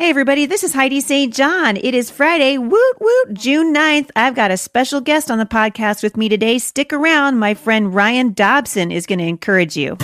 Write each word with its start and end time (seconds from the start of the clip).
Hey, 0.00 0.08
everybody, 0.08 0.46
this 0.46 0.64
is 0.64 0.72
Heidi 0.72 1.02
St. 1.02 1.30
John. 1.30 1.76
It 1.76 1.94
is 1.94 2.10
Friday, 2.10 2.56
woot 2.56 2.96
woot, 3.00 3.34
June 3.34 3.74
9th. 3.74 4.10
I've 4.16 4.34
got 4.34 4.50
a 4.50 4.56
special 4.56 5.02
guest 5.02 5.30
on 5.30 5.36
the 5.36 5.44
podcast 5.44 6.02
with 6.02 6.16
me 6.16 6.30
today. 6.30 6.58
Stick 6.58 6.94
around. 6.94 7.38
My 7.38 7.52
friend 7.52 7.94
Ryan 7.94 8.32
Dobson 8.32 8.90
is 8.90 9.04
going 9.04 9.18
to 9.18 9.26
encourage 9.26 9.76
you. 9.76 9.98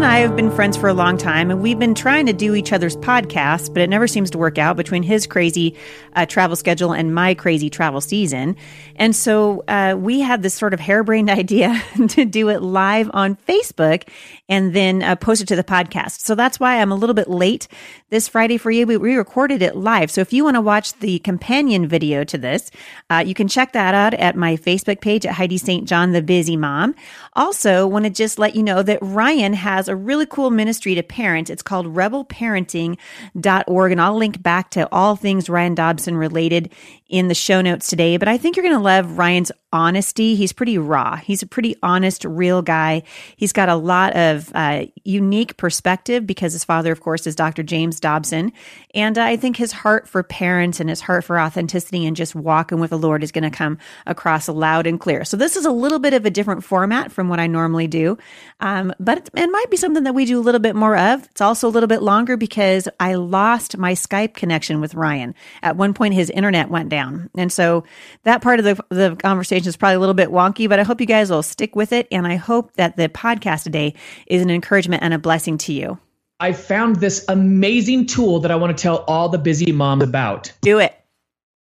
And 0.00 0.06
I 0.06 0.20
have 0.20 0.34
been 0.34 0.50
friends 0.50 0.78
for 0.78 0.88
a 0.88 0.94
long 0.94 1.18
time, 1.18 1.50
and 1.50 1.60
we've 1.60 1.78
been 1.78 1.94
trying 1.94 2.24
to 2.24 2.32
do 2.32 2.54
each 2.54 2.72
other's 2.72 2.96
podcasts, 2.96 3.70
but 3.70 3.82
it 3.82 3.90
never 3.90 4.06
seems 4.06 4.30
to 4.30 4.38
work 4.38 4.56
out 4.56 4.78
between 4.78 5.02
his 5.02 5.26
crazy 5.26 5.76
uh, 6.16 6.24
travel 6.24 6.56
schedule 6.56 6.94
and 6.94 7.14
my 7.14 7.34
crazy 7.34 7.68
travel 7.68 8.00
season. 8.00 8.56
And 8.96 9.14
so, 9.14 9.62
uh, 9.68 9.96
we 9.98 10.20
had 10.20 10.42
this 10.42 10.54
sort 10.54 10.72
of 10.72 10.80
harebrained 10.80 11.28
idea 11.42 11.82
to 12.08 12.24
do 12.24 12.48
it 12.48 12.62
live 12.62 13.10
on 13.12 13.36
Facebook 13.46 14.08
and 14.48 14.72
then 14.74 15.02
uh, 15.02 15.16
post 15.16 15.42
it 15.42 15.48
to 15.48 15.56
the 15.56 15.62
podcast. 15.62 16.20
So, 16.20 16.34
that's 16.34 16.58
why 16.58 16.80
I'm 16.80 16.92
a 16.92 16.96
little 16.96 17.12
bit 17.12 17.28
late 17.28 17.68
this 18.08 18.26
Friday 18.26 18.56
for 18.56 18.70
you. 18.70 18.86
We 18.86 18.96
re 18.96 19.16
recorded 19.16 19.60
it 19.60 19.76
live. 19.76 20.10
So, 20.10 20.22
if 20.22 20.32
you 20.32 20.44
want 20.44 20.54
to 20.54 20.62
watch 20.62 20.94
the 21.00 21.18
companion 21.18 21.86
video 21.86 22.24
to 22.24 22.38
this, 22.38 22.70
uh, 23.10 23.22
you 23.26 23.34
can 23.34 23.48
check 23.48 23.74
that 23.74 23.94
out 23.94 24.14
at 24.14 24.34
my 24.34 24.56
Facebook 24.56 25.02
page 25.02 25.26
at 25.26 25.34
Heidi 25.34 25.58
St. 25.58 25.86
John, 25.86 26.12
the 26.12 26.22
busy 26.22 26.56
mom. 26.56 26.94
Also, 27.34 27.86
want 27.86 28.06
to 28.06 28.10
just 28.10 28.38
let 28.38 28.56
you 28.56 28.62
know 28.62 28.82
that 28.82 28.98
Ryan 29.02 29.52
has 29.52 29.89
a 29.90 29.96
really 29.96 30.26
cool 30.26 30.50
ministry 30.50 30.94
to 30.94 31.02
parents. 31.02 31.50
It's 31.50 31.62
called 31.62 31.86
rebelparenting.org. 31.86 33.92
And 33.92 34.00
I'll 34.00 34.16
link 34.16 34.42
back 34.42 34.70
to 34.70 34.88
all 34.90 35.16
things 35.16 35.50
Ryan 35.50 35.74
Dobson 35.74 36.16
related 36.16 36.72
in 37.10 37.26
the 37.28 37.34
show 37.34 37.60
notes 37.60 37.88
today. 37.88 38.16
But 38.16 38.28
I 38.28 38.38
think 38.38 38.56
you're 38.56 38.62
going 38.62 38.76
to 38.76 38.82
love 38.82 39.18
Ryan's 39.18 39.50
honesty. 39.72 40.34
He's 40.34 40.52
pretty 40.52 40.78
raw. 40.78 41.16
He's 41.16 41.42
a 41.42 41.46
pretty 41.46 41.76
honest, 41.82 42.24
real 42.24 42.62
guy. 42.62 43.02
He's 43.36 43.52
got 43.52 43.68
a 43.68 43.74
lot 43.74 44.16
of 44.16 44.50
uh, 44.54 44.86
unique 45.04 45.56
perspective 45.56 46.26
because 46.26 46.52
his 46.52 46.64
father, 46.64 46.90
of 46.90 47.00
course, 47.00 47.26
is 47.26 47.36
Dr. 47.36 47.62
James 47.62 48.00
Dobson. 48.00 48.52
And 48.94 49.18
uh, 49.18 49.22
I 49.22 49.36
think 49.36 49.56
his 49.56 49.72
heart 49.72 50.08
for 50.08 50.22
parents 50.22 50.80
and 50.80 50.88
his 50.88 51.00
heart 51.00 51.24
for 51.24 51.38
authenticity 51.38 52.06
and 52.06 52.16
just 52.16 52.34
walking 52.34 52.80
with 52.80 52.90
the 52.90 52.98
Lord 52.98 53.22
is 53.22 53.32
going 53.32 53.48
to 53.48 53.56
come 53.56 53.78
across 54.06 54.48
loud 54.48 54.86
and 54.86 54.98
clear. 54.98 55.24
So 55.24 55.36
this 55.36 55.56
is 55.56 55.64
a 55.64 55.70
little 55.70 55.98
bit 55.98 56.14
of 56.14 56.26
a 56.26 56.30
different 56.30 56.64
format 56.64 57.12
from 57.12 57.28
what 57.28 57.40
I 57.40 57.46
normally 57.46 57.86
do. 57.86 58.18
Um, 58.60 58.92
but 58.98 59.18
it, 59.18 59.30
it 59.34 59.50
might 59.50 59.70
be 59.70 59.76
something 59.76 60.04
that 60.04 60.14
we 60.14 60.24
do 60.24 60.38
a 60.38 60.42
little 60.42 60.60
bit 60.60 60.76
more 60.76 60.96
of. 60.96 61.24
It's 61.26 61.40
also 61.40 61.68
a 61.68 61.70
little 61.70 61.88
bit 61.88 62.02
longer 62.02 62.36
because 62.36 62.88
I 62.98 63.14
lost 63.14 63.76
my 63.78 63.92
Skype 63.94 64.34
connection 64.34 64.80
with 64.80 64.94
Ryan. 64.94 65.34
At 65.62 65.76
one 65.76 65.94
point, 65.94 66.14
his 66.14 66.30
internet 66.30 66.70
went 66.70 66.88
down. 66.88 66.99
And 67.36 67.52
so 67.52 67.84
that 68.24 68.42
part 68.42 68.58
of 68.58 68.64
the, 68.64 68.84
the 68.88 69.16
conversation 69.16 69.68
is 69.68 69.76
probably 69.76 69.96
a 69.96 70.00
little 70.00 70.14
bit 70.14 70.28
wonky, 70.28 70.68
but 70.68 70.78
I 70.78 70.82
hope 70.82 71.00
you 71.00 71.06
guys 71.06 71.30
will 71.30 71.42
stick 71.42 71.74
with 71.76 71.92
it. 71.92 72.06
And 72.10 72.26
I 72.26 72.36
hope 72.36 72.74
that 72.74 72.96
the 72.96 73.08
podcast 73.08 73.64
today 73.64 73.94
is 74.26 74.42
an 74.42 74.50
encouragement 74.50 75.02
and 75.02 75.14
a 75.14 75.18
blessing 75.18 75.58
to 75.58 75.72
you. 75.72 75.98
I 76.40 76.52
found 76.52 76.96
this 76.96 77.24
amazing 77.28 78.06
tool 78.06 78.40
that 78.40 78.50
I 78.50 78.56
want 78.56 78.76
to 78.76 78.82
tell 78.82 79.04
all 79.06 79.28
the 79.28 79.38
busy 79.38 79.72
moms 79.72 80.02
about. 80.02 80.52
Do 80.62 80.78
it. 80.78 80.96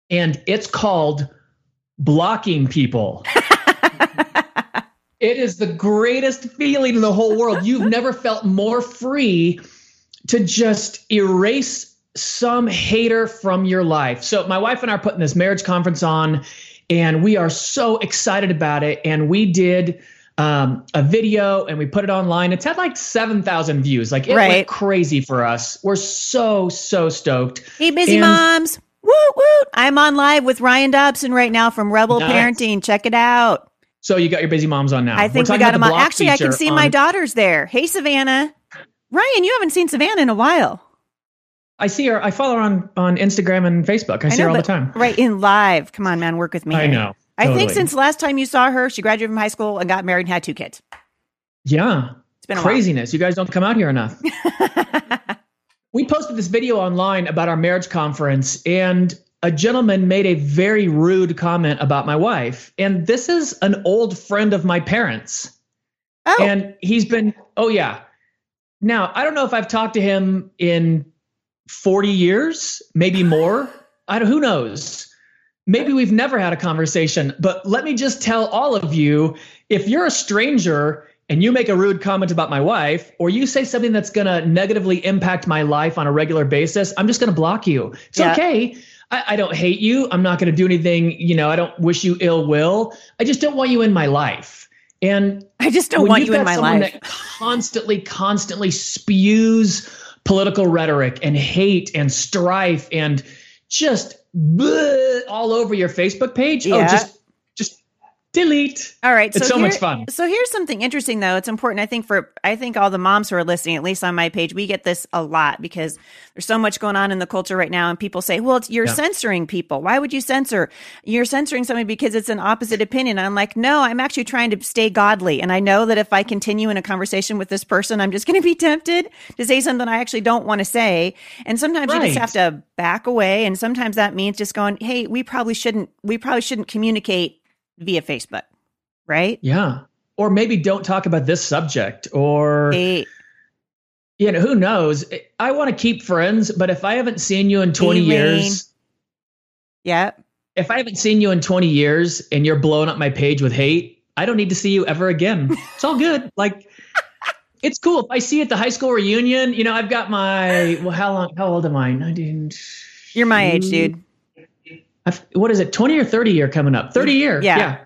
And 0.10 0.42
it's 0.48 0.68
called 0.68 1.28
blocking 2.00 2.68
people. 2.68 3.26
it 5.20 5.38
is 5.38 5.58
the 5.58 5.68
greatest 5.68 6.50
feeling 6.52 6.96
in 6.96 7.02
the 7.02 7.14
whole 7.14 7.38
world. 7.38 7.66
You've 7.66 7.90
never 7.90 8.14
felt 8.14 8.46
more 8.46 8.82
free 8.82 9.60
to 10.28 10.44
just 10.44 11.12
erase 11.12 11.91
some 12.16 12.68
hater 12.68 13.28
from 13.28 13.66
your 13.66 13.84
life. 13.84 14.24
So, 14.24 14.48
my 14.48 14.58
wife 14.58 14.82
and 14.82 14.92
I 14.92 14.96
are 14.96 15.00
putting 15.00 15.20
this 15.20 15.36
marriage 15.36 15.64
conference 15.64 16.04
on, 16.04 16.44
and 16.90 17.24
we 17.24 17.38
are 17.38 17.50
so 17.50 17.98
excited 17.98 18.52
about 18.52 18.84
it. 18.84 19.00
And 19.06 19.30
we 19.30 19.52
did 19.52 20.02
um, 20.38 20.86
a 20.94 21.04
video 21.04 21.66
and 21.66 21.78
we 21.78 21.86
put 21.86 22.04
it 22.04 22.10
online. 22.10 22.52
It's 22.54 22.66
had 22.66 22.78
like 22.78 22.98
7,000 22.98 23.84
views. 23.84 24.12
Like 24.12 24.28
it 24.28 24.36
Right. 24.36 24.50
went 24.50 24.68
crazy 24.68 25.22
for 25.22 25.46
us. 25.46 25.78
We're 25.84 25.96
so, 25.96 26.70
so 26.70 27.10
stoked. 27.10 27.64
Hey, 27.78 27.92
busy 27.92 28.14
And- 28.18 28.22
moms. 28.22 28.80
Woo 29.04 29.12
woo. 29.36 29.44
I'm 29.74 29.98
on 29.98 30.16
live 30.16 30.44
with 30.44 30.62
Ryan 30.62 30.92
Dobson 30.92 31.34
right 31.34 31.52
now 31.52 31.70
from 31.72 31.92
Rebel 31.92 32.20
Nice. 32.20 32.32
Parenting. 32.32 32.84
Check 32.84 33.06
it 33.08 33.14
out. 33.16 33.72
So 34.02 34.16
you 34.18 34.30
got 34.30 34.42
your 34.42 34.50
busy 34.50 34.68
moms 34.68 34.94
on 34.94 35.06
now. 35.06 35.18
I 35.20 35.28
think 35.28 35.50
we 35.50 35.58
got 35.58 35.72
them 35.72 35.82
the 35.82 35.88
on. 35.88 36.00
Actually, 36.00 36.30
I 36.30 36.38
can 36.38 36.52
see 36.52 36.70
my 36.72 36.88
daughters 36.88 37.34
there. 37.34 37.66
Hey, 37.66 37.88
Savannah. 37.88 38.54
Ryan, 39.12 39.44
you 39.44 39.52
haven't 39.54 39.72
seen 39.72 39.88
Savannah 39.88 40.22
in 40.22 40.30
a 40.30 40.36
while. 40.36 40.82
I 41.82 41.88
see 41.88 42.06
her. 42.08 42.24
I 42.24 42.32
follow 42.32 42.56
her 42.56 42.62
on 42.62 42.90
on 42.96 43.18
Instagram 43.18 43.66
and 43.66 43.86
Facebook. 43.86 44.24
I, 44.24 44.30
see 44.30 44.42
her 44.44 44.50
all 44.50 44.56
the 44.56 44.62
time. 44.62 44.92
Right 44.96 45.18
in 45.18 45.42
live. 45.42 45.92
Come 45.92 46.08
on, 46.08 46.20
man, 46.20 46.38
work 46.38 46.54
with 46.54 46.66
me. 46.66 46.76
I 46.76 46.88
know. 46.88 47.14
I 47.38 47.54
think 47.56 47.72
since 47.72 47.94
last 47.94 48.20
time 48.20 48.38
you 48.38 48.46
saw 48.46 48.70
her, 48.72 48.90
she 48.90 49.02
graduated 49.02 49.30
from 49.32 49.38
high 49.38 49.48
school 49.48 49.80
and 49.80 49.90
got 49.90 50.06
married 50.06 50.28
and 50.28 50.30
had 50.30 50.44
two 50.44 50.54
kids. 50.54 50.82
Yeah. 51.66 52.12
It's 52.38 52.46
been 52.46 52.60
a 52.60 52.62
Craziness. 52.62 53.14
You 53.14 53.20
guys 53.20 53.36
don't 53.36 53.52
come 53.52 53.64
out 53.64 53.76
here 53.76 53.90
enough. 53.90 54.22
we 55.94 56.06
posted 56.06 56.36
this 56.36 56.48
video 56.48 56.78
online 56.78 57.28
about 57.28 57.50
our 57.50 57.58
marriage 57.58 57.90
conference, 57.90 58.62
and 58.66 59.20
a 59.44 59.52
gentleman 59.52 60.08
made 60.08 60.26
a 60.26 60.36
very 60.36 60.88
rude 60.88 61.36
comment 61.36 61.80
about 61.82 62.06
my 62.06 62.16
wife. 62.16 62.74
And 62.78 63.08
this 63.08 63.28
is 63.28 63.58
an 63.62 63.82
old 63.86 64.18
friend 64.18 64.54
of 64.54 64.64
my 64.66 64.80
parents. 64.80 65.58
oh, 66.28 66.38
And 66.40 66.76
he's 66.82 67.06
been, 67.06 67.34
oh, 67.58 67.70
yeah. 67.70 68.02
Now, 68.82 69.12
I 69.16 69.24
don't 69.24 69.36
know 69.36 69.46
if 69.46 69.54
I've 69.54 69.68
talked 69.68 69.96
to 69.96 70.02
him 70.02 70.52
in 70.58 71.11
40 71.72 72.10
years, 72.10 72.82
maybe 72.94 73.24
more. 73.24 73.70
I 74.08 74.20
don't, 74.20 74.28
who 74.28 74.40
knows? 74.40 75.08
Maybe 75.66 75.94
we've 75.94 76.12
never 76.12 76.38
had 76.38 76.52
a 76.52 76.58
conversation, 76.58 77.34
but 77.40 77.66
let 77.66 77.84
me 77.84 77.94
just 77.94 78.22
tell 78.22 78.48
all 78.48 78.76
of 78.76 78.94
you 78.94 79.36
if 79.70 79.88
you're 79.88 80.06
a 80.06 80.12
stranger 80.12 81.08
and 81.30 81.42
you 81.42 81.52
make 81.52 81.70
a 81.70 81.76
rude 81.76 82.02
comment 82.02 82.30
about 82.30 82.50
my 82.50 82.60
wife, 82.60 83.10
or 83.18 83.30
you 83.30 83.48
say 83.48 83.64
something 83.64 83.94
that's 83.94 84.10
going 84.10 84.28
to 84.28 84.46
negatively 84.46 85.04
impact 85.06 85.48
my 85.48 85.62
life 85.62 85.98
on 85.98 86.08
a 86.08 86.12
regular 86.12 86.44
basis, 86.44 86.94
I'm 86.98 87.08
just 87.08 87.22
going 87.22 87.30
to 87.30 87.36
block 87.36 87.66
you. 87.66 87.94
It's 88.10 88.20
Yeah. 88.20 88.34
okay. 88.34 88.76
I, 89.12 89.24
I 89.30 89.36
don't 89.38 89.56
hate 89.56 89.80
you. 89.80 90.10
I'm 90.12 90.22
not 90.22 90.40
going 90.40 90.52
to 90.52 90.56
do 90.56 90.66
anything. 90.66 91.18
You 91.20 91.36
know, 91.36 91.50
I 91.50 91.56
don't 91.56 91.78
wish 91.80 92.04
you 92.04 92.18
ill 92.20 92.48
will. 92.48 92.94
I 93.18 93.24
just 93.24 93.40
don't 93.40 93.56
want 93.56 93.70
you 93.70 93.82
in 93.82 93.94
my 93.94 94.08
life. 94.08 94.68
And 95.02 95.46
I 95.60 95.72
just 95.72 95.90
don't 95.90 96.08
want 96.08 96.26
you've 96.26 96.36
in 96.36 96.44
my 96.44 96.58
life. 96.58 96.92
That 96.92 97.02
constantly, 97.02 98.02
constantly 98.02 98.72
spews 98.72 99.90
political 100.24 100.68
rhetoric 100.68 101.20
and 101.24 101.36
hate 101.36 101.92
and 101.96 102.12
strife 102.12 102.88
and 102.92 103.24
just 103.70 104.16
bleh 104.36 105.22
all 105.28 105.54
over 105.54 105.74
your 105.74 105.90
Facebook 105.90 106.36
page. 106.36 106.68
Oh, 106.68 106.78
Yeah. 106.78 106.88
just 106.88 107.02
just 107.08 107.21
delete. 108.34 108.96
All 109.04 109.14
right, 109.14 109.36
It's 109.36 109.48
so 109.48 109.58
here- 109.58 109.68
much 109.68 109.78
fun. 109.78 110.06
So 110.10 110.26
here's 110.28 110.50
something 110.52 110.82
interesting, 110.82 111.20
though. 111.20 111.36
It's 111.36 111.48
important, 111.50 111.82
I 111.82 111.86
think, 111.86 112.06
for 112.08 112.32
I 112.44 112.56
think 112.56 112.78
all 112.78 112.90
the 112.90 112.98
moms 112.98 113.30
who 113.30 113.36
are 113.36 113.44
listening, 113.44 113.76
at 113.76 113.84
least 113.84 114.04
on 114.04 114.16
my 114.16 114.30
page, 114.30 114.54
we 114.54 114.68
get 114.68 114.84
this 114.84 115.06
a 115.12 115.22
lot 115.22 115.62
because 115.62 115.98
there's 116.34 116.46
so 116.46 116.58
much 116.58 116.80
going 116.80 116.96
on 116.96 117.12
in 117.12 117.20
the 117.20 117.28
culture 117.28 117.58
right 117.58 117.70
now, 117.72 117.90
and 117.90 118.00
people 118.00 118.22
say, 118.22 118.40
"Well, 118.40 118.58
it's, 118.58 118.70
you're 118.70 118.86
Yeah. 118.86 118.94
censoring 118.94 119.48
people. 119.48 119.82
Why 119.82 120.00
would 120.00 120.14
you 120.14 120.22
censor? 120.22 120.70
You're 121.04 121.26
censoring 121.26 121.64
somebody 121.66 121.84
because 121.84 122.16
it's 122.16 122.30
an 122.30 122.40
opposite 122.40 122.82
opinion." 122.82 123.18
And 123.18 123.26
I'm 123.26 123.36
like, 123.36 123.58
"No, 123.58 123.82
I'm 123.82 124.00
actually 124.00 124.24
trying 124.24 124.52
to 124.52 124.64
stay 124.64 124.90
godly, 124.90 125.42
and 125.42 125.52
I 125.52 125.60
know 125.60 125.86
that 125.86 125.98
if 125.98 126.14
I 126.14 126.24
continue 126.24 126.70
in 126.70 126.78
a 126.78 126.82
conversation 126.82 127.38
with 127.38 127.50
this 127.50 127.64
person, 127.66 128.00
I'm 128.00 128.12
just 128.12 128.26
going 128.28 128.40
to 128.40 128.44
be 128.44 128.56
tempted 128.56 129.10
to 129.38 129.46
say 129.46 129.60
something 129.60 129.88
I 129.88 129.98
actually 129.98 130.22
don't 130.22 130.46
want 130.46 130.60
to 130.60 130.66
say. 130.66 131.16
And 131.46 131.60
sometimes 131.60 131.94
you 131.94 132.00
just 132.00 132.18
have 132.18 132.32
to 132.34 132.64
back 132.78 133.08
away, 133.08 133.46
and 133.46 133.58
sometimes 133.60 133.98
that 133.98 134.16
means 134.16 134.38
just 134.38 134.54
going, 134.54 134.78
"Hey, 134.80 135.06
we 135.08 135.22
probably 135.24 135.54
shouldn't. 135.54 135.90
We 136.02 136.18
probably 136.18 136.42
shouldn't 136.42 136.70
communicate." 136.70 137.40
Via 137.82 138.02
Facebook, 138.02 138.44
right? 139.08 139.40
Yeah. 139.42 139.82
Or 140.18 140.30
maybe 140.30 140.58
don't 140.58 140.86
talk 140.86 141.06
about 141.06 141.26
this 141.26 141.44
subject 141.44 142.08
or 142.14 142.72
Hey, 142.72 143.06
you 144.18 144.32
know, 144.32 144.40
who 144.40 144.56
knows? 144.56 145.04
I 145.40 145.52
want 145.52 145.70
to 145.70 145.76
keep 145.76 146.04
friends, 146.04 146.52
but 146.52 146.70
if 146.70 146.86
I 146.86 146.96
haven't 146.96 147.20
seen 147.20 147.50
you 147.50 147.62
in 147.62 147.74
20 147.74 148.00
Elaine. 148.00 148.10
years, 148.10 148.72
yeah, 149.84 150.12
if 150.56 150.70
I 150.70 150.78
haven't 150.78 150.98
seen 150.98 151.22
you 151.22 151.32
in 151.32 151.42
20 151.42 151.68
years 151.68 152.22
and 152.32 152.46
you're 152.46 152.60
blowing 152.60 152.90
up 152.90 152.98
my 152.98 153.10
page 153.10 153.42
with 153.42 153.52
hate, 153.52 154.04
I 154.18 154.26
don't 154.26 154.38
need 154.38 154.50
to 154.50 154.56
see 154.56 154.72
you 154.72 154.86
ever 154.86 155.08
again. 155.08 155.56
It's 155.76 155.84
all 155.84 155.98
good. 155.98 156.30
Like, 156.38 156.70
it's 157.64 157.80
cool. 157.80 158.02
If 158.02 158.12
I 158.12 158.20
see 158.20 158.38
you 158.38 158.44
at 158.44 158.50
the 158.50 158.58
high 158.58 158.70
school 158.70 158.92
reunion, 158.92 159.54
you 159.54 159.64
know, 159.64 159.74
I've 159.74 159.90
got 159.90 160.12
my, 160.12 160.80
well, 160.84 160.92
how 160.92 161.14
long, 161.14 161.36
how 161.36 161.48
old 161.48 161.66
am 161.66 161.76
I? 161.76 161.94
19. 161.94 162.52
you're 163.14 163.26
my 163.26 163.54
age, 163.54 163.70
dude. 163.70 164.04
I've, 165.06 165.26
what 165.34 165.52
is 165.52 165.60
it? 165.60 165.74
20 165.74 165.98
or 165.98 166.06
30 166.06 166.32
year 166.32 166.50
coming 166.50 166.76
up? 166.76 166.94
30 166.94 167.14
year. 167.14 167.42
Yeah. 167.42 167.58
Yeah. 167.58 167.78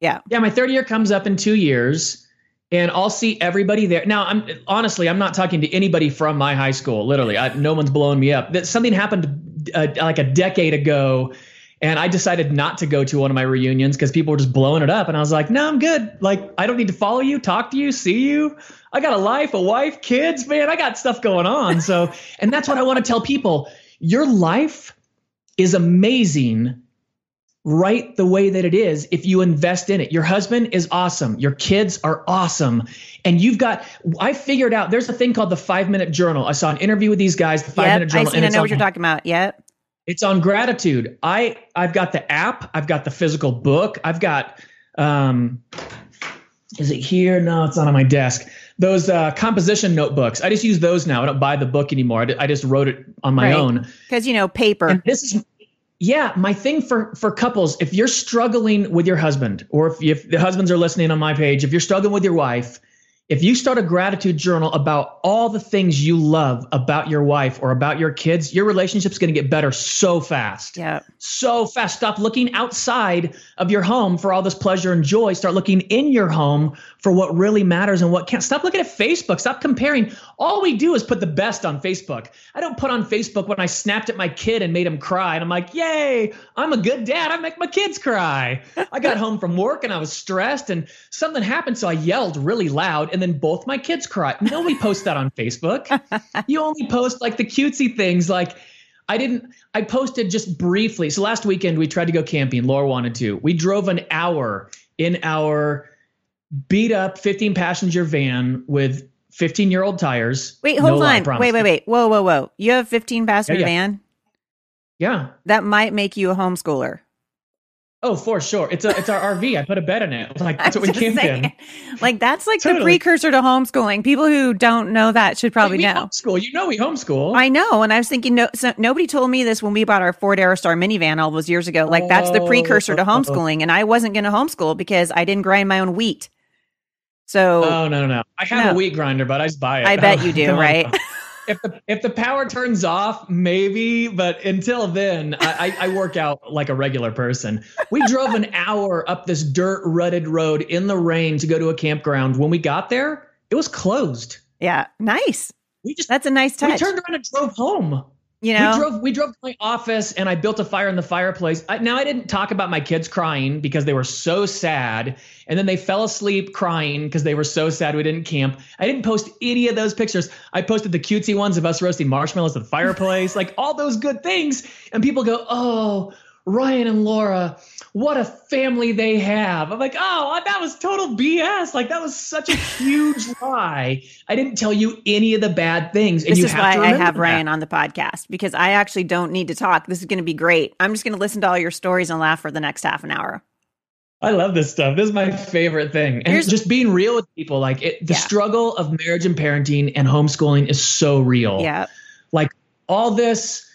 Yeah. 0.00 0.20
Yeah. 0.30 0.38
My 0.38 0.50
30 0.50 0.72
year 0.72 0.84
comes 0.84 1.10
up 1.10 1.26
in 1.26 1.36
two 1.36 1.54
years 1.54 2.26
and 2.72 2.90
I'll 2.90 3.10
see 3.10 3.40
everybody 3.40 3.86
there. 3.86 4.06
Now, 4.06 4.24
I'm 4.24 4.44
honestly, 4.66 5.08
I'm 5.08 5.18
not 5.18 5.34
talking 5.34 5.60
to 5.62 5.72
anybody 5.72 6.08
from 6.08 6.36
my 6.36 6.54
high 6.54 6.70
school. 6.70 7.06
Literally, 7.06 7.36
I, 7.36 7.52
no 7.54 7.74
one's 7.74 7.90
blowing 7.90 8.20
me 8.20 8.32
up. 8.32 8.52
That 8.52 8.66
something 8.66 8.92
happened 8.92 9.70
uh, 9.74 9.88
like 9.96 10.18
a 10.18 10.24
decade 10.24 10.72
ago, 10.72 11.34
and 11.82 11.98
I 11.98 12.06
decided 12.06 12.52
not 12.52 12.78
to 12.78 12.86
go 12.86 13.02
to 13.04 13.18
one 13.18 13.30
of 13.30 13.34
my 13.34 13.42
reunions 13.42 13.96
because 13.96 14.12
people 14.12 14.30
were 14.30 14.36
just 14.36 14.52
blowing 14.52 14.82
it 14.82 14.90
up, 14.90 15.08
and 15.08 15.16
I 15.16 15.20
was 15.20 15.32
like, 15.32 15.50
no, 15.50 15.66
I'm 15.66 15.80
good. 15.80 16.16
Like, 16.20 16.52
I 16.58 16.66
don't 16.66 16.76
need 16.76 16.88
to 16.88 16.94
follow 16.94 17.20
you, 17.20 17.40
talk 17.40 17.72
to 17.72 17.76
you, 17.76 17.90
see 17.90 18.28
you. 18.28 18.56
I 18.92 19.00
got 19.00 19.14
a 19.14 19.18
life, 19.18 19.54
a 19.54 19.60
wife, 19.60 20.00
kids, 20.00 20.46
man. 20.46 20.68
I 20.68 20.76
got 20.76 20.96
stuff 20.96 21.20
going 21.22 21.46
on. 21.46 21.80
So, 21.80 22.12
and 22.38 22.52
that's 22.52 22.68
what 22.68 22.78
I 22.78 22.82
want 22.82 22.98
to 22.98 23.04
tell 23.04 23.20
people. 23.20 23.68
Your 23.98 24.26
life 24.26 24.96
is 25.60 25.74
amazing 25.74 26.82
right 27.62 28.16
the 28.16 28.24
way 28.24 28.50
that 28.50 28.64
it 28.64 28.74
is 28.74 29.06
if 29.10 29.26
you 29.26 29.42
invest 29.42 29.90
in 29.90 30.00
it. 30.00 30.12
Your 30.12 30.22
husband 30.22 30.70
is 30.72 30.88
awesome. 30.90 31.38
Your 31.38 31.52
kids 31.52 32.00
are 32.02 32.24
awesome. 32.26 32.84
And 33.24 33.40
you've 33.40 33.58
got, 33.58 33.84
I 34.18 34.32
figured 34.32 34.72
out 34.72 34.90
there's 34.90 35.08
a 35.10 35.12
thing 35.12 35.34
called 35.34 35.50
the 35.50 35.58
five 35.58 35.90
minute 35.90 36.10
journal. 36.10 36.46
I 36.46 36.52
saw 36.52 36.70
an 36.70 36.78
interview 36.78 37.10
with 37.10 37.18
these 37.18 37.36
guys, 37.36 37.62
the 37.62 37.72
five 37.72 37.86
yep, 37.86 37.94
minute 37.96 38.10
journal. 38.10 38.28
I, 38.28 38.32
seen, 38.32 38.44
I 38.44 38.48
know 38.48 38.60
what 38.62 38.70
you're 38.70 38.78
talking 38.78 39.02
about. 39.02 39.26
Yep. 39.26 39.62
It's 40.06 40.22
on 40.22 40.40
gratitude. 40.40 41.18
I, 41.22 41.56
I've 41.76 41.92
got 41.92 42.12
the 42.12 42.30
app, 42.32 42.70
I've 42.74 42.86
got 42.86 43.04
the 43.04 43.10
physical 43.10 43.52
book, 43.52 43.98
I've 44.02 44.20
got, 44.20 44.58
um, 44.96 45.62
is 46.78 46.90
it 46.90 46.96
here? 46.96 47.40
No, 47.40 47.64
it's 47.64 47.76
not 47.76 47.86
on 47.86 47.92
my 47.92 48.04
desk. 48.04 48.48
Those 48.80 49.10
uh, 49.10 49.30
composition 49.32 49.94
notebooks. 49.94 50.40
I 50.40 50.48
just 50.48 50.64
use 50.64 50.80
those 50.80 51.06
now. 51.06 51.22
I 51.22 51.26
don't 51.26 51.38
buy 51.38 51.56
the 51.56 51.66
book 51.66 51.92
anymore. 51.92 52.22
I, 52.22 52.44
I 52.44 52.46
just 52.46 52.64
wrote 52.64 52.88
it 52.88 53.04
on 53.22 53.34
my 53.34 53.52
right. 53.52 53.60
own. 53.60 53.86
Because 54.08 54.26
you 54.26 54.32
know, 54.32 54.48
paper. 54.48 54.88
And 54.88 55.02
this 55.04 55.22
is 55.22 55.44
yeah, 55.98 56.32
my 56.34 56.54
thing 56.54 56.80
for 56.80 57.14
for 57.14 57.30
couples, 57.30 57.76
if 57.80 57.92
you're 57.92 58.08
struggling 58.08 58.90
with 58.90 59.06
your 59.06 59.18
husband, 59.18 59.66
or 59.68 59.88
if, 59.88 60.02
if 60.02 60.30
the 60.30 60.40
husbands 60.40 60.70
are 60.70 60.78
listening 60.78 61.10
on 61.10 61.18
my 61.18 61.34
page, 61.34 61.62
if 61.62 61.72
you're 61.72 61.80
struggling 61.80 62.12
with 62.12 62.24
your 62.24 62.32
wife, 62.32 62.80
if 63.30 63.44
you 63.44 63.54
start 63.54 63.78
a 63.78 63.82
gratitude 63.82 64.36
journal 64.36 64.72
about 64.72 65.20
all 65.22 65.48
the 65.48 65.60
things 65.60 66.04
you 66.04 66.18
love 66.18 66.66
about 66.72 67.08
your 67.08 67.22
wife 67.22 67.62
or 67.62 67.70
about 67.70 68.00
your 68.00 68.10
kids, 68.10 68.52
your 68.52 68.64
relationship's 68.64 69.18
going 69.18 69.32
to 69.32 69.40
get 69.40 69.48
better 69.48 69.70
so 69.70 70.20
fast. 70.20 70.76
Yeah. 70.76 71.02
So 71.18 71.64
fast. 71.64 71.96
Stop 71.96 72.18
looking 72.18 72.52
outside 72.54 73.36
of 73.56 73.70
your 73.70 73.82
home 73.82 74.18
for 74.18 74.32
all 74.32 74.42
this 74.42 74.56
pleasure 74.56 74.92
and 74.92 75.04
joy. 75.04 75.34
Start 75.34 75.54
looking 75.54 75.82
in 75.82 76.10
your 76.10 76.28
home 76.28 76.76
for 76.98 77.12
what 77.12 77.36
really 77.36 77.62
matters 77.62 78.02
and 78.02 78.10
what 78.10 78.26
can't. 78.26 78.42
Stop 78.42 78.64
looking 78.64 78.80
at 78.80 78.86
Facebook. 78.86 79.38
Stop 79.38 79.60
comparing. 79.60 80.10
All 80.36 80.60
we 80.60 80.76
do 80.76 80.96
is 80.96 81.04
put 81.04 81.20
the 81.20 81.28
best 81.28 81.64
on 81.64 81.80
Facebook. 81.80 82.26
I 82.52 82.60
don't 82.60 82.76
put 82.76 82.90
on 82.90 83.08
Facebook 83.08 83.46
when 83.46 83.60
I 83.60 83.66
snapped 83.66 84.10
at 84.10 84.16
my 84.16 84.28
kid 84.28 84.60
and 84.60 84.72
made 84.72 84.88
him 84.88 84.98
cry. 84.98 85.36
And 85.36 85.44
I'm 85.44 85.48
like, 85.48 85.72
yay, 85.72 86.32
I'm 86.56 86.72
a 86.72 86.78
good 86.78 87.04
dad. 87.04 87.30
I 87.30 87.36
make 87.36 87.58
my 87.58 87.68
kids 87.68 87.98
cry. 87.98 88.64
I 88.92 88.98
got 88.98 89.18
home 89.18 89.38
from 89.38 89.56
work 89.56 89.84
and 89.84 89.92
I 89.92 89.98
was 89.98 90.12
stressed 90.12 90.68
and 90.68 90.88
something 91.10 91.44
happened. 91.44 91.78
So 91.78 91.86
I 91.86 91.92
yelled 91.92 92.36
really 92.36 92.68
loud 92.68 93.10
and 93.12 93.19
then 93.22 93.38
both 93.38 93.66
my 93.66 93.78
kids 93.78 94.06
cried. 94.06 94.40
Nobody 94.40 94.76
posts 94.78 95.04
that 95.04 95.16
on 95.16 95.30
Facebook. 95.30 96.00
you 96.46 96.60
only 96.60 96.86
post 96.88 97.20
like 97.20 97.36
the 97.36 97.44
cutesy 97.44 97.96
things 97.96 98.28
like, 98.28 98.56
I 99.08 99.18
didn't, 99.18 99.52
I 99.74 99.82
posted 99.82 100.30
just 100.30 100.56
briefly. 100.58 101.10
So 101.10 101.22
last 101.22 101.44
weekend 101.44 101.78
we 101.78 101.86
tried 101.86 102.06
to 102.06 102.12
go 102.12 102.22
camping. 102.22 102.64
Laura 102.64 102.88
wanted 102.88 103.14
to. 103.16 103.36
We 103.38 103.52
drove 103.52 103.88
an 103.88 104.00
hour 104.10 104.70
in 104.98 105.18
our 105.22 105.88
beat 106.68 106.92
up 106.92 107.18
15 107.18 107.54
passenger 107.54 108.04
van 108.04 108.64
with 108.66 109.08
15 109.32 109.70
year 109.70 109.82
old 109.82 109.98
tires. 109.98 110.58
Wait, 110.62 110.78
hold 110.78 111.00
no 111.00 111.06
on. 111.06 111.38
Wait, 111.38 111.52
wait, 111.52 111.62
wait. 111.62 111.82
Whoa, 111.86 112.08
whoa, 112.08 112.22
whoa. 112.22 112.50
You 112.56 112.72
have 112.72 112.88
15 112.88 113.26
passenger 113.26 113.60
yeah, 113.60 113.66
yeah. 113.66 113.72
van? 113.72 114.00
Yeah. 114.98 115.28
That 115.46 115.64
might 115.64 115.92
make 115.92 116.16
you 116.16 116.30
a 116.30 116.34
homeschooler. 116.34 117.00
Oh, 118.02 118.16
for 118.16 118.40
sure. 118.40 118.66
It's 118.70 118.86
a 118.86 118.96
it's 118.96 119.10
our 119.10 119.36
RV. 119.36 119.58
I 119.58 119.64
put 119.66 119.76
a 119.76 119.82
bed 119.82 120.02
in 120.02 120.12
it. 120.14 120.40
Like 120.40 120.56
that's 120.56 120.74
what 120.74 120.86
we 120.86 120.92
camped 120.92 121.22
in. 121.22 121.52
Like 122.00 122.18
that's 122.18 122.46
like 122.46 122.60
totally. 122.60 122.80
the 122.80 122.84
precursor 122.84 123.30
to 123.30 123.42
homeschooling. 123.42 124.02
People 124.02 124.26
who 124.26 124.54
don't 124.54 124.92
know 124.92 125.12
that 125.12 125.36
should 125.36 125.52
probably 125.52 125.78
we 125.78 125.84
know. 125.84 126.06
Homeschool. 126.06 126.40
You 126.40 126.52
know 126.52 126.66
we 126.66 126.78
homeschool. 126.78 127.36
I 127.36 127.50
know, 127.50 127.82
and 127.82 127.92
I 127.92 127.98
was 127.98 128.08
thinking, 128.08 128.34
no, 128.34 128.48
so 128.54 128.72
nobody 128.78 129.06
told 129.06 129.30
me 129.30 129.44
this 129.44 129.62
when 129.62 129.74
we 129.74 129.84
bought 129.84 130.00
our 130.00 130.14
Ford 130.14 130.38
Aerostar 130.38 130.78
minivan 130.78 131.20
all 131.20 131.30
those 131.30 131.50
years 131.50 131.68
ago. 131.68 131.84
Like 131.84 132.08
that's 132.08 132.30
the 132.30 132.40
precursor 132.46 132.96
to 132.96 133.02
oh. 133.02 133.04
homeschooling, 133.04 133.60
and 133.60 133.70
I 133.70 133.84
wasn't 133.84 134.14
going 134.14 134.24
to 134.24 134.30
homeschool 134.30 134.78
because 134.78 135.12
I 135.14 135.26
didn't 135.26 135.42
grind 135.42 135.68
my 135.68 135.80
own 135.80 135.94
wheat. 135.94 136.30
So, 137.26 137.64
oh 137.64 137.86
no, 137.86 138.00
no, 138.00 138.06
no. 138.06 138.22
I 138.38 138.44
have 138.46 138.64
no. 138.64 138.70
a 138.72 138.74
wheat 138.74 138.94
grinder, 138.94 139.24
but 139.24 139.40
I 139.40 139.46
just 139.46 139.60
buy 139.60 139.82
it. 139.82 139.86
I 139.86 139.96
bet 139.96 140.24
you 140.24 140.32
do, 140.46 140.52
right? 140.54 140.86
If 141.50 141.60
the 141.62 141.82
if 141.88 142.02
the 142.02 142.10
power 142.10 142.48
turns 142.48 142.84
off, 142.84 143.28
maybe, 143.28 144.08
but 144.08 144.42
until 144.44 144.86
then, 144.86 145.36
I, 145.40 145.74
I, 145.78 145.88
work 145.88 146.16
out 146.16 146.52
like 146.52 146.68
a 146.68 146.74
regular 146.74 147.10
person. 147.10 147.64
We 147.90 148.06
drove 148.06 148.34
an 148.34 148.46
hour 148.54 149.08
up 149.10 149.26
this 149.26 149.42
dirt 149.42 149.82
rutted 149.84 150.28
road 150.28 150.62
in 150.62 150.86
the 150.86 150.96
rain 150.96 151.38
to 151.38 151.46
go 151.46 151.58
to 151.58 151.68
a 151.68 151.74
campground. 151.74 152.36
When 152.36 152.50
we 152.50 152.58
got 152.58 152.88
there, 152.88 153.28
it 153.50 153.56
was 153.56 153.66
closed. 153.66 154.38
Yeah, 154.60 154.86
nice. 155.00 155.52
We 155.84 155.94
just 155.94 156.08
that's 156.08 156.26
a 156.26 156.30
nice 156.30 156.56
touch. 156.56 156.70
We 156.70 156.78
turned 156.78 156.98
around 156.98 157.16
and 157.16 157.24
drove 157.24 157.52
home. 157.56 158.04
You 158.42 158.54
know, 158.54 158.72
we 158.72 158.78
drove 158.78 159.02
we 159.02 159.12
drove 159.12 159.32
to 159.32 159.38
my 159.42 159.56
office 159.60 160.12
and 160.12 160.26
I 160.26 160.34
built 160.34 160.58
a 160.60 160.64
fire 160.64 160.88
in 160.88 160.96
the 160.96 161.02
fireplace. 161.02 161.62
I, 161.68 161.76
now 161.78 161.96
I 161.96 162.04
didn't 162.04 162.28
talk 162.28 162.52
about 162.52 162.70
my 162.70 162.80
kids 162.80 163.06
crying 163.06 163.60
because 163.60 163.84
they 163.84 163.92
were 163.92 164.04
so 164.04 164.46
sad, 164.46 165.20
and 165.46 165.58
then 165.58 165.66
they 165.66 165.76
fell 165.76 166.04
asleep 166.04 166.54
crying 166.54 167.04
because 167.04 167.22
they 167.22 167.34
were 167.34 167.44
so 167.44 167.68
sad 167.68 167.94
we 167.94 168.02
didn't 168.02 168.24
camp. 168.24 168.58
I 168.78 168.86
didn't 168.86 169.02
post 169.02 169.28
any 169.42 169.68
of 169.68 169.76
those 169.76 169.92
pictures. 169.92 170.30
I 170.54 170.62
posted 170.62 170.90
the 170.90 170.98
cutesy 170.98 171.36
ones 171.36 171.58
of 171.58 171.66
us 171.66 171.82
roasting 171.82 172.08
marshmallows 172.08 172.56
at 172.56 172.62
the 172.62 172.68
fireplace, 172.68 173.36
like 173.36 173.52
all 173.58 173.74
those 173.74 173.98
good 173.98 174.22
things. 174.22 174.66
And 174.90 175.02
people 175.02 175.22
go, 175.22 175.44
"Oh, 175.46 176.14
Ryan 176.46 176.86
and 176.86 177.04
Laura, 177.04 177.58
what 177.92 178.16
a 178.16 178.24
family 178.24 178.92
they 178.92 179.18
have. 179.18 179.72
I'm 179.72 179.78
like, 179.78 179.94
oh, 179.98 180.40
that 180.44 180.60
was 180.60 180.78
total 180.78 181.16
BS. 181.16 181.74
Like 181.74 181.88
that 181.88 182.00
was 182.00 182.16
such 182.16 182.48
a 182.48 182.56
huge 182.56 183.26
lie. 183.42 184.02
I 184.28 184.36
didn't 184.36 184.56
tell 184.56 184.72
you 184.72 185.00
any 185.06 185.34
of 185.34 185.40
the 185.40 185.48
bad 185.48 185.92
things. 185.92 186.24
And 186.24 186.32
this 186.32 186.44
is 186.44 186.52
why 186.54 186.76
I 186.78 186.88
have 186.94 187.14
that. 187.14 187.20
Ryan 187.20 187.48
on 187.48 187.60
the 187.60 187.66
podcast 187.66 188.26
because 188.30 188.54
I 188.54 188.70
actually 188.70 189.04
don't 189.04 189.32
need 189.32 189.48
to 189.48 189.54
talk. 189.54 189.86
This 189.86 190.00
is 190.00 190.06
going 190.06 190.18
to 190.18 190.24
be 190.24 190.34
great. 190.34 190.74
I'm 190.80 190.92
just 190.92 191.04
going 191.04 191.14
to 191.14 191.20
listen 191.20 191.40
to 191.42 191.48
all 191.48 191.58
your 191.58 191.70
stories 191.70 192.10
and 192.10 192.18
laugh 192.18 192.40
for 192.40 192.50
the 192.50 192.60
next 192.60 192.82
half 192.82 193.04
an 193.04 193.10
hour. 193.10 193.42
I 194.22 194.32
love 194.32 194.54
this 194.54 194.70
stuff. 194.70 194.96
This 194.96 195.06
is 195.06 195.14
my 195.14 195.30
favorite 195.30 195.92
thing. 195.92 196.16
And 196.16 196.28
Here's, 196.28 196.46
just 196.46 196.68
being 196.68 196.92
real 196.92 197.14
with 197.14 197.34
people. 197.36 197.58
Like 197.58 197.82
it, 197.82 198.06
the 198.06 198.12
yeah. 198.12 198.18
struggle 198.18 198.76
of 198.76 198.92
marriage 198.98 199.24
and 199.24 199.34
parenting 199.34 199.92
and 199.96 200.06
homeschooling 200.06 200.68
is 200.68 200.82
so 200.84 201.20
real. 201.20 201.60
Yeah. 201.60 201.86
Like 202.32 202.50
all 202.86 203.12
this 203.12 203.69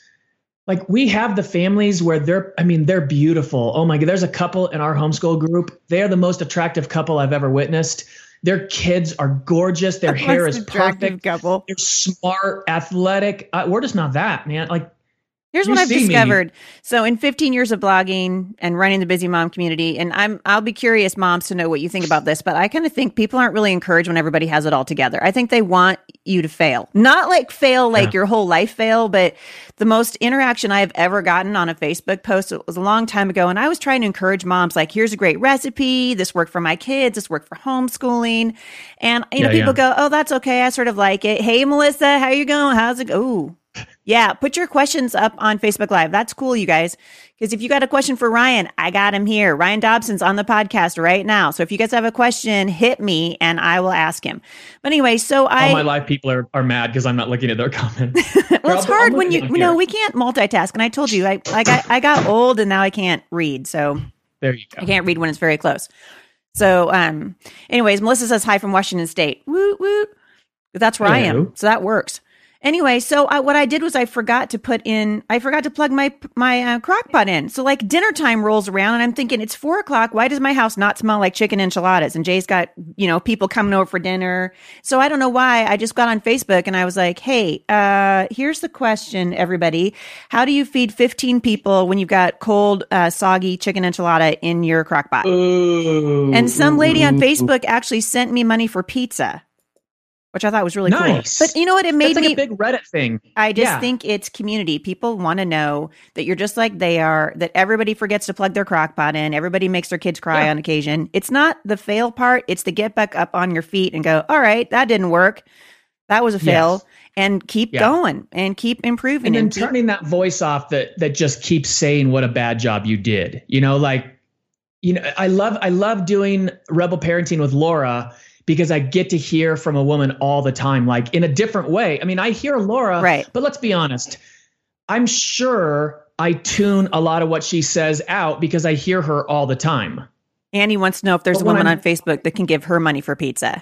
like 0.68 0.88
we 0.90 1.08
have 1.10 1.36
the 1.36 1.44
families 1.44 2.02
where 2.02 2.20
they're 2.20 2.54
i 2.58 2.64
mean 2.64 2.86
they're 2.86 3.02
beautiful. 3.06 3.72
Oh 3.76 3.86
my 3.86 3.98
god 3.98 4.08
there's 4.08 4.24
a 4.24 4.28
couple 4.28 4.68
in 4.68 4.82
our 4.82 4.96
homeschool 4.96 5.40
group. 5.40 5.82
They're 5.88 6.08
the 6.08 6.18
most 6.18 6.42
attractive 6.42 6.90
couple 6.90 7.20
i've 7.20 7.34
ever 7.34 7.50
witnessed. 7.50 8.06
Their 8.44 8.68
kids 8.68 9.14
are 9.18 9.28
gorgeous. 9.28 10.00
Their 10.00 10.14
hair 10.16 10.48
is 10.48 10.60
perfect. 10.60 11.24
couple. 11.24 11.64
they're 11.68 11.78
smart 11.78 12.64
athletic. 12.68 13.50
Uh, 13.52 13.66
we're 13.68 13.82
just 13.82 13.96
not 13.96 14.14
that 14.14 14.48
man. 14.48 14.68
Like 14.68 14.92
Here's 15.56 15.70
what 15.70 15.78
I've 15.78 15.88
discovered. 15.88 16.48
Me. 16.48 16.54
So 16.82 17.06
in 17.06 17.16
15 17.16 17.54
years 17.54 17.72
of 17.72 17.80
blogging 17.80 18.56
and 18.60 18.78
running 18.78 19.00
the 19.00 19.06
busy 19.06 19.30
mom 19.30 19.50
community, 19.50 19.98
and 19.98 20.12
I'm 20.12 20.42
I'll 20.46 20.60
be 20.60 20.74
curious, 20.74 21.16
moms, 21.16 21.48
to 21.48 21.56
know 21.56 21.70
what 21.70 21.80
you 21.80 21.88
think 21.88 22.06
about 22.06 22.26
this, 22.26 22.42
but 22.42 22.58
I 22.58 22.68
kind 22.68 22.86
of 22.86 22.92
think 22.92 23.16
people 23.16 23.40
aren't 23.40 23.54
really 23.54 23.72
encouraged 23.72 24.10
when 24.10 24.18
everybody 24.18 24.48
has 24.48 24.66
it 24.66 24.74
all 24.74 24.84
together. 24.84 25.24
I 25.24 25.32
think 25.32 25.52
they 25.52 25.62
want 25.62 25.98
you 26.26 26.42
to 26.42 26.50
fail. 26.50 26.90
Not 26.94 27.30
like 27.30 27.52
fail 27.52 27.90
like 27.90 28.08
yeah. 28.08 28.16
your 28.16 28.26
whole 28.26 28.46
life 28.46 28.72
fail, 28.72 29.08
but 29.08 29.34
the 29.78 29.86
most 29.86 30.18
interaction 30.18 30.74
I 30.74 30.82
have 30.82 30.92
ever 30.96 31.22
gotten 31.22 31.56
on 31.56 31.70
a 31.70 31.76
Facebook 31.76 32.22
post 32.22 32.52
it 32.52 32.68
was 32.68 32.76
a 32.76 32.82
long 32.82 33.06
time 33.06 33.30
ago, 33.30 33.48
and 33.48 33.58
I 33.58 33.70
was 33.70 33.80
trying 33.80 34.02
to 34.02 34.08
encourage 34.08 34.44
moms 34.44 34.76
like, 34.76 34.92
here's 34.92 35.14
a 35.14 35.18
great 35.18 35.40
recipe, 35.40 36.16
this 36.16 36.36
worked 36.36 36.52
for 36.52 36.60
my 36.60 36.76
kids, 36.76 37.16
this 37.16 37.30
worked 37.30 37.48
for 37.48 37.56
homeschooling. 37.56 38.58
And 38.98 39.24
you 39.32 39.44
know, 39.44 39.52
people 39.52 39.72
yeah. 39.72 39.94
go, 39.94 39.94
Oh, 39.96 40.10
that's 40.10 40.34
okay, 40.34 40.64
I 40.64 40.70
sort 40.70 40.90
of 40.90 40.98
like 40.98 41.24
it. 41.24 41.40
Hey 41.40 41.64
Melissa, 41.64 42.20
how 42.20 42.28
you 42.28 42.44
going? 42.44 42.76
How's 42.76 43.00
it 43.00 43.06
go? 43.06 43.56
Yeah, 44.06 44.34
put 44.34 44.56
your 44.56 44.68
questions 44.68 45.16
up 45.16 45.34
on 45.40 45.58
Facebook 45.58 45.90
Live. 45.90 46.12
That's 46.12 46.32
cool, 46.32 46.56
you 46.56 46.68
guys. 46.68 46.96
Because 47.38 47.54
if 47.54 47.62
you 47.62 47.68
got 47.68 47.82
a 47.82 47.88
question 47.88 48.16
for 48.16 48.30
Ryan, 48.30 48.70
I 48.78 48.92
got 48.92 49.16
him 49.16 49.26
here. 49.26 49.56
Ryan 49.56 49.80
Dobson's 49.80 50.22
on 50.22 50.36
the 50.36 50.44
podcast 50.44 51.02
right 51.02 51.26
now. 51.26 51.50
So 51.50 51.64
if 51.64 51.72
you 51.72 51.80
guys 51.80 51.90
have 51.90 52.06
a 52.06 52.12
question, 52.12 52.68
hit 52.68 53.00
me 53.00 53.36
and 53.42 53.60
I 53.60 53.80
will 53.80 53.92
ask 53.92 54.24
him. 54.24 54.44
But 54.84 54.92
anyway, 54.92 55.18
so 55.18 55.48
I. 55.48 55.70
All 55.70 55.74
my 55.74 55.82
live 55.82 56.06
people 56.06 56.30
are, 56.30 56.48
are 56.54 56.62
mad 56.62 56.88
because 56.88 57.08
I'm 57.08 57.16
not 57.16 57.30
looking 57.30 57.50
at 57.50 57.58
their 57.58 57.70
comments. 57.72 58.36
well, 58.64 58.78
it's 58.78 58.86
hard 58.86 59.14
when 59.14 59.32
you, 59.32 59.42
know, 59.50 59.76
we 59.76 59.88
can't 59.88 60.14
multitask. 60.14 60.72
And 60.74 60.84
I 60.84 60.90
told 60.90 61.12
you, 61.12 61.26
I, 61.26 61.42
I, 61.48 61.64
got, 61.64 61.90
I 61.90 62.00
got 62.00 62.28
old 62.28 62.60
and 62.60 62.70
now 62.70 62.82
I 62.82 62.92
can't 62.92 63.24
read. 63.32 63.66
So 63.66 64.00
there 64.40 64.54
you 64.54 64.66
go. 64.76 64.84
I 64.84 64.86
can't 64.86 65.08
read 65.08 65.18
when 65.18 65.30
it's 65.30 65.40
very 65.40 65.58
close. 65.58 65.90
So, 66.54 66.92
um, 66.94 67.36
anyways, 67.72 68.02
Melissa 68.02 68.28
says 68.28 68.44
hi 68.44 68.60
from 68.60 68.72
Washington 68.72 69.08
State. 69.08 69.42
Woot, 69.48 69.80
woot. 69.80 70.10
That's 70.74 71.00
where 71.00 71.10
Hello. 71.10 71.20
I 71.20 71.28
am. 71.28 71.52
So 71.56 71.66
that 71.66 71.82
works. 71.82 72.22
Anyway, 72.66 73.00
so 73.00 73.28
I, 73.28 73.42
what 73.42 73.56
I 73.56 73.68
did 73.68 73.84
was 73.84 73.96
I 73.96 74.06
forgot 74.06 74.50
to 74.50 74.58
put 74.58 74.82
in, 74.86 75.22
I 75.30 75.38
forgot 75.38 75.64
to 75.66 75.70
plug 75.70 75.92
my 75.92 76.12
my 76.34 76.64
uh, 76.64 76.80
crock 76.80 77.12
pot 77.12 77.30
in. 77.30 77.48
So 77.48 77.62
like 77.62 77.88
dinner 77.88 78.12
time 78.12 78.44
rolls 78.44 78.68
around, 78.68 78.96
and 78.96 79.04
I'm 79.04 79.14
thinking 79.14 79.40
it's 79.40 79.54
four 79.54 79.78
o'clock. 79.78 80.16
Why 80.16 80.28
does 80.28 80.40
my 80.40 80.52
house 80.52 80.76
not 80.76 80.98
smell 80.98 81.20
like 81.20 81.36
chicken 81.36 81.60
enchiladas? 81.60 82.16
And 82.16 82.26
Jay's 82.26 82.48
got 82.48 82.70
you 82.96 83.06
know 83.06 83.20
people 83.20 83.48
coming 83.48 83.76
over 83.76 83.86
for 83.86 84.00
dinner. 84.00 84.52
So 84.82 85.00
I 85.00 85.10
don't 85.10 85.20
know 85.20 85.30
why. 85.30 85.66
I 85.66 85.78
just 85.78 85.94
got 85.94 86.10
on 86.10 86.20
Facebook 86.20 86.64
and 86.66 86.76
I 86.76 86.86
was 86.86 86.98
like, 86.98 87.20
hey, 87.20 87.64
uh, 87.70 88.26
here's 88.32 88.62
the 88.62 88.70
question, 88.70 89.36
everybody: 89.36 89.94
How 90.30 90.44
do 90.44 90.52
you 90.52 90.66
feed 90.66 90.92
15 90.92 91.42
people 91.42 91.88
when 91.88 92.00
you've 92.00 92.10
got 92.10 92.40
cold, 92.40 92.84
uh, 92.90 93.12
soggy 93.12 93.58
chicken 93.58 93.84
enchilada 93.84 94.40
in 94.42 94.64
your 94.64 94.84
crock 94.84 95.12
pot? 95.12 95.28
Ooh, 95.28 96.34
and 96.34 96.50
some 96.50 96.80
lady 96.80 97.04
on 97.04 97.20
Facebook 97.20 97.64
actually 97.68 98.02
sent 98.02 98.32
me 98.32 98.44
money 98.44 98.66
for 98.66 98.82
pizza 98.82 99.45
which 100.36 100.44
I 100.44 100.52
thought 100.52 100.66
was 100.66 100.76
really 100.76 100.90
nice. 100.92 101.38
cool. 101.38 101.48
But 101.48 101.56
you 101.56 101.66
know 101.66 101.76
what? 101.76 101.86
It 101.86 101.96
made 101.96 102.14
like 102.18 102.26
me 102.26 102.34
a 102.34 102.36
big 102.36 102.52
Reddit 102.52 102.86
thing. 102.86 103.22
I 103.38 103.54
just 103.54 103.72
yeah. 103.72 103.80
think 103.80 104.04
it's 104.04 104.28
community. 104.28 104.78
People 104.78 105.18
want 105.18 105.40
to 105.40 105.46
know 105.46 105.90
that 106.16 106.26
you're 106.26 106.36
just 106.36 106.58
like 106.58 106.78
they 106.78 107.00
are. 107.00 107.32
That 107.38 107.52
everybody 107.56 107.94
forgets 107.94 108.26
to 108.26 108.34
plug 108.34 108.54
their 108.54 108.66
crock 108.66 108.98
pot 108.98 109.16
in. 109.16 109.34
Everybody 109.34 109.70
makes 109.70 109.88
their 109.88 109.98
kids 109.98 110.20
cry 110.20 110.44
yeah. 110.44 110.52
on 110.52 110.58
occasion. 110.58 111.10
It's 111.14 111.32
not 111.32 111.58
the 111.64 111.78
fail 111.78 112.12
part. 112.12 112.44
It's 112.50 112.64
the 112.64 112.74
get 112.74 112.96
back 112.96 113.16
up 113.16 113.30
on 113.34 113.52
your 113.52 113.62
feet 113.64 113.94
and 113.94 114.04
go. 114.04 114.26
All 114.28 114.42
right, 114.42 114.70
that 114.72 114.90
didn't 114.90 115.10
work. 115.10 115.42
That 116.10 116.22
was 116.22 116.36
a 116.36 116.40
fail. 116.40 116.74
Yes. 116.74 116.86
And 117.16 117.48
keep 117.48 117.74
Yeah. 117.74 117.80
going 117.80 118.28
and 118.34 118.58
keep 118.58 118.86
improving. 118.86 119.28
and 119.28 119.36
then 119.36 119.50
keep- 119.50 119.64
turning 119.64 119.86
that 119.86 120.06
voice 120.06 120.42
off 120.42 120.68
that 120.70 121.00
that 121.00 121.16
just 121.16 121.42
keeps 121.44 121.70
saying 121.70 122.12
what 122.12 122.26
a 122.26 122.28
bad 122.28 122.60
job 122.60 122.86
you 122.86 122.98
did 122.98 123.42
you 123.48 123.62
know 123.62 123.78
like 123.78 124.06
you 124.82 124.92
know 124.92 125.14
i 125.18 125.28
love 125.28 125.58
i 125.62 125.70
love 125.70 126.06
doing 126.06 126.50
rebel 126.70 126.98
parenting 126.98 127.40
with 127.40 127.54
laura 127.54 128.14
because 128.46 128.72
i 128.72 128.80
get 128.80 129.10
to 129.12 129.18
hear 129.18 129.56
from 129.58 129.76
a 129.76 129.84
woman 129.84 130.12
all 130.20 130.42
the 130.42 130.52
time 130.52 130.86
like 130.88 131.14
in 131.14 131.24
a 131.24 131.28
different 131.28 131.70
way 131.70 132.00
i 132.02 132.04
mean 132.06 132.20
i 132.20 132.32
hear 132.32 132.58
laura 132.58 133.02
Right. 133.02 133.28
but 133.34 133.44
let's 133.44 133.58
be 133.58 133.74
honest 133.74 134.18
i'm 134.90 135.06
sure 135.08 136.04
i 136.20 136.34
tune 136.34 136.90
a 136.94 137.02
lot 137.02 137.22
of 137.22 137.30
what 137.30 137.44
she 137.44 137.62
says 137.62 138.02
out 138.08 138.40
because 138.42 138.66
i 138.66 138.74
hear 138.74 139.02
her 139.02 139.28
all 139.30 139.46
the 139.48 139.56
time 139.56 140.08
Annie 140.54 140.78
wants 140.78 141.02
to 141.02 141.06
know 141.08 141.16
if 141.16 141.24
there's 141.24 141.38
a 141.38 141.40
But 141.42 141.48
when 141.48 141.56
woman 141.58 141.68
I'm- 141.68 141.78
on 141.80 141.84
Facebook 141.84 142.24
that 142.24 142.32
can 142.32 142.46
give 142.46 142.64
her 142.66 142.80
money 142.80 143.02
for 143.02 143.14
pizza. 143.18 143.62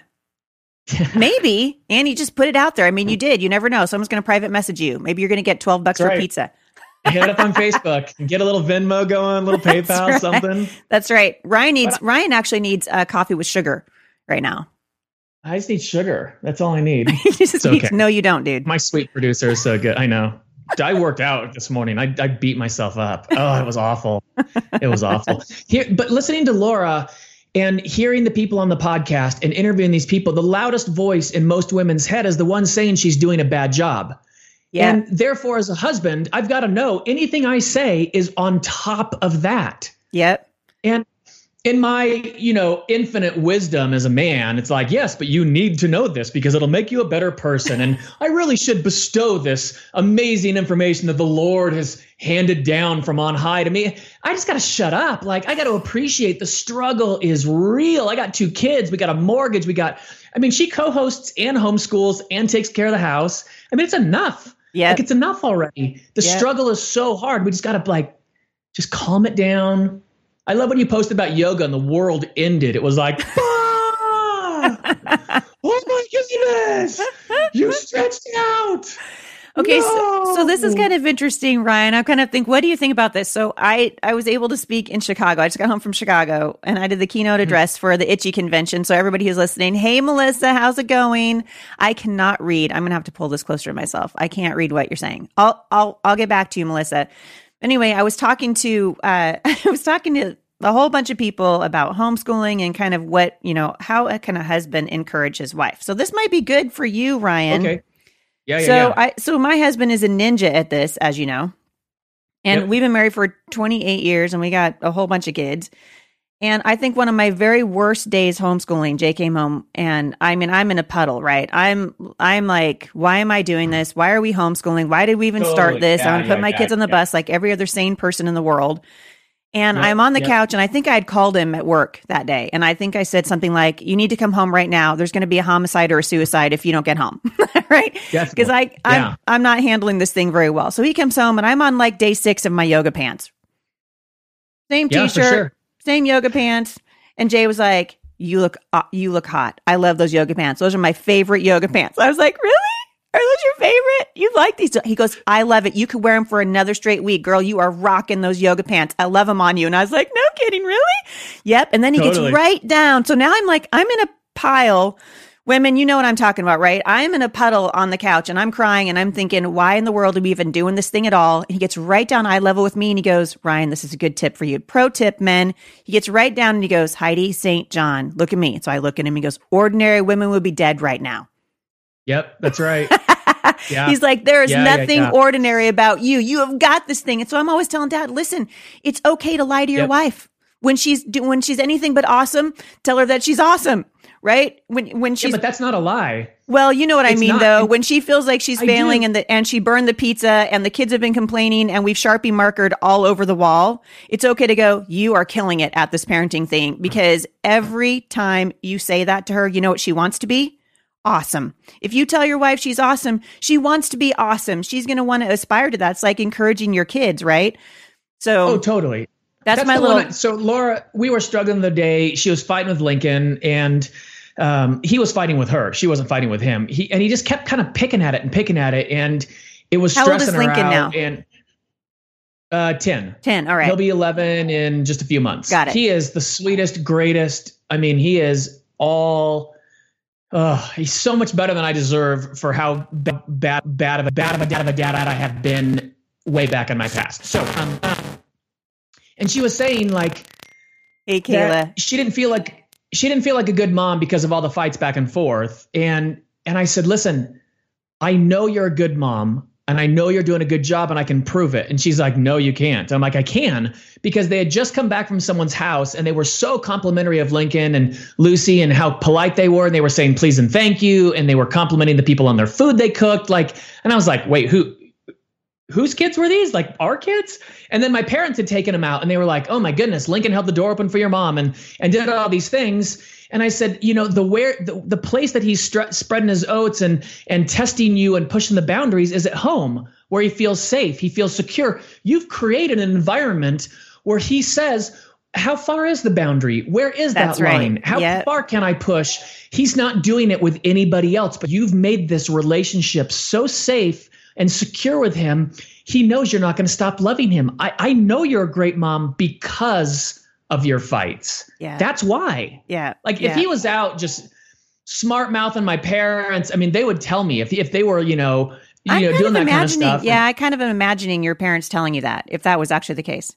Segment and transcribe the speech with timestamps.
[1.16, 1.82] Maybe.
[1.90, 2.86] Annie, just put it out there.
[2.86, 3.42] I mean, you did.
[3.42, 3.86] You never know.
[3.88, 5.00] Someone's going to private message you.
[5.00, 6.20] Maybe you're going to get 12 bucks That's for right.
[6.20, 6.52] pizza.
[7.08, 10.22] hit up on facebook and get a little venmo going a little That's paypal right.
[10.22, 11.38] something That's right.
[11.44, 13.86] Ryan needs But Ryan actually needs uh, coffee with sugar
[14.27, 14.68] right now.
[15.44, 17.89] i just need sugar that's all i need It's okay.
[17.92, 18.65] no, you don't, dude.
[18.65, 19.98] My sweet producer is so good.
[19.98, 20.39] I know.
[20.82, 22.00] I worked out this morning.
[22.00, 23.27] I, I beat myself up.
[23.32, 24.24] Oh, it was awful.
[24.82, 25.44] It was awful.
[25.68, 27.10] Here, but listening to Laura
[27.53, 31.46] and hearing the people on the podcast and interviewing these people, the loudest voice in
[31.46, 34.13] most women's head is the one saying she's doing a bad job.
[34.72, 34.89] Yeah.
[34.89, 39.15] And therefore, as a husband, I've got to know anything I say is on top
[39.22, 39.92] of that.
[40.12, 40.50] yep.
[40.86, 41.06] And
[41.63, 42.03] in my,
[42.38, 46.10] you know, infinite wisdom as a man, it's like, yes, but you need to know
[46.10, 47.79] this because it'll make you a better person.
[47.79, 53.17] And I really should bestow this amazing information that the Lord has handed down from
[53.17, 53.98] on high to me.
[54.24, 55.24] I just got to shut up.
[55.24, 58.10] Like, I got to appreciate the struggle is real.
[58.10, 58.91] I got two kids.
[58.91, 59.65] We got a mortgage.
[59.65, 60.00] We got,
[60.36, 63.46] I mean, she co hosts and homeschools and takes care of the house.
[63.72, 64.53] I mean, it's enough.
[64.74, 66.01] yeah Like, it's enough already.
[66.15, 66.38] The Yep.
[66.38, 67.46] struggle is so hard.
[67.46, 68.17] We just got to, like,
[68.74, 70.01] just calm it down.
[70.48, 72.76] I love when you posted about yoga and the world ended.
[72.76, 75.46] It was like, "Ah!
[75.64, 77.02] oh my goodness,
[77.54, 78.98] you stretched out.
[79.56, 81.94] Okay, so, so this is kind of interesting, Ryan.
[81.94, 83.30] I kind of think, what do you think about this?
[83.30, 85.44] So I I was able to speak in Chicago.
[85.44, 87.44] I just got home from Chicago, and I did the keynote Hmm.
[87.44, 88.84] address for the ICHE convention.
[88.84, 91.44] So everybody who's listening, hey Melissa, how's it going?
[91.78, 92.72] I cannot read.
[92.72, 94.12] I'm gonna have to pull this closer to myself.
[94.16, 95.30] I can't read what you're saying.
[95.38, 97.08] I'll I'll I'll get back to you, Melissa.
[97.63, 101.63] Anyway, I was talking to uh, I was talking to a whole bunch of people
[101.63, 105.38] about homeschooling and kind of what you know how can a kind of husband encourage
[105.39, 105.82] his wife.
[105.82, 107.62] So this might be good for you, Ryan.
[107.62, 107.82] Okay.
[108.46, 108.93] Yeah, yeah, So yeah.
[108.98, 111.53] I so my husband is a ninja at this, as you know.
[112.46, 112.70] And Yep.
[112.70, 115.70] we've been married for 28 years and we got a whole bunch of kids.
[116.44, 120.36] And I think one of my very worst days homeschooling, Jay came home and I
[120.36, 121.50] mean I'm in a puddle, right?
[121.54, 123.96] I'm I'm like, why am I doing this?
[123.96, 124.90] Why are we homeschooling?
[124.90, 126.02] Why did we even start this?
[126.02, 127.66] Yeah, I want to put yeah, my yeah, kids on the bus like every other
[127.66, 128.82] sane person in the world.
[129.54, 132.50] And I'm on the couch and I think I'd called him at work that day.
[132.52, 134.96] And I think I said something like, You need to come home right now.
[134.96, 137.22] There's going to be a homicide or a suicide if you don't get home.
[137.70, 137.98] right?
[138.12, 140.72] Because I I'm, I'm not handling this thing very well.
[140.72, 143.32] So he comes home and I'm on like day six of my yoga pants.
[144.70, 145.54] Same t-shirt, sure.
[145.86, 146.80] Same yoga pants.
[147.18, 149.62] And Jay was like, "You look, uh, you look hot.
[149.68, 150.60] I love those yoga pants.
[150.60, 152.56] Those are my favorite yoga pants." I was like, "Really?
[153.13, 154.08] Are those your favorite?
[154.16, 155.75] You like these?" He goes, "I love it.
[155.75, 157.42] You could wear them for another straight week, girl.
[157.42, 158.96] You are rocking those yoga pants.
[158.98, 160.80] I love them on you." And I was like, "No kidding, really?"
[161.44, 161.70] Yep.
[161.74, 162.32] And then he Totally.
[162.32, 163.06] gets right down.
[163.06, 164.98] So now I'm like, I'm in a pile.
[165.46, 166.82] Women, you know what I'm talking about, right?
[166.86, 169.84] I'm in a puddle on the couch and I'm crying and I'm thinking, why in
[169.84, 171.42] the world are we even doing this thing at all?
[171.42, 173.92] And he gets right down eye level with me and he goes, Ryan, this is
[173.92, 174.62] a good tip for you.
[174.62, 175.54] Pro tip, men.
[175.84, 177.70] He gets right down and he goes, Heidi St.
[177.70, 178.62] John, look at me.
[178.64, 179.18] So I look at him.
[179.18, 181.28] He goes, ordinary women would be dead right now.
[182.06, 182.90] Yep, that's right.
[183.70, 183.88] Yeah.
[183.90, 185.12] He's like, there is Yeah, nothing yeah.
[185.12, 186.20] ordinary about you.
[186.20, 187.22] You have got this thing.
[187.22, 188.50] And so I'm always telling dad, listen,
[188.84, 189.90] it's okay to lie to your Yep.
[189.90, 190.30] wife.
[190.60, 193.86] When she's do, when she's anything but awesome, tell her that she's awesome,
[194.24, 194.60] right?
[194.68, 196.30] When when yeah, but that's not a lie.
[196.48, 197.65] well, you know what I mean not- though.
[197.65, 199.06] When she feels like she's I failing do.
[199.06, 201.96] and the and she burned the pizza and the kids have been complaining and we've
[201.98, 205.92] Sharpie markered all over the wall, it's okay to go, you are killing it at
[205.92, 209.92] this parenting thing because every time you say that to her, you know what she
[209.92, 210.58] wants to be?
[211.06, 211.53] Awesome.
[211.82, 214.63] If you tell your wife she's awesome, she wants to be awesome.
[214.63, 215.92] She's going to want to aspire to that.
[215.92, 217.58] It's like encouraging your kids, right?
[218.20, 219.10] So Oh, totally.
[219.44, 222.80] that's, my little I- so Laura, we were struggling the day she was fighting with
[222.80, 223.89] Lincoln, and
[224.38, 225.74] um, he was fighting with her.
[225.74, 226.68] She wasn't fighting with him.
[226.68, 229.25] He and he just kept kind of picking at it and picking at it, and
[229.72, 230.70] it was How old is stressing her out.
[230.70, 230.92] now?
[230.92, 231.25] And
[232.52, 233.16] uh, ten.
[233.22, 233.48] 10.
[233.48, 233.66] All right.
[233.66, 235.50] He'll be 11 in just a few months.
[235.50, 235.74] Got it.
[235.74, 237.58] He is the sweetest, greatest.
[237.72, 239.56] I mean, he is all.
[240.32, 244.12] Oh, he's so much better than I deserve for how ba- bad, bad of a
[244.12, 245.94] bad of a dad of a dad I have been
[246.25, 247.25] way back in my past.
[247.25, 247.80] So, um,
[249.18, 250.25] and she was saying like
[251.06, 251.74] hey, Kayla.
[251.78, 252.62] she didn't feel like
[252.94, 255.68] she didn't feel like a good mom because of all the fights back and forth.
[255.74, 257.40] And and I said, listen,
[258.02, 259.48] I know you're a good mom.
[259.68, 261.70] and I know you're doing a good job and I can prove it.
[261.70, 262.92] And she's like, No, you can't.
[262.92, 266.12] I'm like, I can because they had just come back from someone's house and they
[266.12, 269.66] were so complimentary of Lincoln and Lucy and how polite they were.
[269.66, 271.14] And they were saying please and thank you.
[271.14, 273.30] And they were complimenting the people on their food they cooked.
[273.30, 274.76] Like, and I was like, Wait, who?
[275.74, 276.53] Whose kids were these?
[276.53, 277.39] Like our kids?
[277.72, 280.08] And then my parents had taken them out and they were like, "Oh my goodness,
[280.08, 283.01] Lincoln held the door open for your mom and and did all these things."
[283.32, 286.82] And I said, you know, the where the, the place that he's spreading his oats
[286.82, 291.00] and and testing you and pushing the boundaries is at home, where he feels safe,
[291.00, 291.82] he feels secure.
[292.03, 293.70] You've created an environment
[294.03, 294.96] where he says,
[295.34, 296.62] how far is the boundary?
[296.62, 297.53] Where is That's that right.
[297.53, 297.80] line?
[297.84, 298.25] How Yep.
[298.25, 299.18] far can I push?
[299.50, 304.52] He's not doing it with anybody else, but you've made this relationship so safe and
[304.52, 305.52] secure with him.
[305.86, 307.56] He knows you're not going to stop loving him.
[307.60, 311.50] I, I know you're a great mom because of your fights.
[311.60, 311.78] Yeah.
[311.78, 312.62] That's why.
[312.68, 312.94] Yeah.
[313.04, 313.32] Like yeah.
[313.32, 314.30] if he was out just
[314.86, 318.16] smart mouthing my parents, I mean, they would tell me if if they were, you
[318.16, 318.52] know,
[318.86, 320.04] you I'm know, doing that kind of stuff.
[320.04, 322.96] yeah, I kind of am imagining your parents telling you that if that was actually
[322.96, 323.34] the case.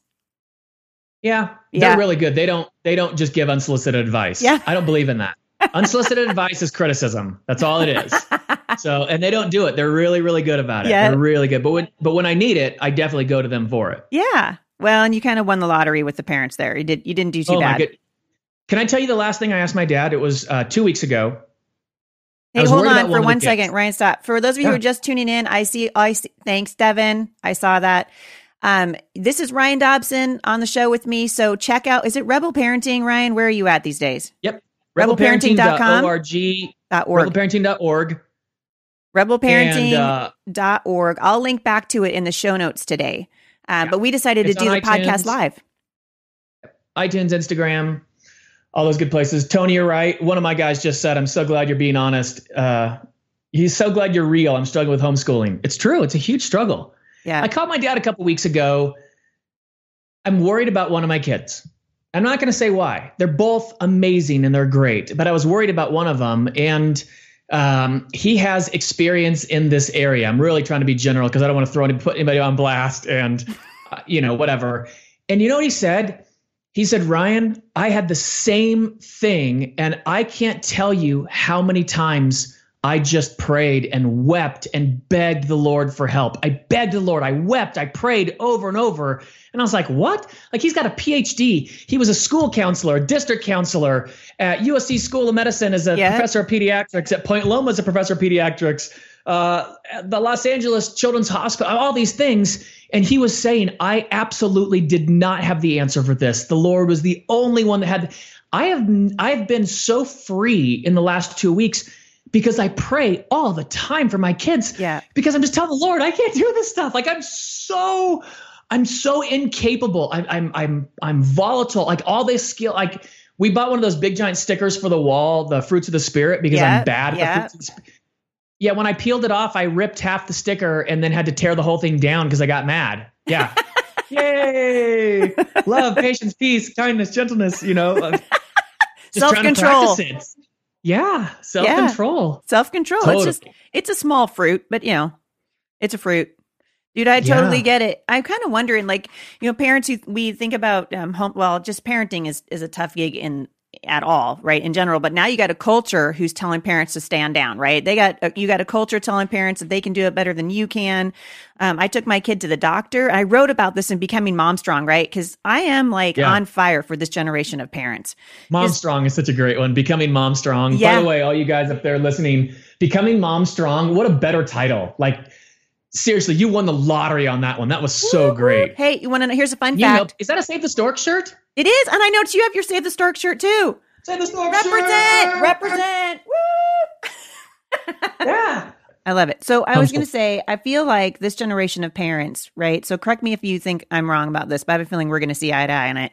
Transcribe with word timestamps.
yeah, 1.22 1.54
Yeah. 1.72 1.90
they're 1.90 1.98
really 1.98 2.16
good. 2.16 2.34
They 2.34 2.46
don't 2.46 2.68
they 2.84 2.96
don't 2.96 3.16
just 3.16 3.32
give 3.32 3.48
unsolicited 3.48 4.00
advice. 4.04 4.42
Yeah. 4.42 4.60
I 4.66 4.74
don't 4.74 4.86
believe 4.86 5.08
in 5.08 5.18
that. 5.18 5.36
Unsolicited 5.72 6.28
advice 6.28 6.62
is 6.62 6.70
criticism. 6.70 7.40
That's 7.46 7.62
all 7.62 7.80
it 7.80 7.88
is. 7.88 8.12
So, 8.80 9.04
and 9.04 9.22
they 9.22 9.30
don't 9.30 9.50
do 9.50 9.66
it. 9.66 9.76
They're 9.76 9.90
really, 9.90 10.20
really 10.20 10.42
good 10.42 10.58
about 10.58 10.86
it. 10.86 10.90
Yeah. 10.90 11.10
They're 11.10 11.18
really 11.18 11.48
good. 11.48 11.62
But 11.62 11.70
when, 11.70 11.88
but 12.00 12.14
when 12.14 12.26
I 12.26 12.34
need 12.34 12.56
it, 12.56 12.76
I 12.80 12.90
definitely 12.90 13.24
go 13.24 13.42
to 13.42 13.48
them 13.48 13.68
for 13.68 13.90
it. 13.92 14.04
Yeah. 14.10 14.56
Well, 14.78 15.04
and 15.04 15.14
you 15.14 15.20
kind 15.20 15.38
of 15.38 15.46
won 15.46 15.58
the 15.58 15.66
lottery 15.66 16.02
with 16.02 16.16
the 16.16 16.22
parents 16.22 16.56
there. 16.56 16.76
You 16.76 16.84
did. 16.84 17.06
You 17.06 17.14
didn't 17.14 17.32
do 17.32 17.42
too 17.44 17.54
oh 17.54 17.60
bad. 17.60 17.88
Can 18.68 18.78
I 18.78 18.84
tell 18.84 19.00
you 19.00 19.06
the 19.06 19.14
last 19.14 19.38
thing 19.38 19.52
I 19.52 19.58
asked 19.58 19.74
my 19.74 19.84
dad? 19.84 20.12
It 20.12 20.20
was 20.20 20.48
uh, 20.48 20.64
two 20.64 20.82
weeks 20.82 21.02
ago. 21.02 21.38
Hey, 22.52 22.64
hold 22.64 22.86
on 22.86 22.94
for 22.94 22.94
one 22.94 23.04
of 23.04 23.10
the 23.10 23.22
one 23.22 23.40
kids. 23.40 23.70
Ryan. 23.70 23.92
Stop. 23.92 24.24
For 24.24 24.40
those 24.40 24.56
of 24.56 24.62
you 24.62 24.68
who 24.68 24.74
are 24.74 24.78
just 24.78 25.02
tuning 25.02 25.28
in, 25.28 25.46
I 25.46 25.62
see. 25.62 25.90
I 25.94 26.14
see. 26.14 26.30
Thanks, 26.44 26.74
Devin. 26.74 27.30
I 27.42 27.52
saw 27.52 27.80
that. 27.80 28.10
Um, 28.62 28.96
this 29.14 29.40
is 29.40 29.52
Ryan 29.52 29.78
Dobson 29.78 30.40
on 30.44 30.60
the 30.60 30.66
show 30.66 30.90
with 30.90 31.06
me. 31.06 31.28
So 31.28 31.54
check 31.54 31.86
out. 31.86 32.06
Is 32.06 32.16
it 32.16 32.24
Rebel 32.24 32.52
Parenting, 32.52 33.02
Ryan? 33.02 33.34
Where 33.34 33.46
are 33.46 33.50
you 33.50 33.68
at 33.68 33.84
these 33.84 33.98
days? 33.98 34.32
Yep. 34.42 34.62
Rebelparenting.com? 34.96 36.04
Rebelparenting.org. 36.04 37.32
Rebelparenting.org. 37.32 38.20
Rebelparenting.org. 39.16 41.18
Uh, 41.18 41.22
I'll 41.22 41.40
link 41.40 41.64
back 41.64 41.88
to 41.90 42.04
it 42.04 42.14
in 42.14 42.24
the 42.24 42.32
show 42.32 42.56
notes 42.56 42.84
today. 42.84 43.28
Uh, 43.68 43.72
Yeah. 43.72 43.90
But 43.90 44.00
we 44.00 44.10
decided 44.10 44.46
to 44.46 44.54
do 44.54 44.70
the 44.70 44.80
podcast 44.80 45.24
live. 45.24 45.58
iTunes, 46.96 47.30
Instagram, 47.30 48.00
all 48.72 48.84
those 48.84 48.96
good 48.96 49.10
places. 49.10 49.46
Tony, 49.48 49.74
you're 49.74 49.86
right. 49.86 50.20
One 50.22 50.36
of 50.36 50.42
my 50.42 50.54
guys 50.54 50.82
just 50.82 51.02
said, 51.02 51.16
I'm 51.16 51.26
so 51.26 51.44
glad 51.44 51.68
you're 51.68 51.78
being 51.78 51.96
honest. 51.96 52.50
Uh, 52.52 52.98
he's 53.52 53.76
so 53.76 53.90
glad 53.90 54.14
you're 54.14 54.26
real. 54.26 54.56
I'm 54.56 54.66
struggling 54.66 54.92
with 54.92 55.02
homeschooling. 55.02 55.60
It's 55.64 55.76
true. 55.76 56.02
It's 56.02 56.14
a 56.14 56.18
huge 56.18 56.42
struggle. 56.42 56.94
Yeah. 57.24 57.42
I 57.42 57.48
called 57.48 57.68
my 57.68 57.78
dad 57.78 57.98
a 57.98 58.00
couple 58.00 58.24
weeks 58.24 58.44
ago. 58.44 58.94
I'm 60.24 60.40
worried 60.40 60.68
about 60.68 60.90
one 60.90 61.02
of 61.02 61.08
my 61.08 61.18
kids. 61.18 61.66
I'm 62.14 62.22
not 62.22 62.38
going 62.38 62.48
to 62.48 62.52
say 62.52 62.70
why. 62.70 63.12
They're 63.18 63.28
both 63.28 63.74
amazing 63.80 64.44
and 64.44 64.54
they're 64.54 64.66
great, 64.66 65.16
but 65.16 65.26
I 65.26 65.32
was 65.32 65.46
worried 65.46 65.70
about 65.70 65.92
one 65.92 66.08
of 66.08 66.18
them. 66.18 66.48
And 66.56 67.02
um, 67.50 68.08
he 68.12 68.36
has 68.38 68.68
experience 68.68 69.44
in 69.44 69.68
this 69.68 69.90
area. 69.90 70.28
I'm 70.28 70.40
really 70.40 70.62
trying 70.62 70.80
to 70.80 70.86
be 70.86 70.94
general 70.94 71.28
because 71.28 71.42
I 71.42 71.46
don't 71.46 71.56
want 71.56 71.66
to 71.66 71.72
throw 71.72 71.84
any, 71.84 71.94
put 71.94 72.16
anybody 72.16 72.38
on 72.38 72.56
blast 72.56 73.06
and, 73.06 73.44
uh, 73.92 74.00
you 74.06 74.20
know, 74.20 74.34
whatever. 74.34 74.88
And 75.28 75.40
you 75.40 75.48
know 75.48 75.56
what 75.56 75.64
he 75.64 75.70
said? 75.70 76.24
He 76.72 76.84
said, 76.84 77.04
Ryan, 77.04 77.62
I 77.74 77.90
had 77.90 78.08
the 78.08 78.14
same 78.14 78.98
thing. 78.98 79.74
And 79.78 80.00
I 80.06 80.24
can't 80.24 80.62
tell 80.62 80.92
you 80.92 81.26
how 81.30 81.62
many 81.62 81.84
times 81.84 82.56
I 82.84 82.98
just 82.98 83.38
prayed 83.38 83.86
and 83.92 84.26
wept 84.26 84.68
and 84.74 85.08
begged 85.08 85.48
the 85.48 85.56
Lord 85.56 85.92
for 85.92 86.06
help. 86.06 86.36
I 86.44 86.50
begged 86.68 86.92
the 86.92 87.00
Lord. 87.00 87.22
I 87.22 87.32
wept. 87.32 87.78
I 87.78 87.86
prayed 87.86 88.36
over 88.38 88.68
and 88.68 88.76
over. 88.76 89.22
And 89.56 89.62
I 89.62 89.64
was 89.64 89.72
like, 89.72 89.88
what? 89.88 90.30
Like, 90.52 90.60
he's 90.60 90.74
got 90.74 90.84
a 90.84 90.90
PhD. 90.90 91.66
He 91.88 91.96
was 91.96 92.10
a 92.10 92.14
school 92.14 92.50
counselor, 92.50 92.96
a 92.96 93.00
district 93.00 93.42
counselor 93.42 94.10
at 94.38 94.58
USC 94.58 94.98
School 95.00 95.30
of 95.30 95.34
Medicine 95.34 95.72
as 95.72 95.86
a 95.88 95.96
Yeah. 95.96 96.10
professor 96.10 96.40
of 96.40 96.46
pediatrics, 96.46 97.10
at 97.10 97.24
Point 97.24 97.46
Loma 97.46 97.70
as 97.70 97.78
a 97.78 97.82
professor 97.82 98.12
of 98.12 98.18
pediatrics, 98.18 98.90
uh, 99.24 99.72
the 100.04 100.20
Los 100.20 100.44
Angeles 100.44 100.92
Children's 100.94 101.30
Hospital, 101.30 101.74
all 101.74 101.94
these 101.94 102.12
things. 102.12 102.64
And 102.92 103.02
he 103.02 103.16
was 103.16 103.36
saying, 103.36 103.70
I 103.80 104.06
absolutely 104.10 104.82
did 104.82 105.08
not 105.08 105.42
have 105.42 105.62
the 105.62 105.80
answer 105.80 106.02
for 106.02 106.14
this. 106.14 106.44
The 106.44 106.54
Lord 106.54 106.88
was 106.88 107.00
the 107.00 107.24
only 107.30 107.64
one 107.64 107.80
that 107.80 107.86
had. 107.86 108.14
I 108.52 108.66
have 108.66 108.88
I've 109.18 109.48
been 109.48 109.66
so 109.66 110.04
free 110.04 110.74
in 110.84 110.94
the 110.94 111.02
last 111.02 111.38
two 111.38 111.52
weeks 111.52 111.90
because 112.30 112.58
I 112.58 112.68
pray 112.68 113.24
all 113.30 113.52
the 113.52 113.64
time 113.64 114.08
for 114.08 114.18
my 114.18 114.32
kids. 114.32 114.78
Yeah. 114.78 115.00
Because 115.14 115.34
I'm 115.34 115.40
just 115.40 115.54
telling 115.54 115.70
the 115.70 115.84
Lord, 115.84 116.02
I 116.02 116.10
can't 116.10 116.34
do 116.34 116.52
this 116.54 116.70
stuff. 116.70 116.94
Like 116.94 117.08
I'm 117.08 117.22
so, 117.22 118.22
I'm 118.70 118.84
so 118.84 119.22
incapable. 119.22 120.10
I'm 120.12 120.26
I'm 120.28 120.50
I'm 120.54 120.88
I'm 121.02 121.22
volatile. 121.22 121.84
Like 121.86 122.02
all 122.06 122.24
this 122.24 122.48
skill. 122.48 122.72
Like 122.72 123.06
we 123.38 123.50
bought 123.50 123.70
one 123.70 123.78
of 123.78 123.82
those 123.82 123.96
big 123.96 124.16
giant 124.16 124.38
stickers 124.38 124.76
for 124.76 124.88
the 124.88 125.00
wall, 125.00 125.44
the 125.44 125.62
fruits 125.62 125.88
of 125.88 125.92
the 125.92 126.00
spirit, 126.00 126.42
because 126.42 126.58
Yeah, 126.58 126.78
I'm 126.78 126.84
bad 126.84 127.14
at 127.14 127.18
yeah. 127.18 127.34
the 127.34 127.40
fruits 127.40 127.54
of 127.54 127.58
the 127.60 127.64
spirit. 127.66 127.92
Yeah, 128.58 128.72
when 128.72 128.86
I 128.86 128.94
peeled 128.94 129.24
it 129.24 129.30
off, 129.30 129.54
I 129.54 129.64
ripped 129.64 130.00
half 130.00 130.26
the 130.26 130.32
sticker 130.32 130.80
and 130.80 131.04
then 131.04 131.12
had 131.12 131.26
to 131.26 131.32
tear 131.32 131.54
the 131.54 131.62
whole 131.62 131.76
thing 131.78 131.98
down 131.98 132.26
because 132.26 132.40
I 132.40 132.46
got 132.46 132.64
mad. 132.64 133.06
Yeah. 133.26 133.54
Yay! 134.08 135.34
Love, 135.66 135.96
patience, 135.96 136.32
peace, 136.32 136.72
kindness, 136.72 137.10
gentleness, 137.10 137.62
you 137.62 137.74
know. 137.74 138.10
to 138.10 138.22
Self-control. 139.10 139.96
Yeah, 140.82 141.30
self 141.42 141.66
control. 141.66 142.42
Self 142.46 142.70
control. 142.70 143.08
It's 143.10 143.24
just 143.24 143.44
it's 143.72 143.90
a 143.90 143.94
small 143.94 144.28
fruit, 144.28 144.66
but 144.70 144.84
you 144.84 144.92
know, 144.92 145.12
it's 145.80 145.94
a 145.94 145.98
fruit. 145.98 146.30
Dude, 146.96 147.08
I 147.08 147.20
totally 147.20 147.58
Yeah. 147.58 147.62
get 147.62 147.82
it. 147.82 148.02
I'm 148.08 148.22
kind 148.22 148.42
of 148.44 148.50
wondering, 148.50 148.86
like, 148.86 149.08
you 149.40 149.48
know, 149.48 149.54
parents 149.54 149.86
who 149.86 149.98
we 150.06 150.32
think 150.32 150.54
about 150.54 150.92
um, 150.94 151.12
home. 151.12 151.32
Well, 151.36 151.60
just 151.60 151.84
parenting 151.84 152.26
is 152.26 152.42
is 152.50 152.62
a 152.62 152.68
tough 152.68 152.94
gig 152.94 153.14
in 153.14 153.48
at 153.84 154.02
all, 154.02 154.40
right? 154.42 154.62
In 154.62 154.72
general, 154.72 155.00
but 155.00 155.12
now 155.12 155.26
you 155.26 155.36
got 155.36 155.50
a 155.50 155.54
culture 155.54 156.14
who's 156.14 156.32
telling 156.32 156.62
parents 156.62 156.94
to 156.94 157.00
stand 157.00 157.34
down, 157.34 157.58
right? 157.58 157.84
They 157.84 157.94
got 157.94 158.18
uh, 158.22 158.30
you 158.34 158.46
got 158.46 158.62
a 158.62 158.64
culture 158.64 158.98
telling 158.98 159.28
parents 159.28 159.60
that 159.60 159.68
they 159.68 159.82
can 159.82 159.92
do 159.92 160.04
it 160.06 160.14
better 160.14 160.32
than 160.32 160.48
you 160.48 160.66
can. 160.66 161.12
Um, 161.60 161.78
I 161.78 161.86
took 161.86 162.06
my 162.06 162.18
kid 162.18 162.40
to 162.40 162.48
the 162.48 162.56
doctor. 162.56 163.10
I 163.10 163.22
wrote 163.24 163.50
about 163.50 163.74
this 163.74 163.90
in 163.90 163.98
becoming 163.98 164.34
mom 164.34 164.56
strong, 164.56 164.86
right? 164.86 165.06
Because 165.06 165.36
I 165.44 165.60
am 165.60 165.90
like 165.90 166.16
Yeah. 166.16 166.32
on 166.32 166.46
fire 166.46 166.82
for 166.82 166.96
this 166.96 167.10
generation 167.10 167.60
of 167.60 167.70
parents. 167.70 168.16
Mom 168.48 168.68
Strong 168.70 169.04
is 169.04 169.12
such 169.12 169.28
a 169.28 169.34
great 169.34 169.58
one. 169.58 169.74
Becoming 169.74 170.12
Mom 170.12 170.34
Strong. 170.34 170.78
By 170.78 171.00
the 171.00 171.04
way, 171.06 171.20
all 171.20 171.34
you 171.34 171.44
guys 171.44 171.70
up 171.70 171.82
there 171.82 171.98
listening, 171.98 172.54
Becoming 172.78 173.20
Mom 173.20 173.44
Strong, 173.44 173.94
what 173.94 174.06
a 174.06 174.10
better 174.10 174.44
title. 174.44 174.94
Like, 174.98 175.18
seriously, 175.96 176.34
you 176.34 176.48
won 176.48 176.66
the 176.66 176.72
lottery 176.72 177.26
on 177.26 177.40
that 177.40 177.58
one. 177.58 177.68
That 177.68 177.82
was 177.82 177.94
so 177.94 178.32
great. 178.34 178.74
Hey, 178.76 178.98
you 179.00 179.10
want 179.10 179.22
to? 179.22 179.26
know? 179.26 179.34
Here's 179.34 179.52
a 179.52 179.56
fun 179.56 179.78
You 179.78 179.86
fact. 179.86 180.10
know, 180.12 180.16
is 180.18 180.26
that 180.28 180.38
a 180.38 180.42
Save 180.42 180.62
the 180.62 180.68
Stork 180.68 180.98
shirt? 180.98 181.34
It 181.56 181.66
is, 181.66 181.88
and 181.88 182.02
I 182.02 182.08
noticed 182.10 182.34
you 182.34 182.42
have 182.42 182.54
your 182.54 182.62
Save 182.62 182.84
the 182.84 182.90
Stork 182.90 183.16
shirt 183.16 183.40
too. 183.40 183.78
Save 184.04 184.20
the 184.20 184.26
Stork 184.26 184.52
Represent, 184.52 185.32
shirt! 185.32 185.42
represent. 185.42 186.20
Woo! 186.26 187.10
Yeah. 188.20 188.72
I 189.04 189.12
love 189.12 189.28
it. 189.28 189.44
So 189.44 189.62
I 189.64 189.78
was 189.78 189.92
going 189.92 190.04
to 190.04 190.10
say, 190.10 190.42
I 190.48 190.56
feel 190.56 190.84
like 190.84 191.20
this 191.20 191.36
generation 191.36 191.84
of 191.84 191.94
parents, 191.94 192.50
right? 192.56 192.84
So 192.84 192.98
correct 192.98 193.22
me 193.22 193.32
if 193.32 193.44
you 193.44 193.60
think 193.60 193.86
I'm 193.92 194.10
wrong 194.10 194.26
about 194.26 194.48
this, 194.48 194.64
but 194.64 194.72
I 194.72 194.78
have 194.78 194.86
a 194.86 194.90
feeling 194.90 195.08
we're 195.08 195.20
going 195.20 195.28
to 195.28 195.34
see 195.34 195.52
eye 195.52 195.66
to 195.66 195.72
eye 195.72 195.90
on 195.90 195.96
it. 195.96 196.10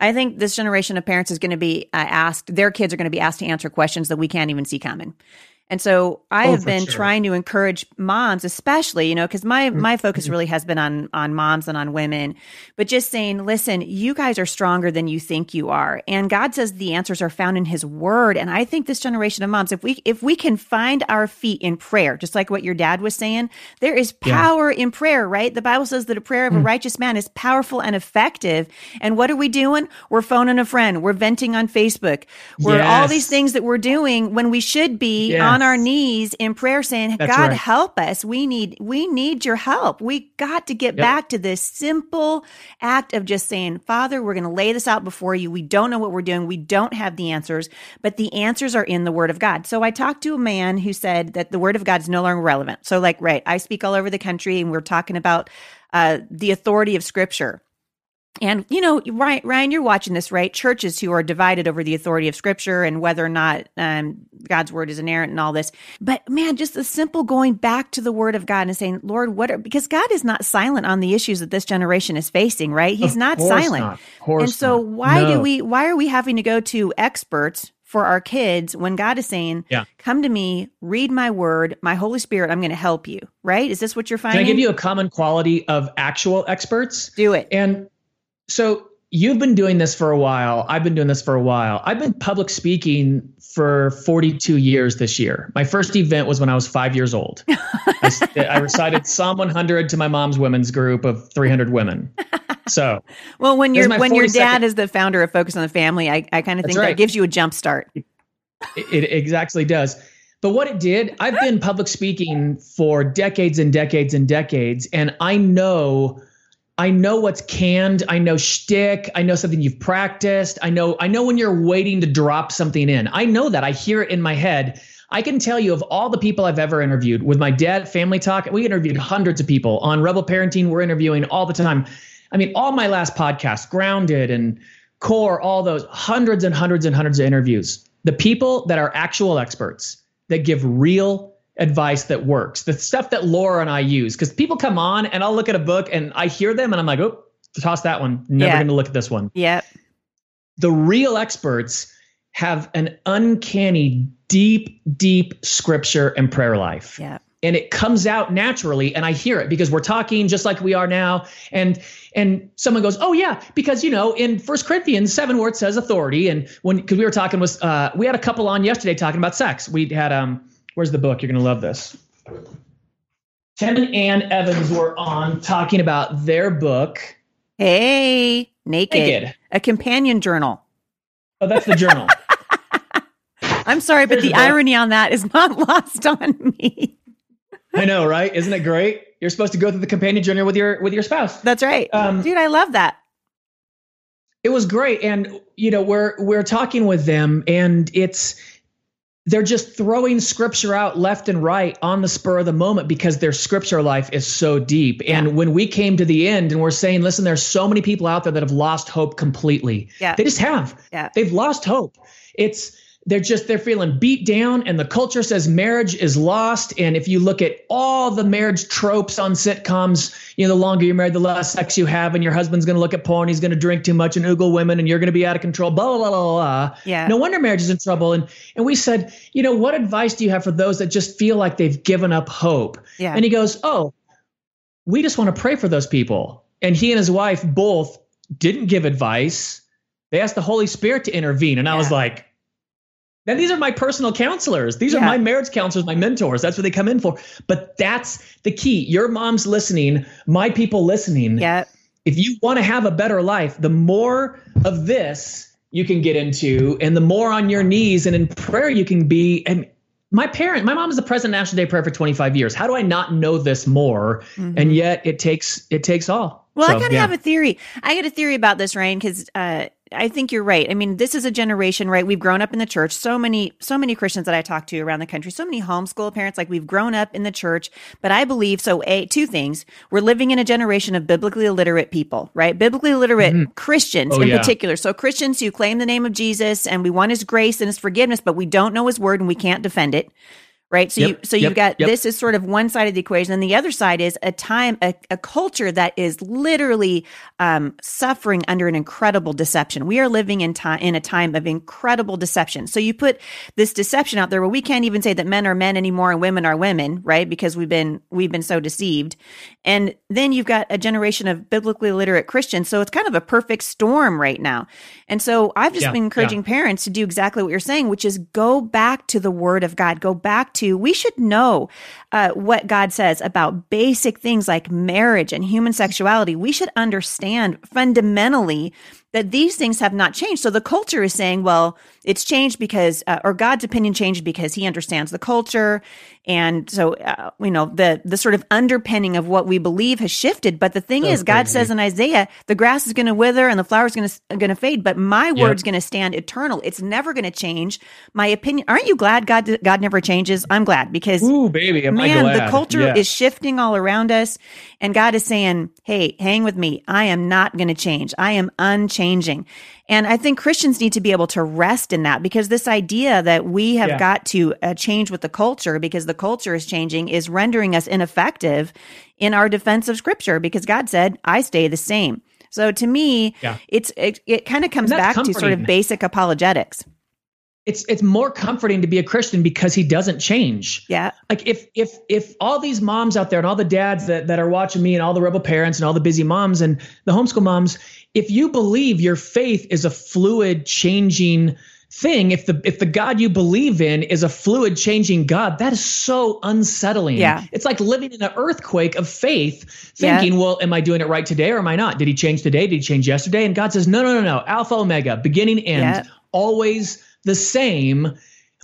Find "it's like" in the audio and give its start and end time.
397.52-397.78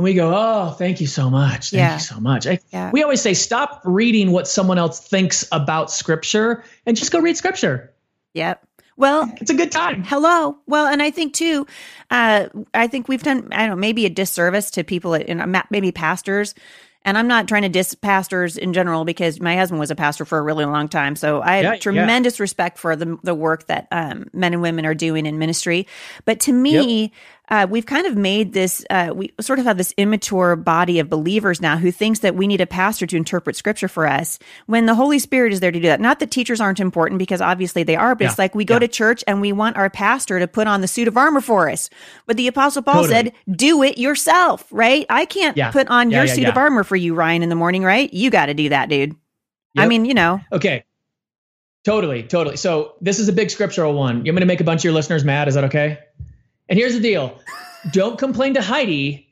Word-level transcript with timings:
we 0.04 0.14
go 0.14 0.34
oh 0.34 0.70
thank 0.70 1.00
you 1.00 1.06
so 1.06 1.30
much. 1.30 1.70
Thank 1.70 1.78
yeah. 1.78 1.94
you 1.94 2.00
so 2.00 2.18
much. 2.18 2.48
I, 2.48 2.58
yeah. 2.72 2.90
we 2.90 3.04
always 3.04 3.20
say 3.20 3.34
stop 3.34 3.80
reading 3.84 4.32
what 4.32 4.48
someone 4.48 4.78
else 4.78 4.98
thinks 4.98 5.46
about 5.52 5.92
scripture 5.92 6.64
and 6.84 6.96
just 6.96 7.12
go 7.12 7.20
read 7.20 7.36
scripture. 7.36 7.92
Yep 8.34 8.66
well, 9.00 9.32
it's 9.40 9.50
a 9.50 9.54
good 9.54 9.72
time. 9.72 10.04
Hello. 10.04 10.58
Well, 10.66 10.86
and 10.86 11.02
I 11.02 11.10
think 11.10 11.32
too, 11.32 11.66
uh, 12.10 12.48
I 12.74 12.86
think 12.86 13.08
we've 13.08 13.22
done, 13.22 13.48
I 13.50 13.60
don't 13.60 13.70
know, 13.70 13.76
maybe 13.76 14.04
a 14.04 14.10
disservice 14.10 14.70
to 14.72 14.84
people, 14.84 15.14
in, 15.14 15.42
maybe 15.70 15.90
pastors. 15.90 16.54
And 17.02 17.16
I'm 17.16 17.26
not 17.26 17.48
trying 17.48 17.62
to 17.62 17.70
diss 17.70 17.94
pastors 17.94 18.58
in 18.58 18.74
general 18.74 19.06
because 19.06 19.40
my 19.40 19.56
husband 19.56 19.80
was 19.80 19.90
a 19.90 19.94
pastor 19.94 20.26
for 20.26 20.36
a 20.36 20.42
really 20.42 20.66
long 20.66 20.86
time. 20.86 21.16
So 21.16 21.40
I 21.40 21.56
have 21.56 21.64
yeah, 21.64 21.76
tremendous 21.76 22.38
yeah. 22.38 22.42
respect 22.42 22.76
for 22.78 22.94
the, 22.94 23.16
the 23.22 23.34
work 23.34 23.68
that 23.68 23.88
um, 23.90 24.26
men 24.34 24.52
and 24.52 24.60
women 24.60 24.84
are 24.84 24.94
doing 24.94 25.24
in 25.24 25.38
ministry. 25.38 25.86
But 26.26 26.40
to 26.40 26.52
me, 26.52 27.02
yep 27.04 27.10
uh, 27.50 27.66
we've 27.68 27.86
kind 27.86 28.06
of 28.06 28.16
made 28.16 28.52
this, 28.52 28.84
uh, 28.90 29.12
we 29.14 29.32
sort 29.40 29.58
of 29.58 29.64
have 29.64 29.76
this 29.76 29.92
immature 29.96 30.54
body 30.54 31.00
of 31.00 31.10
believers 31.10 31.60
now 31.60 31.76
who 31.76 31.90
thinks 31.90 32.20
that 32.20 32.36
we 32.36 32.46
need 32.46 32.60
a 32.60 32.66
pastor 32.66 33.06
to 33.06 33.16
interpret 33.16 33.56
scripture 33.56 33.88
for 33.88 34.06
us 34.06 34.38
when 34.66 34.86
the 34.86 34.94
Holy 34.94 35.18
Spirit 35.18 35.52
is 35.52 35.60
there 35.60 35.72
to 35.72 35.80
do 35.80 35.88
that. 35.88 36.00
Not 36.00 36.20
that 36.20 36.30
teachers 36.30 36.60
aren't 36.60 36.78
important 36.78 37.18
because 37.18 37.40
obviously 37.40 37.82
they 37.82 37.96
are, 37.96 38.14
but 38.14 38.24
yeah. 38.24 38.30
it's 38.30 38.38
like 38.38 38.54
we 38.54 38.64
go 38.64 38.74
yeah. 38.74 38.80
to 38.80 38.88
church 38.88 39.24
and 39.26 39.40
we 39.40 39.52
want 39.52 39.76
our 39.76 39.90
pastor 39.90 40.38
to 40.38 40.46
put 40.46 40.68
on 40.68 40.80
the 40.80 40.88
suit 40.88 41.08
of 41.08 41.16
armor 41.16 41.40
for 41.40 41.68
us. 41.68 41.90
But 42.26 42.36
the 42.36 42.46
Apostle 42.46 42.82
Paul 42.82 43.02
totally. 43.02 43.14
said, 43.14 43.32
do 43.50 43.82
it 43.82 43.98
yourself, 43.98 44.66
right? 44.70 45.04
I 45.10 45.24
can't 45.24 45.56
yeah. 45.56 45.72
put 45.72 45.88
on 45.88 46.10
your 46.10 46.28
suit 46.28 46.46
of 46.46 46.56
armor 46.56 46.84
for 46.84 46.96
you, 46.96 47.14
Ryan, 47.14 47.42
in 47.42 47.48
the 47.48 47.56
morning, 47.56 47.82
right? 47.82 48.12
You 48.14 48.30
got 48.30 48.46
to 48.46 48.54
do 48.54 48.68
that, 48.68 48.88
dude. 48.88 49.16
Yep. 49.74 49.84
I 49.84 49.86
mean, 49.88 50.04
you 50.04 50.14
know. 50.14 50.40
Okay. 50.52 50.84
Totally, 51.84 52.22
totally. 52.22 52.56
So 52.56 52.94
this 53.00 53.18
is 53.18 53.28
a 53.28 53.32
big 53.32 53.50
scriptural 53.50 53.94
one. 53.94 54.24
You 54.24 54.32
want 54.32 54.36
me 54.36 54.40
to 54.40 54.46
make 54.46 54.60
a 54.60 54.64
bunch 54.64 54.80
of 54.80 54.84
your 54.84 54.92
listeners 54.92 55.24
mad? 55.24 55.48
Is 55.48 55.54
that 55.54 55.64
okay? 55.64 55.98
And 56.70 56.78
here's 56.78 56.94
the 56.94 57.00
deal 57.00 57.38
don't 57.90 58.18
complain 58.18 58.54
to 58.54 58.62
Heidi. 58.62 59.26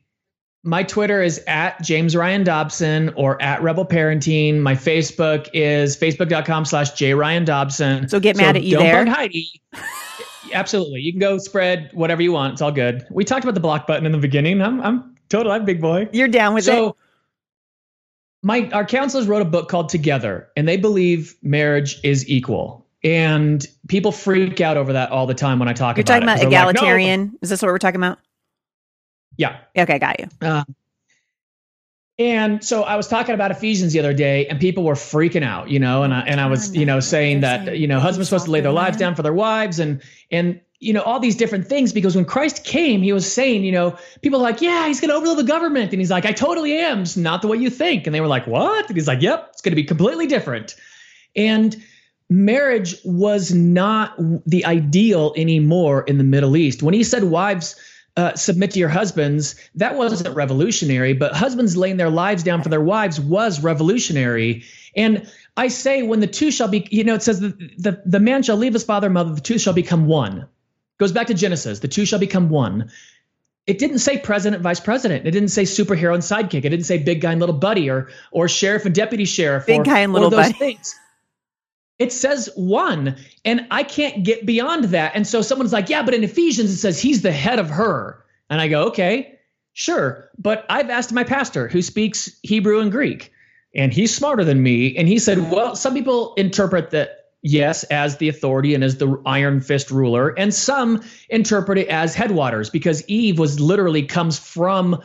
My 0.64 0.82
Twitter 0.82 1.22
is 1.22 1.40
at 1.46 1.80
James 1.82 2.16
Ryan 2.16 2.42
Dobson 2.42 3.14
or 3.16 3.40
at 3.40 3.62
Rebel 3.62 3.86
Parenting. 3.86 4.58
My 4.58 4.74
Facebook 4.74 5.48
is 5.54 5.96
facebook.com 5.96 6.64
slash 6.64 6.92
J 6.92 7.14
Ryan 7.14 7.44
Dobson. 7.44 8.08
So 8.08 8.18
get 8.18 8.36
mad 8.36 8.56
so 8.56 8.58
at 8.58 8.64
you 8.64 8.74
don't 8.74 8.82
there. 8.82 9.04
Don't 9.04 9.14
Heidi. 9.14 9.62
Absolutely. 10.52 11.00
You 11.00 11.12
can 11.12 11.20
go 11.20 11.38
spread 11.38 11.90
whatever 11.94 12.22
you 12.22 12.32
want. 12.32 12.54
It's 12.54 12.62
all 12.62 12.72
good. 12.72 13.06
We 13.10 13.24
talked 13.24 13.44
about 13.44 13.54
the 13.54 13.60
block 13.60 13.86
button 13.86 14.04
in 14.04 14.12
the 14.12 14.18
beginning. 14.18 14.60
I'm 14.60 14.80
I'm 14.80 15.14
total 15.28 15.52
I'm 15.52 15.64
big 15.64 15.80
boy. 15.80 16.08
You're 16.12 16.28
down 16.28 16.54
with 16.54 16.64
so, 16.64 16.72
it. 16.72 16.76
So 16.76 16.96
my 18.42 18.68
our 18.72 18.84
counselors 18.84 19.28
wrote 19.28 19.42
a 19.42 19.46
book 19.46 19.68
called 19.68 19.90
Together, 19.90 20.48
and 20.56 20.66
they 20.66 20.76
believe 20.76 21.36
marriage 21.42 22.00
is 22.02 22.28
equal. 22.28 22.87
And 23.04 23.64
people 23.86 24.10
freak 24.10 24.60
out 24.60 24.76
over 24.76 24.94
that 24.94 25.10
all 25.10 25.26
the 25.26 25.34
time 25.34 25.58
when 25.58 25.68
I 25.68 25.72
talk 25.72 25.96
You're 25.96 26.02
about 26.02 26.16
it. 26.16 26.24
You're 26.24 26.50
talking 26.50 26.52
about 26.52 26.70
egalitarian. 26.70 27.20
Like, 27.20 27.32
no. 27.32 27.38
Is 27.42 27.50
this 27.50 27.62
what 27.62 27.68
we're 27.68 27.78
talking 27.78 28.00
about? 28.00 28.18
Yeah. 29.36 29.58
Okay, 29.76 29.98
got 29.98 30.18
you. 30.18 30.26
Uh, 30.42 30.64
and 32.18 32.64
so 32.64 32.82
I 32.82 32.96
was 32.96 33.06
talking 33.06 33.34
about 33.34 33.52
Ephesians 33.52 33.92
the 33.92 34.00
other 34.00 34.12
day, 34.12 34.46
and 34.48 34.58
people 34.58 34.82
were 34.82 34.94
freaking 34.94 35.44
out, 35.44 35.70
you 35.70 35.78
know, 35.78 36.02
and 36.02 36.12
I 36.12 36.20
and 36.22 36.40
I 36.40 36.46
was, 36.46 36.74
you 36.74 36.84
know, 36.84 36.98
saying 36.98 37.40
that 37.40 37.78
you 37.78 37.86
know 37.86 38.00
husbands 38.00 38.28
supposed 38.28 38.46
to 38.46 38.50
lay 38.50 38.60
their 38.60 38.72
lives 38.72 38.96
down 38.96 39.14
for 39.14 39.22
their 39.22 39.32
wives, 39.32 39.78
and 39.78 40.02
and 40.32 40.60
you 40.80 40.92
know 40.92 41.02
all 41.02 41.20
these 41.20 41.36
different 41.36 41.68
things 41.68 41.92
because 41.92 42.16
when 42.16 42.24
Christ 42.24 42.64
came, 42.64 43.02
he 43.02 43.12
was 43.12 43.32
saying, 43.32 43.62
you 43.62 43.70
know, 43.70 43.96
people 44.20 44.40
are 44.40 44.42
like, 44.42 44.60
yeah, 44.60 44.88
he's 44.88 45.00
going 45.00 45.10
to 45.10 45.14
overthrow 45.14 45.36
the 45.36 45.44
government, 45.44 45.92
and 45.92 46.00
he's 46.00 46.10
like, 46.10 46.26
I 46.26 46.32
totally 46.32 46.76
am, 46.76 47.02
it's 47.02 47.16
not 47.16 47.40
the 47.40 47.46
way 47.46 47.56
you 47.56 47.70
think, 47.70 48.08
and 48.08 48.12
they 48.12 48.20
were 48.20 48.26
like, 48.26 48.48
what? 48.48 48.88
And 48.88 48.96
he's 48.96 49.06
like, 49.06 49.22
yep, 49.22 49.50
it's 49.52 49.62
going 49.62 49.72
to 49.72 49.76
be 49.76 49.84
completely 49.84 50.26
different, 50.26 50.74
and 51.36 51.80
marriage 52.30 52.96
was 53.04 53.52
not 53.52 54.14
the 54.46 54.64
ideal 54.64 55.32
anymore 55.36 56.02
in 56.02 56.18
the 56.18 56.24
Middle 56.24 56.56
East. 56.56 56.82
When 56.82 56.94
he 56.94 57.02
said 57.04 57.24
wives 57.24 57.76
uh, 58.16 58.34
submit 58.34 58.72
to 58.72 58.78
your 58.78 58.88
husbands, 58.88 59.54
that 59.76 59.96
wasn't 59.96 60.34
revolutionary, 60.34 61.12
but 61.14 61.32
husbands 61.32 61.76
laying 61.76 61.96
their 61.96 62.10
lives 62.10 62.42
down 62.42 62.62
for 62.62 62.68
their 62.68 62.80
wives 62.80 63.20
was 63.20 63.62
revolutionary. 63.62 64.64
And 64.96 65.30
I 65.56 65.68
say, 65.68 66.02
when 66.02 66.20
the 66.20 66.26
two 66.26 66.50
shall 66.50 66.68
be, 66.68 66.86
you 66.90 67.04
know, 67.04 67.14
it 67.14 67.22
says 67.22 67.40
the, 67.40 67.50
the, 67.78 68.02
the 68.04 68.20
man 68.20 68.42
shall 68.42 68.56
leave 68.56 68.72
his 68.72 68.84
father 68.84 69.06
and 69.06 69.14
mother, 69.14 69.34
the 69.34 69.40
two 69.40 69.58
shall 69.58 69.72
become 69.72 70.06
one. 70.06 70.46
Goes 70.98 71.12
back 71.12 71.28
to 71.28 71.34
Genesis, 71.34 71.78
the 71.78 71.88
two 71.88 72.04
shall 72.04 72.18
become 72.18 72.50
one. 72.50 72.90
It 73.68 73.78
didn't 73.78 73.98
say 73.98 74.18
president, 74.18 74.62
vice 74.62 74.80
president. 74.80 75.26
It 75.26 75.30
didn't 75.30 75.50
say 75.50 75.62
superhero 75.62 76.14
and 76.14 76.22
sidekick. 76.22 76.64
It 76.64 76.70
didn't 76.70 76.86
say 76.86 76.98
big 76.98 77.20
guy 77.20 77.32
and 77.32 77.40
little 77.40 77.54
buddy 77.54 77.90
or 77.90 78.08
or 78.30 78.48
sheriff 78.48 78.86
and 78.86 78.94
deputy 78.94 79.26
sheriff. 79.26 79.66
Big 79.66 79.80
or, 79.80 79.84
guy 79.84 79.98
and 79.98 80.12
little 80.12 80.30
buddy. 80.30 80.54
Things. 80.54 80.98
It 81.98 82.12
says 82.12 82.48
one, 82.54 83.16
and 83.44 83.66
I 83.70 83.82
can't 83.82 84.22
get 84.24 84.46
beyond 84.46 84.84
that. 84.84 85.12
And 85.14 85.26
so 85.26 85.42
someone's 85.42 85.72
like, 85.72 85.88
yeah, 85.88 86.02
but 86.02 86.14
in 86.14 86.22
Ephesians 86.22 86.70
it 86.70 86.76
says 86.76 87.00
he's 87.00 87.22
the 87.22 87.32
head 87.32 87.58
of 87.58 87.70
her. 87.70 88.24
And 88.50 88.60
I 88.60 88.68
go, 88.68 88.84
okay, 88.88 89.38
sure. 89.72 90.30
But 90.38 90.64
I've 90.70 90.90
asked 90.90 91.12
my 91.12 91.24
pastor 91.24 91.66
who 91.68 91.82
speaks 91.82 92.38
Hebrew 92.42 92.80
and 92.80 92.92
Greek, 92.92 93.32
and 93.74 93.92
he's 93.92 94.14
smarter 94.14 94.44
than 94.44 94.62
me. 94.62 94.96
And 94.96 95.08
he 95.08 95.18
said, 95.18 95.50
well, 95.50 95.74
some 95.74 95.92
people 95.92 96.34
interpret 96.34 96.90
that 96.90 97.18
yes 97.42 97.84
as 97.84 98.16
the 98.16 98.28
authority 98.28 98.74
and 98.74 98.82
as 98.82 98.98
the 98.98 99.20
iron 99.24 99.60
fist 99.60 99.90
ruler 99.90 100.30
and 100.38 100.52
some 100.52 101.02
interpret 101.28 101.78
it 101.78 101.88
as 101.88 102.14
headwaters 102.14 102.68
because 102.68 103.08
eve 103.08 103.38
was 103.38 103.60
literally 103.60 104.02
comes 104.02 104.38
from 104.38 105.00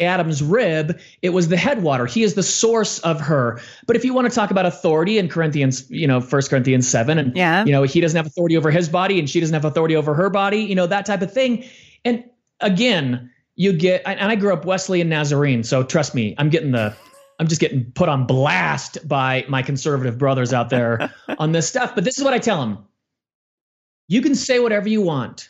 Adam's 0.00 0.42
rib, 0.42 0.98
it 1.22 1.30
was 1.30 1.48
the 1.48 1.56
headwater. 1.56 2.06
He 2.06 2.22
is 2.22 2.34
the 2.34 2.42
source 2.42 2.98
of 3.00 3.20
her. 3.20 3.60
But 3.86 3.96
if 3.96 4.04
you 4.04 4.12
want 4.12 4.28
to 4.28 4.34
talk 4.34 4.50
about 4.50 4.66
authority 4.66 5.18
in 5.18 5.28
Corinthians, 5.28 5.90
you 5.90 6.06
know, 6.06 6.20
First 6.20 6.50
Corinthians 6.50 6.86
7, 6.86 7.18
and 7.18 7.34
yeah. 7.34 7.64
you 7.64 7.72
know, 7.72 7.82
he 7.82 8.00
doesn't 8.00 8.16
have 8.16 8.26
authority 8.26 8.56
over 8.56 8.70
his 8.70 8.88
body 8.88 9.18
and 9.18 9.28
she 9.28 9.40
doesn't 9.40 9.54
have 9.54 9.64
authority 9.64 9.96
over 9.96 10.14
her 10.14 10.28
body, 10.28 10.58
you 10.58 10.74
know, 10.74 10.86
that 10.86 11.06
type 11.06 11.22
of 11.22 11.32
thing. 11.32 11.64
And 12.04 12.24
again, 12.60 13.30
you 13.54 13.72
get 13.72 14.02
and 14.04 14.20
I 14.20 14.34
grew 14.36 14.52
up 14.52 14.66
Wesleyan 14.66 15.08
Nazarene, 15.08 15.64
so 15.64 15.82
trust 15.82 16.14
me, 16.14 16.34
I'm 16.36 16.50
getting 16.50 16.72
the 16.72 16.94
I'm 17.38 17.48
just 17.48 17.60
getting 17.60 17.90
put 17.92 18.08
on 18.08 18.26
blast 18.26 19.06
by 19.06 19.44
my 19.48 19.62
conservative 19.62 20.18
brothers 20.18 20.52
out 20.52 20.70
there 20.70 21.12
on 21.38 21.52
this 21.52 21.68
stuff. 21.68 21.94
But 21.94 22.04
this 22.04 22.18
is 22.18 22.24
what 22.24 22.34
I 22.34 22.38
tell 22.38 22.60
them. 22.60 22.84
You 24.08 24.22
can 24.22 24.34
say 24.34 24.58
whatever 24.58 24.88
you 24.88 25.02
want. 25.02 25.48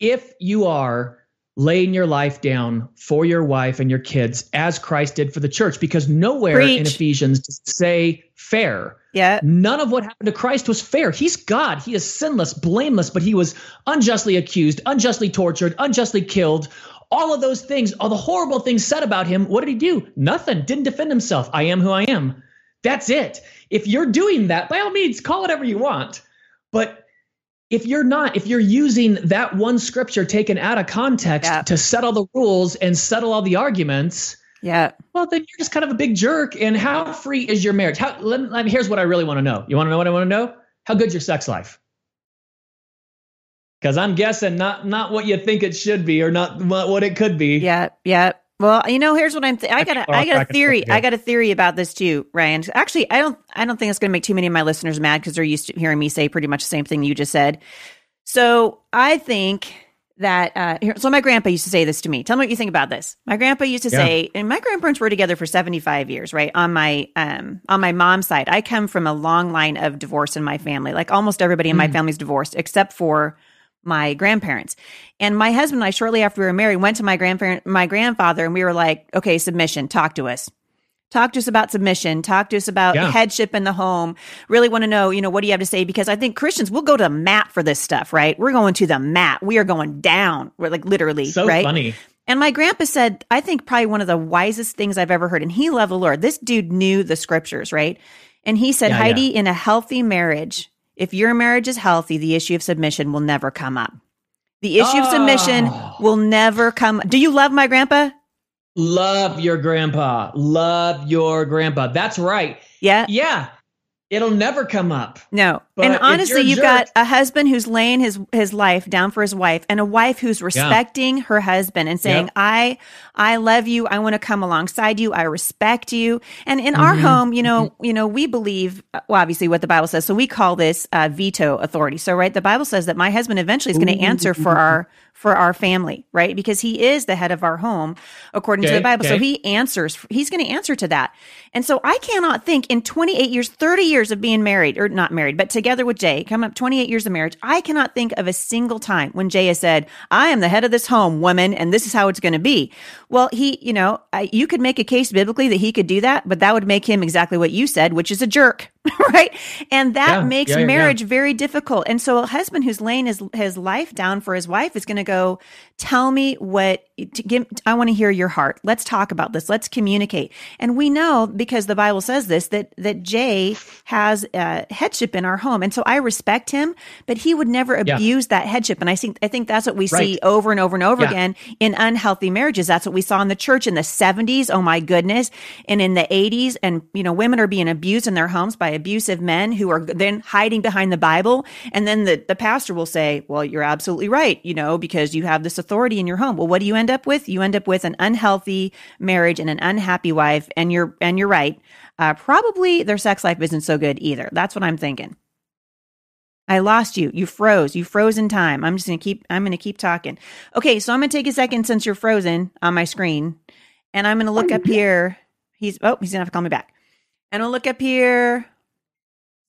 If 0.00 0.32
you 0.40 0.66
are 0.66 1.17
laying 1.58 1.92
your 1.92 2.06
life 2.06 2.40
down 2.40 2.88
for 2.94 3.24
your 3.24 3.42
wife 3.42 3.80
and 3.80 3.90
your 3.90 3.98
kids 3.98 4.48
as 4.52 4.78
Christ 4.78 5.16
did 5.16 5.34
for 5.34 5.40
the 5.40 5.48
church 5.48 5.80
because 5.80 6.08
nowhere 6.08 6.54
Preach. 6.54 6.80
in 6.80 6.86
Ephesians 6.86 7.40
does 7.40 7.58
it 7.58 7.68
say 7.68 8.24
fair. 8.36 8.96
Yeah. 9.12 9.40
None 9.42 9.80
of 9.80 9.90
what 9.90 10.04
happened 10.04 10.26
to 10.26 10.32
Christ 10.32 10.68
was 10.68 10.80
fair. 10.80 11.10
He's 11.10 11.34
God. 11.34 11.82
He 11.82 11.94
is 11.94 12.08
sinless, 12.08 12.54
blameless, 12.54 13.10
but 13.10 13.22
he 13.22 13.34
was 13.34 13.56
unjustly 13.88 14.36
accused, 14.36 14.80
unjustly 14.86 15.30
tortured, 15.30 15.74
unjustly 15.80 16.22
killed. 16.22 16.68
All 17.10 17.34
of 17.34 17.40
those 17.40 17.62
things, 17.62 17.92
all 17.94 18.08
the 18.08 18.16
horrible 18.16 18.60
things 18.60 18.86
said 18.86 19.02
about 19.02 19.26
him, 19.26 19.48
what 19.48 19.62
did 19.62 19.70
he 19.70 19.74
do? 19.74 20.06
Nothing. 20.14 20.62
Didn't 20.64 20.84
defend 20.84 21.10
himself. 21.10 21.50
I 21.52 21.64
am 21.64 21.80
who 21.80 21.90
I 21.90 22.04
am. 22.04 22.40
That's 22.84 23.10
it. 23.10 23.40
If 23.68 23.88
you're 23.88 24.06
doing 24.06 24.46
that, 24.46 24.68
by 24.68 24.78
all 24.78 24.90
means, 24.90 25.20
call 25.20 25.38
it 25.38 25.42
whatever 25.42 25.64
you 25.64 25.78
want. 25.78 26.22
But 26.70 27.07
if 27.70 27.86
you're 27.86 28.04
not, 28.04 28.36
if 28.36 28.46
you're 28.46 28.60
using 28.60 29.14
that 29.24 29.54
one 29.56 29.78
scripture 29.78 30.24
taken 30.24 30.58
out 30.58 30.78
of 30.78 30.86
context 30.86 31.50
Yeah. 31.50 31.62
to 31.62 31.76
settle 31.76 32.12
the 32.12 32.26
rules 32.34 32.74
and 32.76 32.96
settle 32.96 33.32
all 33.32 33.42
the 33.42 33.56
arguments, 33.56 34.36
Yeah. 34.62 34.92
well, 35.14 35.26
then 35.26 35.40
you're 35.40 35.58
just 35.58 35.70
kind 35.72 35.84
of 35.84 35.90
a 35.90 35.94
big 35.94 36.14
jerk. 36.14 36.60
And 36.60 36.76
how 36.76 37.12
free 37.12 37.42
is 37.42 37.62
your 37.62 37.74
marriage? 37.74 37.98
How? 37.98 38.18
Let, 38.20 38.40
let 38.50 38.64
me, 38.64 38.70
here's 38.70 38.88
what 38.88 38.98
I 38.98 39.02
really 39.02 39.24
want 39.24 39.38
to 39.38 39.42
know. 39.42 39.64
You 39.68 39.76
want 39.76 39.86
to 39.86 39.90
know 39.90 39.98
what 39.98 40.06
I 40.06 40.10
want 40.10 40.24
to 40.24 40.28
know? 40.28 40.54
How 40.84 40.94
good 40.94 41.12
your 41.12 41.20
sex 41.20 41.46
life? 41.46 41.78
Because 43.80 43.96
I'm 43.96 44.14
guessing 44.16 44.56
not 44.56 44.86
not 44.86 45.12
what 45.12 45.26
you 45.26 45.36
think 45.36 45.62
it 45.62 45.76
should 45.76 46.04
be, 46.04 46.22
or 46.22 46.30
not 46.32 46.60
what, 46.60 46.88
what 46.88 47.04
it 47.04 47.16
could 47.16 47.38
be. 47.38 47.58
Yeah. 47.58 47.90
Yeah. 48.04 48.32
Well, 48.60 48.82
you 48.88 48.98
know, 48.98 49.14
here's 49.14 49.34
what 49.34 49.44
I'm. 49.44 49.56
Th- 49.56 49.72
I 49.72 49.84
got. 49.84 49.96
A, 49.96 50.10
I 50.10 50.24
got 50.26 50.42
a 50.42 50.52
theory. 50.52 50.88
I 50.88 51.00
got 51.00 51.14
a 51.14 51.18
theory 51.18 51.52
about 51.52 51.76
this 51.76 51.94
too, 51.94 52.26
Ryan. 52.32 52.64
Actually, 52.74 53.08
I 53.10 53.20
don't. 53.20 53.38
I 53.54 53.64
don't 53.64 53.76
think 53.78 53.90
it's 53.90 54.00
going 54.00 54.10
to 54.10 54.12
make 54.12 54.24
too 54.24 54.34
many 54.34 54.48
of 54.48 54.52
my 54.52 54.62
listeners 54.62 54.98
mad 54.98 55.20
because 55.20 55.34
they're 55.34 55.44
used 55.44 55.68
to 55.68 55.78
hearing 55.78 55.98
me 55.98 56.08
say 56.08 56.28
pretty 56.28 56.48
much 56.48 56.62
the 56.64 56.68
same 56.68 56.84
thing 56.84 57.04
you 57.04 57.14
just 57.14 57.30
said. 57.32 57.58
So 58.24 58.80
I 58.92 59.18
think 59.18 59.72
that. 60.18 60.56
Uh, 60.56 60.78
here, 60.82 60.94
so 60.96 61.08
my 61.08 61.20
grandpa 61.20 61.50
used 61.50 61.64
to 61.64 61.70
say 61.70 61.84
this 61.84 62.00
to 62.00 62.08
me. 62.08 62.24
Tell 62.24 62.36
me 62.36 62.40
what 62.46 62.50
you 62.50 62.56
think 62.56 62.68
about 62.68 62.90
this. 62.90 63.16
My 63.26 63.36
grandpa 63.36 63.62
used 63.64 63.84
to 63.84 63.90
Yeah. 63.90 63.98
say, 63.98 64.30
and 64.34 64.48
my 64.48 64.58
grandparents 64.58 64.98
were 64.98 65.08
together 65.08 65.36
for 65.36 65.46
75 65.46 66.10
years, 66.10 66.32
right? 66.32 66.50
On 66.56 66.72
my 66.72 67.08
um 67.14 67.60
on 67.68 67.80
my 67.80 67.92
mom's 67.92 68.26
side, 68.26 68.48
I 68.48 68.60
come 68.60 68.88
from 68.88 69.06
a 69.06 69.12
long 69.12 69.52
line 69.52 69.76
of 69.76 70.00
divorce 70.00 70.36
in 70.36 70.42
my 70.42 70.58
family. 70.58 70.92
Like 70.92 71.12
almost 71.12 71.40
everybody 71.42 71.70
in 71.70 71.76
my 71.76 71.86
Mm. 71.86 71.92
family's 71.92 72.18
divorced, 72.18 72.56
except 72.56 72.92
for 72.92 73.38
my 73.88 74.14
grandparents. 74.14 74.76
And 75.18 75.36
my 75.36 75.50
husband 75.50 75.80
and 75.82 75.86
I, 75.86 75.90
shortly 75.90 76.22
after 76.22 76.40
we 76.42 76.46
were 76.46 76.52
married, 76.52 76.76
went 76.76 76.98
to 76.98 77.02
my 77.02 77.16
grandparent, 77.16 77.66
my 77.66 77.86
grandfather, 77.86 78.44
and 78.44 78.54
we 78.54 78.62
were 78.62 78.72
like, 78.72 79.08
"Okay, 79.14 79.38
submission. 79.38 79.88
Talk 79.88 80.14
to 80.14 80.28
us. 80.28 80.48
Talk 81.10 81.32
to 81.32 81.38
us 81.38 81.48
about 81.48 81.70
submission. 81.72 82.20
Talk 82.20 82.50
to 82.50 82.56
us 82.58 82.68
about 82.68 82.94
Yeah. 82.94 83.10
headship 83.10 83.54
in 83.54 83.64
the 83.64 83.72
home. 83.72 84.14
Really 84.48 84.68
want 84.68 84.82
to 84.82 84.88
know, 84.88 85.08
you 85.08 85.22
know, 85.22 85.30
what 85.30 85.40
do 85.40 85.46
you 85.46 85.52
have 85.54 85.60
to 85.60 85.66
say? 85.66 85.84
Because 85.84 86.06
I 86.06 86.16
think 86.16 86.36
Christians 86.36 86.70
we'll 86.70 86.82
go 86.82 86.98
to 86.98 87.04
the 87.04 87.08
mat 87.10 87.50
for 87.50 87.62
this 87.62 87.80
stuff, 87.80 88.12
right? 88.12 88.38
We're 88.38 88.52
going 88.52 88.74
to 88.74 88.86
the 88.86 88.98
mat. 88.98 89.42
We 89.42 89.56
are 89.56 89.64
going 89.64 90.02
down. 90.02 90.52
We're 90.58 90.68
like 90.68 90.84
literally, 90.84 91.24
So 91.24 91.46
right? 91.46 91.64
funny. 91.64 91.94
And 92.26 92.38
my 92.38 92.50
grandpa 92.50 92.84
said, 92.84 93.24
I 93.30 93.40
think 93.40 93.64
probably 93.64 93.86
one 93.86 94.02
of 94.02 94.06
the 94.06 94.18
wisest 94.18 94.76
things 94.76 94.98
I've 94.98 95.10
ever 95.10 95.28
heard. 95.28 95.42
And 95.42 95.50
he 95.50 95.70
loved 95.70 95.90
the 95.90 95.98
Lord. 95.98 96.20
This 96.20 96.36
dude 96.36 96.70
knew 96.70 97.02
the 97.02 97.16
scriptures, 97.16 97.72
right? 97.72 97.98
And 98.44 98.58
he 98.58 98.72
said, 98.72 98.90
Yeah, 98.90 98.98
Heidi, 98.98 99.34
in 99.34 99.46
a 99.46 99.54
healthy 99.54 100.02
marriage, 100.02 100.70
if 100.98 101.14
your 101.14 101.32
marriage 101.32 101.68
is 101.68 101.76
healthy, 101.78 102.18
the 102.18 102.34
issue 102.34 102.54
of 102.54 102.62
submission 102.62 103.12
will 103.12 103.20
never 103.20 103.50
come 103.50 103.78
up. 103.78 103.92
The 104.60 104.80
issue 104.80 104.98
of 104.98 105.06
submission 105.06 105.66
Oh. 105.68 105.94
will 106.00 106.16
never 106.16 106.72
come. 106.72 107.00
Do 107.06 107.16
you 107.18 107.30
love 107.30 107.52
my 107.52 107.66
grandpa? 107.68 108.10
Love 108.76 109.40
your 109.40 109.56
grandpa. 109.56 110.32
Love 110.34 111.08
your 111.10 111.44
grandpa. 111.44 111.86
That's 111.88 112.18
right. 112.18 112.58
Yeah. 112.80 113.06
Yeah. 113.08 113.48
It'll 114.10 114.30
never 114.30 114.64
come 114.64 114.90
up. 114.90 115.18
No. 115.30 115.60
But 115.74 115.84
and 115.84 115.98
honestly, 116.00 116.40
you've 116.40 116.62
got 116.62 116.88
a 116.96 117.04
husband 117.04 117.50
who's 117.50 117.66
laying 117.66 118.00
his 118.00 118.18
his 118.32 118.54
life 118.54 118.86
down 118.88 119.10
for 119.10 119.20
his 119.20 119.34
wife 119.34 119.66
and 119.68 119.78
a 119.78 119.84
wife 119.84 120.18
who's 120.18 120.40
respecting 120.40 121.18
her 121.18 121.40
husband 121.40 121.90
and 121.90 122.00
saying, 122.00 122.24
Yep. 122.26 122.32
"I 122.34 122.78
I 123.14 123.36
love 123.36 123.68
you. 123.68 123.86
I 123.86 123.98
want 123.98 124.14
to 124.14 124.18
come 124.18 124.42
alongside 124.42 124.98
you. 124.98 125.12
I 125.12 125.22
respect 125.22 125.92
you." 125.92 126.22
And 126.46 126.58
in 126.58 126.74
our 126.74 126.94
Mhm. 126.94 127.00
home, 127.00 127.32
you 127.34 127.42
know, 127.42 127.74
you 127.82 127.92
know, 127.92 128.06
we 128.06 128.26
believe 128.26 128.82
well, 129.08 129.20
obviously 129.20 129.46
what 129.46 129.60
the 129.60 129.66
Bible 129.66 129.86
says. 129.86 130.06
So 130.06 130.14
we 130.14 130.26
call 130.26 130.56
this 130.56 130.88
uh, 130.90 131.10
veto 131.12 131.56
authority. 131.58 131.98
So 131.98 132.14
right, 132.14 132.32
the 132.32 132.40
Bible 132.40 132.64
says 132.64 132.86
that 132.86 132.96
my 132.96 133.10
husband 133.10 133.38
eventually 133.38 133.72
is 133.72 133.78
going 133.78 133.88
to 133.98 134.02
answer 134.02 134.32
for 134.32 134.56
our 134.56 134.88
for 135.18 135.34
our 135.34 135.52
family, 135.52 136.06
right? 136.12 136.36
Because 136.36 136.60
he 136.60 136.86
is 136.86 137.06
the 137.06 137.16
head 137.16 137.32
of 137.32 137.42
our 137.42 137.56
home 137.56 137.96
according 138.32 138.62
to 138.62 138.68
the 138.76 138.80
Bible. 138.80 139.04
So 139.04 139.18
he 139.18 139.44
answers 139.44 139.98
he's 140.10 140.30
going 140.30 140.44
to 140.44 140.50
answer 140.52 140.76
to 140.76 140.86
that. 140.86 141.12
And 141.52 141.64
so 141.64 141.80
I 141.82 141.98
cannot 141.98 142.46
think 142.46 142.66
in 142.68 142.82
28 142.82 143.28
years, 143.28 143.48
30 143.48 143.82
years 143.82 144.12
of 144.12 144.20
being 144.20 144.44
married 144.44 144.78
or 144.78 144.88
not 144.88 145.10
married, 145.10 145.36
but 145.36 145.50
together 145.50 145.84
with 145.84 145.98
Jay, 145.98 146.22
come 146.22 146.44
up 146.44 146.54
28 146.54 146.88
years 146.88 147.04
of 147.04 147.10
marriage, 147.10 147.36
I 147.42 147.62
cannot 147.62 147.96
think 147.96 148.12
of 148.16 148.28
a 148.28 148.32
single 148.32 148.78
time 148.78 149.10
when 149.10 149.28
Jay 149.28 149.46
has 149.46 149.58
said, 149.58 149.88
"I 150.12 150.28
am 150.28 150.38
the 150.38 150.48
head 150.48 150.62
of 150.62 150.70
this 150.70 150.86
home, 150.86 151.20
woman, 151.20 151.52
and 151.52 151.74
this 151.74 151.84
is 151.84 151.92
how 151.92 152.06
it's 152.06 152.20
going 152.20 152.34
to 152.34 152.38
be." 152.38 152.70
Well, 153.08 153.28
he, 153.32 153.58
you 153.60 153.72
know, 153.72 154.00
I, 154.12 154.30
you 154.32 154.46
could 154.46 154.60
make 154.60 154.78
a 154.78 154.84
case 154.84 155.10
biblically 155.10 155.48
that 155.48 155.56
he 155.56 155.72
could 155.72 155.88
do 155.88 156.00
that, 156.00 156.28
but 156.28 156.38
that 156.38 156.54
would 156.54 156.68
make 156.68 156.88
him 156.88 157.02
exactly 157.02 157.38
what 157.38 157.50
you 157.50 157.66
said, 157.66 157.92
which 157.92 158.12
is 158.12 158.22
a 158.22 158.26
jerk, 158.28 158.70
right? 159.12 159.34
And 159.72 159.94
that 159.94 160.20
Yeah, 160.20 160.22
makes 160.22 160.56
yeah, 160.56 160.58
yeah, 160.58 160.66
yeah. 160.66 160.66
marriage 160.66 161.02
very 161.02 161.34
difficult. 161.34 161.84
And 161.88 162.00
so 162.02 162.18
a 162.18 162.26
husband 162.26 162.64
who's 162.64 162.80
laying 162.80 163.06
his 163.06 163.22
his 163.34 163.58
life 163.58 163.94
down 163.94 164.20
for 164.20 164.34
his 164.34 164.48
wife 164.48 164.76
is 164.76 164.84
going 164.86 164.96
to 164.96 165.04
go, 165.04 165.40
"Tell 165.78 166.10
me 166.12 166.34
what 166.36 166.84
to 167.14 167.22
give 167.22 167.46
I 167.66 167.74
want 167.74 167.88
to 167.90 167.94
hear 167.94 168.10
your 168.10 168.28
heart. 168.28 168.60
Let's 168.64 168.84
talk 168.84 169.12
about 169.12 169.32
this. 169.32 169.48
Let's 169.48 169.68
communicate." 169.68 170.32
And 170.60 170.76
we 170.76 170.90
know 170.90 171.26
because 171.26 171.66
the 171.66 171.76
Bible 171.76 172.02
says 172.02 172.28
this 172.28 172.48
that 172.48 172.74
that 172.78 173.02
Jay 173.02 173.58
has 173.86 174.26
uh, 174.34 174.64
headship 174.70 175.16
in 175.16 175.24
our 175.24 175.38
home. 175.38 175.62
And 175.62 175.74
so 175.74 175.82
I 175.86 175.96
respect 175.96 176.50
him, 176.50 176.74
but 177.06 177.18
he 177.18 177.34
would 177.34 177.48
never 177.48 177.76
abuse 177.76 178.28
that 178.28 178.46
headship. 178.46 178.80
And 178.80 178.90
I 178.90 178.96
think 178.96 179.18
I 179.22 179.28
think 179.28 179.48
that's 179.48 179.66
what 179.66 179.76
we 179.76 179.86
see 179.88 180.18
over 180.22 180.50
and 180.50 180.60
over 180.60 180.76
and 180.76 180.84
over 180.84 181.02
again 181.04 181.36
in 181.60 181.74
unhealthy 181.76 182.30
marriages. 182.30 182.66
That's 182.68 182.86
what 182.86 182.94
we 182.94 183.02
saw 183.02 183.22
in 183.22 183.28
the 183.28 183.36
church 183.36 183.66
in 183.66 183.74
the 183.74 183.82
70s. 183.82 184.50
Oh 184.52 184.62
my 184.62 184.80
goodness. 184.80 185.30
And 185.68 185.80
in 185.82 185.94
the 185.94 186.06
80s 186.10 186.56
and 186.62 186.82
you 186.94 187.02
know 187.02 187.12
women 187.12 187.40
are 187.40 187.46
being 187.48 187.68
abused 187.68 188.06
in 188.06 188.14
their 188.14 188.28
homes 188.28 188.56
by 188.56 188.67
abusive 188.68 189.20
men 189.20 189.52
who 189.52 189.70
are 189.70 189.80
then 189.80 190.20
hiding 190.20 190.60
behind 190.60 190.92
the 190.92 190.96
Bible 190.96 191.46
and 191.72 191.86
then 191.86 192.04
the 192.04 192.24
the 192.26 192.36
pastor 192.36 192.74
will 192.74 192.86
say, 192.86 193.24
"Well, 193.28 193.44
you're 193.44 193.62
absolutely 193.62 194.08
right, 194.08 194.40
you 194.44 194.54
know, 194.54 194.78
because 194.78 195.14
you 195.14 195.24
have 195.24 195.42
this 195.42 195.58
authority 195.58 195.98
in 195.98 196.06
your 196.06 196.16
home." 196.16 196.36
Well, 196.36 196.46
what 196.46 196.60
do 196.60 196.66
you 196.66 196.74
end 196.74 196.90
up 196.90 197.06
with? 197.06 197.28
You 197.28 197.42
end 197.42 197.56
up 197.56 197.66
with 197.66 197.84
an 197.84 197.96
unhealthy 197.98 198.72
marriage 198.98 199.40
and 199.40 199.50
an 199.50 199.58
unhappy 199.60 200.12
wife 200.12 200.48
and 200.56 200.72
you're 200.72 200.96
and 201.00 201.18
you're 201.18 201.28
right. 201.28 201.60
Uh, 201.98 202.14
probably 202.14 202.82
their 202.82 202.98
sex 202.98 203.24
life 203.24 203.40
isn't 203.40 203.62
so 203.62 203.76
good 203.78 203.98
either. 204.00 204.28
That's 204.32 204.54
what 204.54 204.62
I'm 204.62 204.76
thinking. 204.76 205.16
I 206.48 206.60
lost 206.60 206.96
you. 206.96 207.10
You 207.12 207.26
froze. 207.26 207.76
You 207.76 207.84
froze 207.84 208.16
in 208.16 208.28
time. 208.28 208.64
I'm 208.64 208.76
just 208.76 208.86
gonna 208.86 208.98
keep. 208.98 209.24
I'm 209.28 209.44
gonna 209.44 209.58
keep 209.58 209.76
talking. 209.76 210.18
Okay, 210.56 210.80
so 210.80 210.92
I'm 210.92 211.00
gonna 211.00 211.08
take 211.08 211.26
a 211.26 211.32
second 211.32 211.66
since 211.66 211.84
you're 211.84 211.94
frozen 211.94 212.50
on 212.62 212.74
my 212.74 212.84
screen, 212.84 213.38
and 213.92 214.06
I'm 214.06 214.18
gonna 214.18 214.32
look 214.32 214.50
up 214.50 214.64
here. 214.64 215.18
He's 215.58 215.78
oh, 215.82 215.98
he's 216.00 216.12
gonna 216.12 216.20
have 216.20 216.28
to 216.28 216.32
call 216.32 216.42
me 216.42 216.48
back. 216.48 216.72
And 217.30 217.42
I'll 217.42 217.50
look 217.50 217.66
up 217.66 217.80
here. 217.80 218.46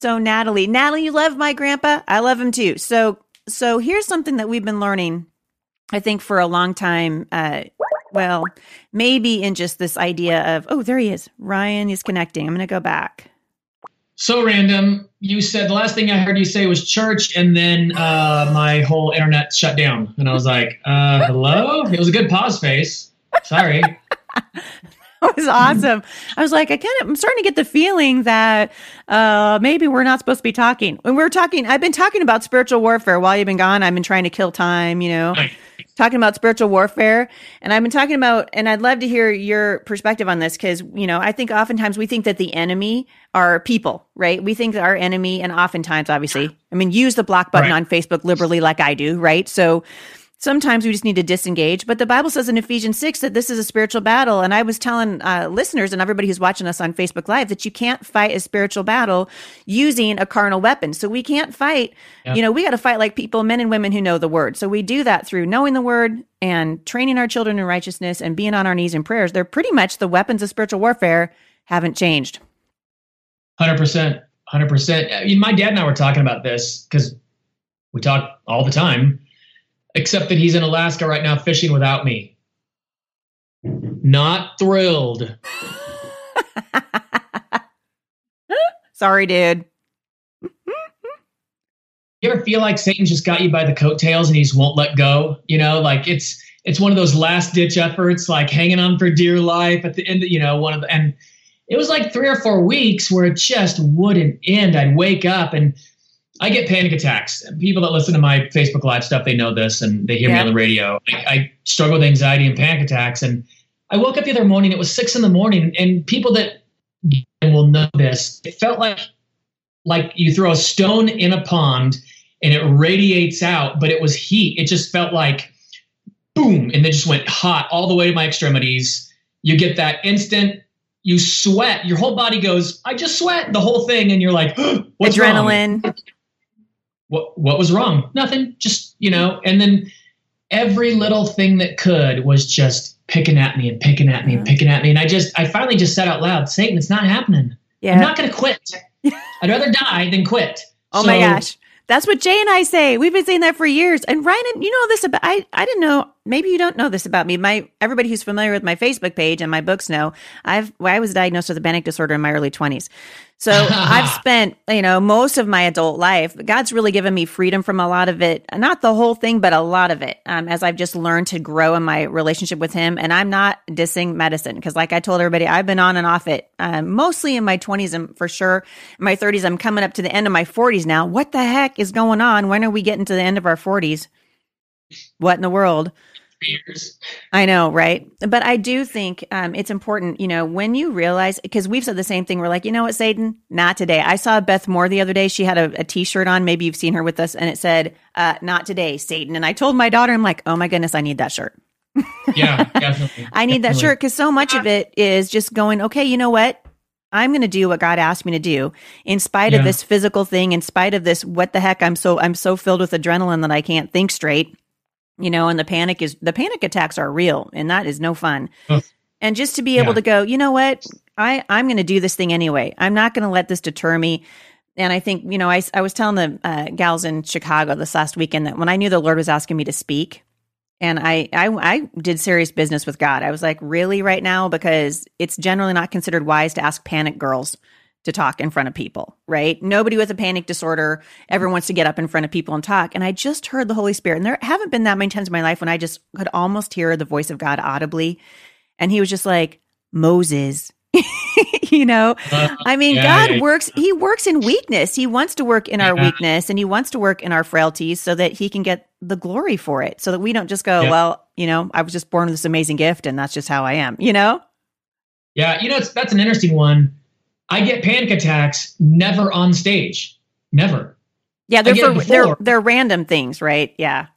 So 0.02 0.18
Natalie, 0.18 0.68
Natalie, 0.68 1.04
you 1.04 1.12
love 1.12 1.36
my 1.36 1.54
grandpa. 1.54 2.02
I 2.08 2.20
love 2.20 2.40
him 2.40 2.52
too. 2.52 2.78
So 2.78 3.20
so 3.48 3.80
here's 3.80 4.06
something 4.06 4.38
that 4.38 4.48
we've 4.48 4.64
been 4.64 4.80
learning. 4.80 5.26
I 5.92 6.00
think 6.00 6.22
for 6.22 6.40
a 6.40 6.48
long 6.48 6.74
time. 6.74 7.28
Uh, 7.32 7.64
well, 8.12 8.46
maybe 8.94 9.44
in 9.44 9.56
just 9.56 9.78
this 9.78 9.98
idea 9.98 10.56
of 10.56 10.68
oh, 10.70 10.84
there 10.84 10.98
he 10.98 11.10
is. 11.10 11.30
Ryan 11.38 11.90
is 11.90 12.04
connecting. 12.04 12.48
I'm 12.48 12.54
gonna 12.54 12.68
go 12.68 12.80
back. 12.80 13.30
So 14.16 14.44
random. 14.44 15.10
You 15.20 15.42
said 15.42 15.70
the 15.70 15.74
last 15.74 15.96
thing 15.96 16.12
I 16.12 16.18
heard 16.18 16.38
you 16.38 16.46
say 16.46 16.66
was 16.66 16.90
church, 16.90 17.36
and 17.36 17.56
then 17.56 17.92
uh, 17.96 18.52
my 18.54 18.82
whole 18.82 19.12
internet 19.12 19.54
shut 19.54 19.78
down. 19.78 20.14
And 20.18 20.30
I 20.30 20.34
was 20.34 20.46
like, 20.46 20.80
uh, 20.86 21.26
hello? 21.26 21.84
It 21.84 22.00
was 22.00 22.08
a 22.08 22.12
good 22.12 22.30
pause 22.30 22.60
face. 22.60 23.12
Sorry. 23.44 23.82
That 25.22 25.36
was 25.36 25.48
awesome. 25.48 26.02
I 26.38 26.42
was 26.42 26.52
like, 26.54 26.72
I 26.72 26.78
kind 26.78 27.02
of, 27.02 27.10
I'm 27.10 27.16
starting 27.16 27.44
to 27.44 27.48
get 27.50 27.56
the 27.58 27.66
feeling 27.66 28.24
that 28.24 28.72
uh, 29.10 29.60
maybe 29.62 29.88
we're 29.88 30.04
not 30.04 30.20
supposed 30.20 30.40
to 30.40 30.44
be 30.44 30.54
talking. 30.54 30.98
When 31.02 31.16
we're 31.16 31.30
talking, 31.30 31.66
I've 31.66 31.82
been 31.82 31.92
talking 31.92 32.22
about 32.22 32.44
spiritual 32.44 32.80
warfare 32.82 33.20
while 33.20 33.36
you've 33.36 33.46
been 33.46 33.58
gone. 33.58 33.84
I've 33.84 33.94
been 33.94 34.04
trying 34.04 34.24
to 34.24 34.30
kill 34.30 34.52
time, 34.54 35.02
you 35.02 35.10
know, 35.10 35.36
talking 35.98 36.16
about 36.16 36.36
spiritual 36.36 36.70
warfare. 36.70 37.28
And 37.62 37.74
I've 37.74 37.82
been 37.84 37.92
talking 37.92 38.16
about, 38.16 38.50
and 38.54 38.70
I'd 38.70 38.82
love 38.82 39.00
to 39.00 39.08
hear 39.10 39.30
your 39.30 39.80
perspective 39.80 40.30
on 40.30 40.40
this 40.40 40.54
because, 40.56 40.82
you 40.96 41.06
know, 41.08 41.20
I 41.20 41.34
think 41.34 41.52
oftentimes 41.52 41.98
we 41.98 42.08
think 42.08 42.24
that 42.24 42.38
the 42.38 42.54
enemy 42.54 43.06
are 43.34 43.60
people, 43.60 44.08
right? 44.16 44.42
We 44.42 44.54
think 44.54 44.74
that 44.76 44.84
our 44.84 44.96
enemy, 44.96 45.42
and 45.42 45.52
oftentimes, 45.52 46.10
obviously, 46.10 46.56
I 46.72 46.76
mean, 46.76 46.92
use 46.92 47.16
the 47.16 47.24
block 47.26 47.52
button 47.52 47.72
Right. 47.72 47.76
on 47.76 47.86
Facebook 47.86 48.24
liberally 48.24 48.62
like 48.62 48.80
I 48.80 48.94
do, 48.94 49.20
right? 49.20 49.50
So, 49.50 49.84
sometimes 50.40 50.86
we 50.86 50.92
just 50.92 51.04
need 51.04 51.18
to 51.18 51.24
disengage. 51.24 51.86
But 51.86 51.98
the 51.98 52.06
Bible 52.06 52.30
says 52.30 52.48
in 52.50 52.58
Ephesians 52.58 52.98
6 52.98 53.20
that 53.20 53.34
this 53.34 53.50
is 53.50 53.60
a 53.60 53.64
spiritual 53.64 54.00
battle. 54.02 54.40
And 54.40 54.54
I 54.54 54.62
was 54.62 54.80
telling 54.80 55.22
uh, 55.22 55.50
listeners 55.52 55.92
and 55.94 56.02
everybody 56.02 56.28
who's 56.28 56.40
watching 56.40 56.66
us 56.66 56.80
on 56.80 56.94
Facebook 56.94 57.28
Live 57.28 57.50
that 57.50 57.66
you 57.66 57.72
can't 57.72 58.06
fight 58.06 58.32
a 58.32 58.40
spiritual 58.40 58.84
battle 58.84 59.30
using 59.66 60.18
a 60.18 60.26
carnal 60.26 60.62
weapon. 60.62 60.94
So 60.94 61.10
we 61.10 61.22
can't 61.24 61.54
fight, 61.54 61.94
Yep. 62.26 62.36
you 62.38 62.42
know, 62.42 62.52
we 62.54 62.64
got 62.64 62.72
to 62.72 62.78
fight 62.78 63.00
like 63.00 63.16
people, 63.16 63.44
men 63.44 63.60
and 63.60 63.70
women 63.70 63.92
who 63.92 64.02
know 64.02 64.18
the 64.18 64.30
word. 64.30 64.56
So 64.56 64.68
we 64.70 64.82
do 64.82 65.04
that 65.04 65.28
through 65.28 65.46
knowing 65.46 65.74
the 65.74 65.82
word 65.82 66.24
and 66.42 66.84
training 66.86 67.18
our 67.18 67.28
children 67.28 67.60
in 67.60 67.66
righteousness 67.66 68.22
and 68.22 68.36
being 68.36 68.54
on 68.54 68.66
our 68.66 68.76
knees 68.76 68.94
in 68.96 69.04
prayers. 69.04 69.34
They're 69.34 69.44
pretty 69.44 69.72
much 69.72 69.98
the 69.98 70.08
weapons 70.08 70.42
of 70.42 70.50
spiritual 70.50 70.80
warfare 70.80 71.34
haven't 71.66 71.98
changed. 71.98 72.40
Hundred 73.60 73.78
percent, 73.78 74.22
hundred 74.46 74.70
percent. 74.70 75.12
I 75.12 75.26
mean, 75.26 75.38
My 75.40 75.52
dad 75.52 75.70
and 75.72 75.80
I 75.80 75.86
were 75.86 75.94
talking 75.94 76.22
about 76.22 76.44
this 76.44 76.86
because 76.86 77.14
we 77.92 78.00
talk 78.00 78.40
all 78.48 78.64
the 78.64 78.72
time, 78.72 79.20
except 80.00 80.30
that 80.30 80.38
he's 80.38 80.56
in 80.56 80.64
Alaska 80.64 81.08
right 81.08 81.22
now 81.22 81.38
fishing 81.38 81.72
without 81.72 82.06
me. 82.06 82.38
Not 83.64 84.58
thrilled. 84.58 85.38
Sorry, 88.94 89.26
dude. 89.26 89.66
You 92.22 92.32
ever 92.32 92.44
feel 92.44 92.60
like 92.60 92.78
Satan 92.78 93.06
just 93.06 93.26
got 93.26 93.42
you 93.42 93.50
by 93.50 93.64
the 93.64 93.74
coattails 93.74 94.28
and 94.28 94.36
he 94.36 94.44
just 94.44 94.58
won't 94.58 94.76
let 94.76 94.98
go? 94.98 95.38
You 95.48 95.58
know, 95.58 95.80
like 95.80 96.08
it's 96.08 96.42
it's 96.66 96.80
one 96.80 96.92
of 96.92 96.98
those 96.98 97.16
last 97.16 97.54
ditch 97.54 97.78
efforts, 97.78 98.28
like 98.28 98.50
hanging 98.50 98.80
on 98.80 98.98
for 98.98 99.10
dear 99.10 99.40
life 99.40 99.86
at 99.86 99.94
the 99.94 100.06
end. 100.08 100.24
Of, 100.24 100.30
You 100.30 100.40
know, 100.40 100.58
one 100.58 100.74
of 100.74 100.82
the, 100.82 100.92
and 100.92 101.14
it 101.70 101.78
was 101.78 101.88
like 101.88 102.12
three 102.12 102.28
or 102.28 102.36
four 102.36 102.64
weeks 102.64 103.10
where 103.10 103.26
it 103.26 103.38
just 103.38 103.80
wouldn't 103.80 104.38
end. 104.46 104.76
I'd 104.76 104.98
wake 104.98 105.24
up 105.24 105.54
and 105.54 105.74
I 106.40 106.50
get 106.50 106.68
panic 106.68 106.92
attacks. 106.92 107.44
People 107.60 107.82
that 107.84 107.92
listen 107.92 108.14
to 108.14 108.20
my 108.20 108.42
Facebook 108.54 108.84
Live 108.84 109.04
stuff, 109.04 109.26
they 109.26 109.36
know 109.36 109.54
this 109.54 109.82
and 109.82 110.08
they 110.08 110.18
hear 110.18 110.30
yeah. 110.30 110.36
me 110.36 110.42
on 110.42 110.48
the 110.48 110.54
radio. 110.54 111.00
I, 111.10 111.16
I, 111.28 111.52
struggle 111.66 112.00
with 112.00 112.04
anxiety 112.04 112.48
and 112.48 112.56
panic 112.56 112.84
attacks. 112.84 113.22
And 113.22 113.46
I 113.92 113.98
woke 113.98 114.18
up 114.18 114.24
the 114.24 114.32
other 114.32 114.46
morning, 114.46 114.72
it 114.72 114.78
was 114.78 114.94
six 114.94 115.16
in 115.16 115.22
the 115.22 115.30
morning, 115.30 115.74
and 115.78 116.06
people 116.08 116.34
that 116.34 116.64
will 117.44 117.68
know 117.68 117.90
this, 117.94 118.42
it 118.44 118.56
felt 118.56 118.80
like 118.80 119.00
like 119.86 120.12
you 120.16 120.34
throw 120.34 120.52
a 120.52 120.56
stone 120.56 121.10
in 121.10 121.32
a 121.32 121.42
pond 121.44 121.98
and 122.44 122.54
it 122.54 122.64
radiates 122.64 123.42
out, 123.42 123.80
but 123.80 123.90
it 123.90 124.02
was 124.02 124.16
heat. 124.16 124.58
It 124.58 124.66
just 124.66 124.92
felt 124.92 125.14
like 125.14 125.52
boom, 126.36 126.72
and 126.74 126.86
it 126.86 126.92
just 126.92 127.08
went 127.08 127.28
hot 127.28 127.68
all 127.72 127.88
the 127.88 127.96
way 127.96 128.08
to 128.08 128.14
my 128.14 128.28
extremities. 128.28 129.12
You 129.42 129.58
get 129.58 129.78
that 129.78 130.04
instant 130.04 130.62
you 131.04 131.18
sweat, 131.18 131.86
your 131.86 131.98
whole 131.98 132.16
body 132.16 132.40
goes, 132.40 132.82
I 132.86 132.94
just 132.94 133.18
sweat 133.18 133.54
the 133.54 133.60
whole 133.60 133.88
thing, 133.88 134.12
and 134.12 134.22
you're 134.22 134.32
like, 134.32 134.58
what's 134.98 135.18
adrenaline. 135.18 135.84
Wrong? 135.84 135.96
What 137.10 137.38
what 137.38 137.60
was 137.60 137.72
wrong? 137.72 138.10
Nothing. 138.14 138.56
Just, 138.58 138.96
you 139.00 139.12
know, 139.12 139.42
and 139.44 139.60
then 139.60 139.92
every 140.52 140.96
little 140.96 141.28
thing 141.28 141.58
that 141.60 141.78
could 141.78 142.26
was 142.26 142.52
just 142.52 142.98
picking 143.08 143.38
at 143.38 143.58
me 143.58 143.70
and 143.70 143.80
picking 143.80 144.10
at 144.10 144.26
me 144.26 144.36
and 144.36 144.46
picking 144.46 144.68
at 144.68 144.84
me. 144.84 144.90
And 144.90 145.00
I 145.00 145.06
just 145.06 145.38
I 145.38 145.46
finally 145.46 145.76
just 145.76 145.96
said 145.96 146.08
out 146.08 146.22
loud, 146.22 146.50
Satan, 146.50 146.78
it's 146.78 146.90
not 146.90 147.04
happening. 147.04 147.56
Yeah. 147.82 147.94
I'm 147.94 148.02
not 148.02 148.18
gonna 148.18 148.32
quit. 148.32 148.72
I'd 149.42 149.50
rather 149.50 149.72
die 149.72 150.10
than 150.10 150.26
quit. 150.26 150.62
Oh 150.94 151.02
so, 151.02 151.08
my 151.08 151.20
gosh. 151.20 151.58
That's 151.88 152.06
what 152.06 152.22
Jay 152.22 152.40
and 152.40 152.50
I 152.52 152.64
say. 152.64 153.00
We've 153.00 153.14
been 153.14 153.26
saying 153.26 153.40
that 153.40 153.56
for 153.56 153.66
years. 153.66 154.04
And 154.04 154.24
Ryan, 154.24 154.62
you 154.62 154.70
know 154.70 154.88
this 154.90 155.04
about 155.04 155.22
I 155.24 155.46
I 155.54 155.66
didn't 155.66 155.82
know 155.82 156.10
maybe 156.26 156.50
you 156.50 156.58
don't 156.58 156.78
know 156.78 156.90
this 156.90 157.06
about 157.06 157.26
me. 157.26 157.38
My 157.38 157.70
everybody 157.82 158.10
who's 158.10 158.24
familiar 158.24 158.52
with 158.52 158.64
my 158.64 158.76
Facebook 158.76 159.16
page 159.16 159.42
and 159.42 159.50
my 159.50 159.62
books 159.62 159.90
know 159.90 160.14
I've 160.46 160.72
I 160.80 161.00
was 161.00 161.14
diagnosed 161.14 161.50
with 161.50 161.58
a 161.58 161.62
panic 161.62 161.86
disorder 161.86 162.16
in 162.16 162.22
my 162.22 162.32
early 162.32 162.52
20s. 162.52 162.90
So 163.38 163.52
I've 163.72 164.10
spent, 164.10 164.58
you 164.70 164.82
know, 164.82 165.00
most 165.00 165.38
of 165.38 165.48
my 165.48 165.62
adult 165.62 165.98
life, 165.98 166.36
God's 166.46 166.74
really 166.74 166.92
given 166.92 167.14
me 167.14 167.24
freedom 167.24 167.64
from 167.64 167.80
a 167.80 167.88
lot 167.88 168.10
of 168.10 168.22
it. 168.22 168.46
Not 168.54 168.82
the 168.82 168.94
whole 168.94 169.16
thing, 169.16 169.40
but 169.40 169.54
a 169.54 169.62
lot 169.62 169.92
of 169.92 170.02
it. 170.02 170.20
Um, 170.26 170.50
as 170.50 170.62
I've 170.62 170.76
just 170.76 170.96
learned 170.96 171.28
to 171.28 171.40
grow 171.40 171.76
in 171.76 171.84
my 171.84 172.04
relationship 172.04 172.60
with 172.60 172.74
him. 172.74 172.98
And 172.98 173.14
I'm 173.14 173.30
not 173.30 173.60
dissing 173.70 174.16
medicine 174.16 174.56
because 174.56 174.76
like 174.76 174.92
I 174.92 175.00
told 175.00 175.22
everybody, 175.22 175.48
I've 175.48 175.66
been 175.66 175.80
on 175.80 175.96
and 175.96 176.06
off 176.06 176.28
it, 176.28 176.50
um, 176.60 176.90
mostly 176.90 177.38
in 177.38 177.46
my 177.46 177.58
twenties 177.58 177.94
and 177.94 178.16
for 178.18 178.28
sure 178.28 178.66
in 179.00 179.06
my 179.06 179.16
thirties. 179.16 179.46
I'm 179.46 179.58
coming 179.58 179.84
up 179.84 179.94
to 179.94 180.02
the 180.02 180.12
end 180.12 180.28
of 180.28 180.34
my 180.34 180.44
forties 180.44 180.86
now. 180.86 181.06
What 181.06 181.32
the 181.32 181.44
heck 181.44 181.80
is 181.80 181.92
going 181.92 182.22
on? 182.22 182.50
When 182.50 182.64
are 182.66 182.70
we 182.70 182.82
getting 182.82 183.06
to 183.06 183.16
the 183.16 183.22
end 183.22 183.38
of 183.38 183.46
our 183.46 183.58
forties? 183.58 184.10
What 185.20 185.36
in 185.36 185.42
the 185.42 185.50
world? 185.50 185.92
years. 186.42 186.98
I 187.32 187.46
know, 187.46 187.72
right? 187.72 188.10
But 188.20 188.46
I 188.46 188.58
do 188.58 188.86
think 188.86 189.26
um, 189.32 189.56
it's 189.56 189.70
important, 189.70 190.20
you 190.20 190.28
know, 190.28 190.46
when 190.46 190.76
you 190.76 190.92
realize, 190.92 191.40
because 191.40 191.68
we've 191.68 191.84
said 191.84 191.96
the 191.96 192.04
same 192.04 192.26
thing. 192.26 192.40
We're 192.40 192.50
like, 192.50 192.66
you 192.66 192.72
know 192.72 192.84
what, 192.84 192.96
Satan? 192.96 193.38
Not 193.50 193.78
today. 193.78 194.00
I 194.00 194.16
saw 194.16 194.40
Beth 194.40 194.68
Moore 194.68 194.90
the 194.90 195.02
other 195.02 195.14
day. 195.14 195.28
She 195.28 195.44
had 195.44 195.58
a 195.58 195.82
a 195.82 195.84
t-shirt 195.84 196.28
on. 196.28 196.46
Maybe 196.46 196.66
you've 196.66 196.76
seen 196.76 196.94
her 196.94 197.04
with 197.04 197.20
us, 197.20 197.36
and 197.36 197.50
it 197.50 197.58
said, 197.58 197.96
uh, 198.16 198.36
"Not 198.42 198.66
today, 198.66 198.98
Satan." 198.98 199.36
And 199.36 199.46
I 199.46 199.54
told 199.54 199.76
my 199.76 199.90
daughter, 199.90 200.14
I'm 200.14 200.24
like, 200.24 200.42
oh 200.46 200.56
my 200.56 200.68
goodness, 200.68 200.96
I 200.96 201.02
need 201.02 201.18
that 201.20 201.32
shirt. 201.32 201.60
yeah, 202.36 202.64
definitely. 202.66 203.28
I 203.34 203.46
need 203.46 203.64
that 203.64 203.78
shirt 203.78 204.00
because 204.00 204.14
so 204.14 204.32
much 204.32 204.54
of 204.54 204.68
it 204.68 204.94
is 204.96 205.30
just 205.30 205.54
going, 205.54 205.82
okay, 205.84 206.04
you 206.04 206.18
know 206.18 206.30
what? 206.30 206.64
I'm 207.12 207.32
going 207.32 207.42
to 207.42 207.48
do 207.48 207.68
what 207.68 207.80
God 207.80 207.98
asked 207.98 208.24
me 208.24 208.34
to 208.34 208.40
do 208.40 208.72
in 209.04 209.20
spite 209.20 209.54
yeah. 209.54 209.60
of 209.60 209.66
this 209.66 209.82
physical 209.82 210.26
thing, 210.26 210.52
in 210.52 210.62
spite 210.62 210.94
of 210.94 211.04
this, 211.04 211.26
what 211.26 211.54
the 211.54 211.60
heck? 211.60 211.82
I'm 211.82 211.96
so, 211.96 212.20
I'm 212.20 212.36
so 212.36 212.56
filled 212.56 212.82
with 212.82 212.92
adrenaline 212.92 213.42
that 213.42 213.50
I 213.50 213.64
can't 213.64 213.92
think 213.92 214.12
straight 214.12 214.56
you 215.20 215.30
know, 215.30 215.50
and 215.50 215.60
the 215.60 215.66
panic 215.66 216.02
is 216.02 216.18
the 216.22 216.34
panic 216.34 216.64
attacks 216.64 216.98
are 216.98 217.12
real 217.12 217.50
and 217.54 217.70
that 217.70 217.86
is 217.86 218.00
no 218.00 218.14
fun. 218.14 218.50
And 219.22 219.36
just 219.36 219.58
to 219.58 219.62
be 219.62 219.78
able 219.80 219.94
to 219.96 220.02
go, 220.02 220.22
you 220.22 220.38
know 220.38 220.52
what, 220.52 220.86
I 221.18 221.44
I'm 221.50 221.68
going 221.68 221.78
to 221.78 221.84
do 221.84 222.00
this 222.00 222.16
thing 222.16 222.32
anyway. 222.32 222.74
I'm 222.78 222.94
not 222.94 223.14
going 223.14 223.24
to 223.24 223.30
let 223.30 223.48
this 223.50 223.62
deter 223.62 223.98
me. 223.98 224.24
And 224.78 224.94
I 224.94 225.02
think, 225.02 225.30
you 225.30 225.38
know, 225.38 225.50
I, 225.50 225.62
I 225.74 225.82
was 225.82 225.94
telling 225.94 226.16
the 226.16 226.40
uh, 226.42 226.68
gals 226.74 227.04
in 227.04 227.24
Chicago 227.24 227.76
this 227.76 227.94
last 227.94 228.16
weekend 228.16 228.48
that 228.48 228.58
when 228.58 228.70
I 228.70 228.78
knew 228.78 228.90
the 228.90 229.00
Lord 229.00 229.18
was 229.18 229.28
asking 229.28 229.58
me 229.58 229.66
to 229.66 229.74
speak, 229.74 230.24
and 230.80 230.98
I, 230.98 231.28
I 231.34 231.50
I 231.50 231.90
did 231.98 232.20
serious 232.22 232.54
business 232.54 232.86
with 232.86 232.98
God. 232.98 233.22
I 233.22 233.32
was 233.32 233.42
like, 233.42 233.58
really, 233.60 234.02
right 234.02 234.24
now, 234.24 234.48
because 234.48 235.06
it's 235.20 235.36
generally 235.36 235.74
not 235.74 235.92
considered 235.92 236.26
wise 236.26 236.54
to 236.54 236.64
ask 236.64 236.86
panic 236.86 237.18
girls 237.18 237.58
to 238.06 238.12
talk 238.12 238.40
in 238.40 238.50
front 238.50 238.68
of 238.68 238.74
people, 238.74 239.18
right? 239.28 239.62
Nobody 239.62 239.98
with 239.98 240.10
a 240.10 240.16
panic 240.16 240.46
disorder 240.46 241.02
ever 241.28 241.50
wants 241.50 241.68
to 241.68 241.74
get 241.74 241.88
up 241.88 242.00
in 242.00 242.08
front 242.08 242.26
of 242.26 242.32
people 242.32 242.56
and 242.56 242.64
talk. 242.64 242.96
And 242.96 243.04
I 243.04 243.12
just 243.12 243.48
heard 243.48 243.68
the 243.68 243.74
Holy 243.74 243.94
Spirit. 243.94 244.18
And 244.18 244.26
there 244.26 244.38
haven't 244.42 244.72
been 244.72 244.84
that 244.84 244.98
many 244.98 245.10
times 245.10 245.28
in 245.28 245.34
my 245.34 245.42
life 245.42 245.60
when 245.60 245.70
I 245.70 245.78
just 245.78 246.00
could 246.16 246.30
almost 246.34 246.74
hear 246.74 246.96
the 246.96 247.06
voice 247.06 247.30
of 247.30 247.38
God 247.38 247.60
audibly. 247.60 248.20
And 248.78 248.92
he 248.92 249.00
was 249.00 249.10
just 249.10 249.26
like, 249.26 249.62
Moses. 249.92 250.72
you 251.70 251.86
know, 251.86 252.16
uh, 252.32 252.56
I 252.66 252.76
mean, 252.76 252.96
yeah, 252.96 253.04
God 253.04 253.36
yeah, 253.36 253.42
works, 253.42 253.70
he 253.76 253.94
works 253.94 254.26
in 254.26 254.40
weakness. 254.40 254.96
He 254.96 255.06
wants 255.06 255.36
to 255.36 255.46
work 255.46 255.68
in 255.68 255.82
our 255.82 255.96
weakness 255.96 256.50
and 256.50 256.58
he 256.58 256.66
wants 256.66 256.90
to 256.92 257.00
work 257.00 257.22
in 257.22 257.32
our 257.32 257.44
frailties 257.44 258.02
so 258.02 258.16
that 258.16 258.32
he 258.32 258.50
can 258.50 258.64
get 258.64 258.90
the 259.00 259.16
glory 259.16 259.56
for 259.56 259.84
it. 259.84 260.02
So 260.02 260.12
that 260.12 260.20
we 260.20 260.34
don't 260.34 260.48
just 260.48 260.64
go, 260.64 260.90
well, 260.90 261.28
you 261.38 261.46
know, 261.46 261.70
I 261.76 261.84
was 261.84 261.94
just 261.94 262.10
born 262.10 262.26
with 262.26 262.34
this 262.34 262.46
amazing 262.46 262.78
gift 262.78 263.06
and 263.06 263.20
that's 263.20 263.36
just 263.36 263.48
how 263.48 263.66
I 263.66 263.74
am, 263.74 263.98
you 264.00 264.14
know? 264.14 264.42
Yeah. 265.36 265.62
You 265.62 265.70
know, 265.70 265.78
it's, 265.78 265.90
that's 265.90 266.12
an 266.12 266.20
interesting 266.20 266.56
one 266.56 266.99
I 267.50 267.62
get 267.62 267.84
panic 267.84 268.12
attacks 268.12 268.76
never 268.80 269.32
on 269.32 269.54
stage. 269.54 270.18
Never. 270.52 270.98
Yeah, 271.48 271.64
they're 271.64 271.76
for, 271.76 271.94
they're 272.04 272.36
they're 272.40 272.62
random 272.62 273.06
things, 273.06 273.42
right? 273.42 273.74
Yeah. 273.78 274.08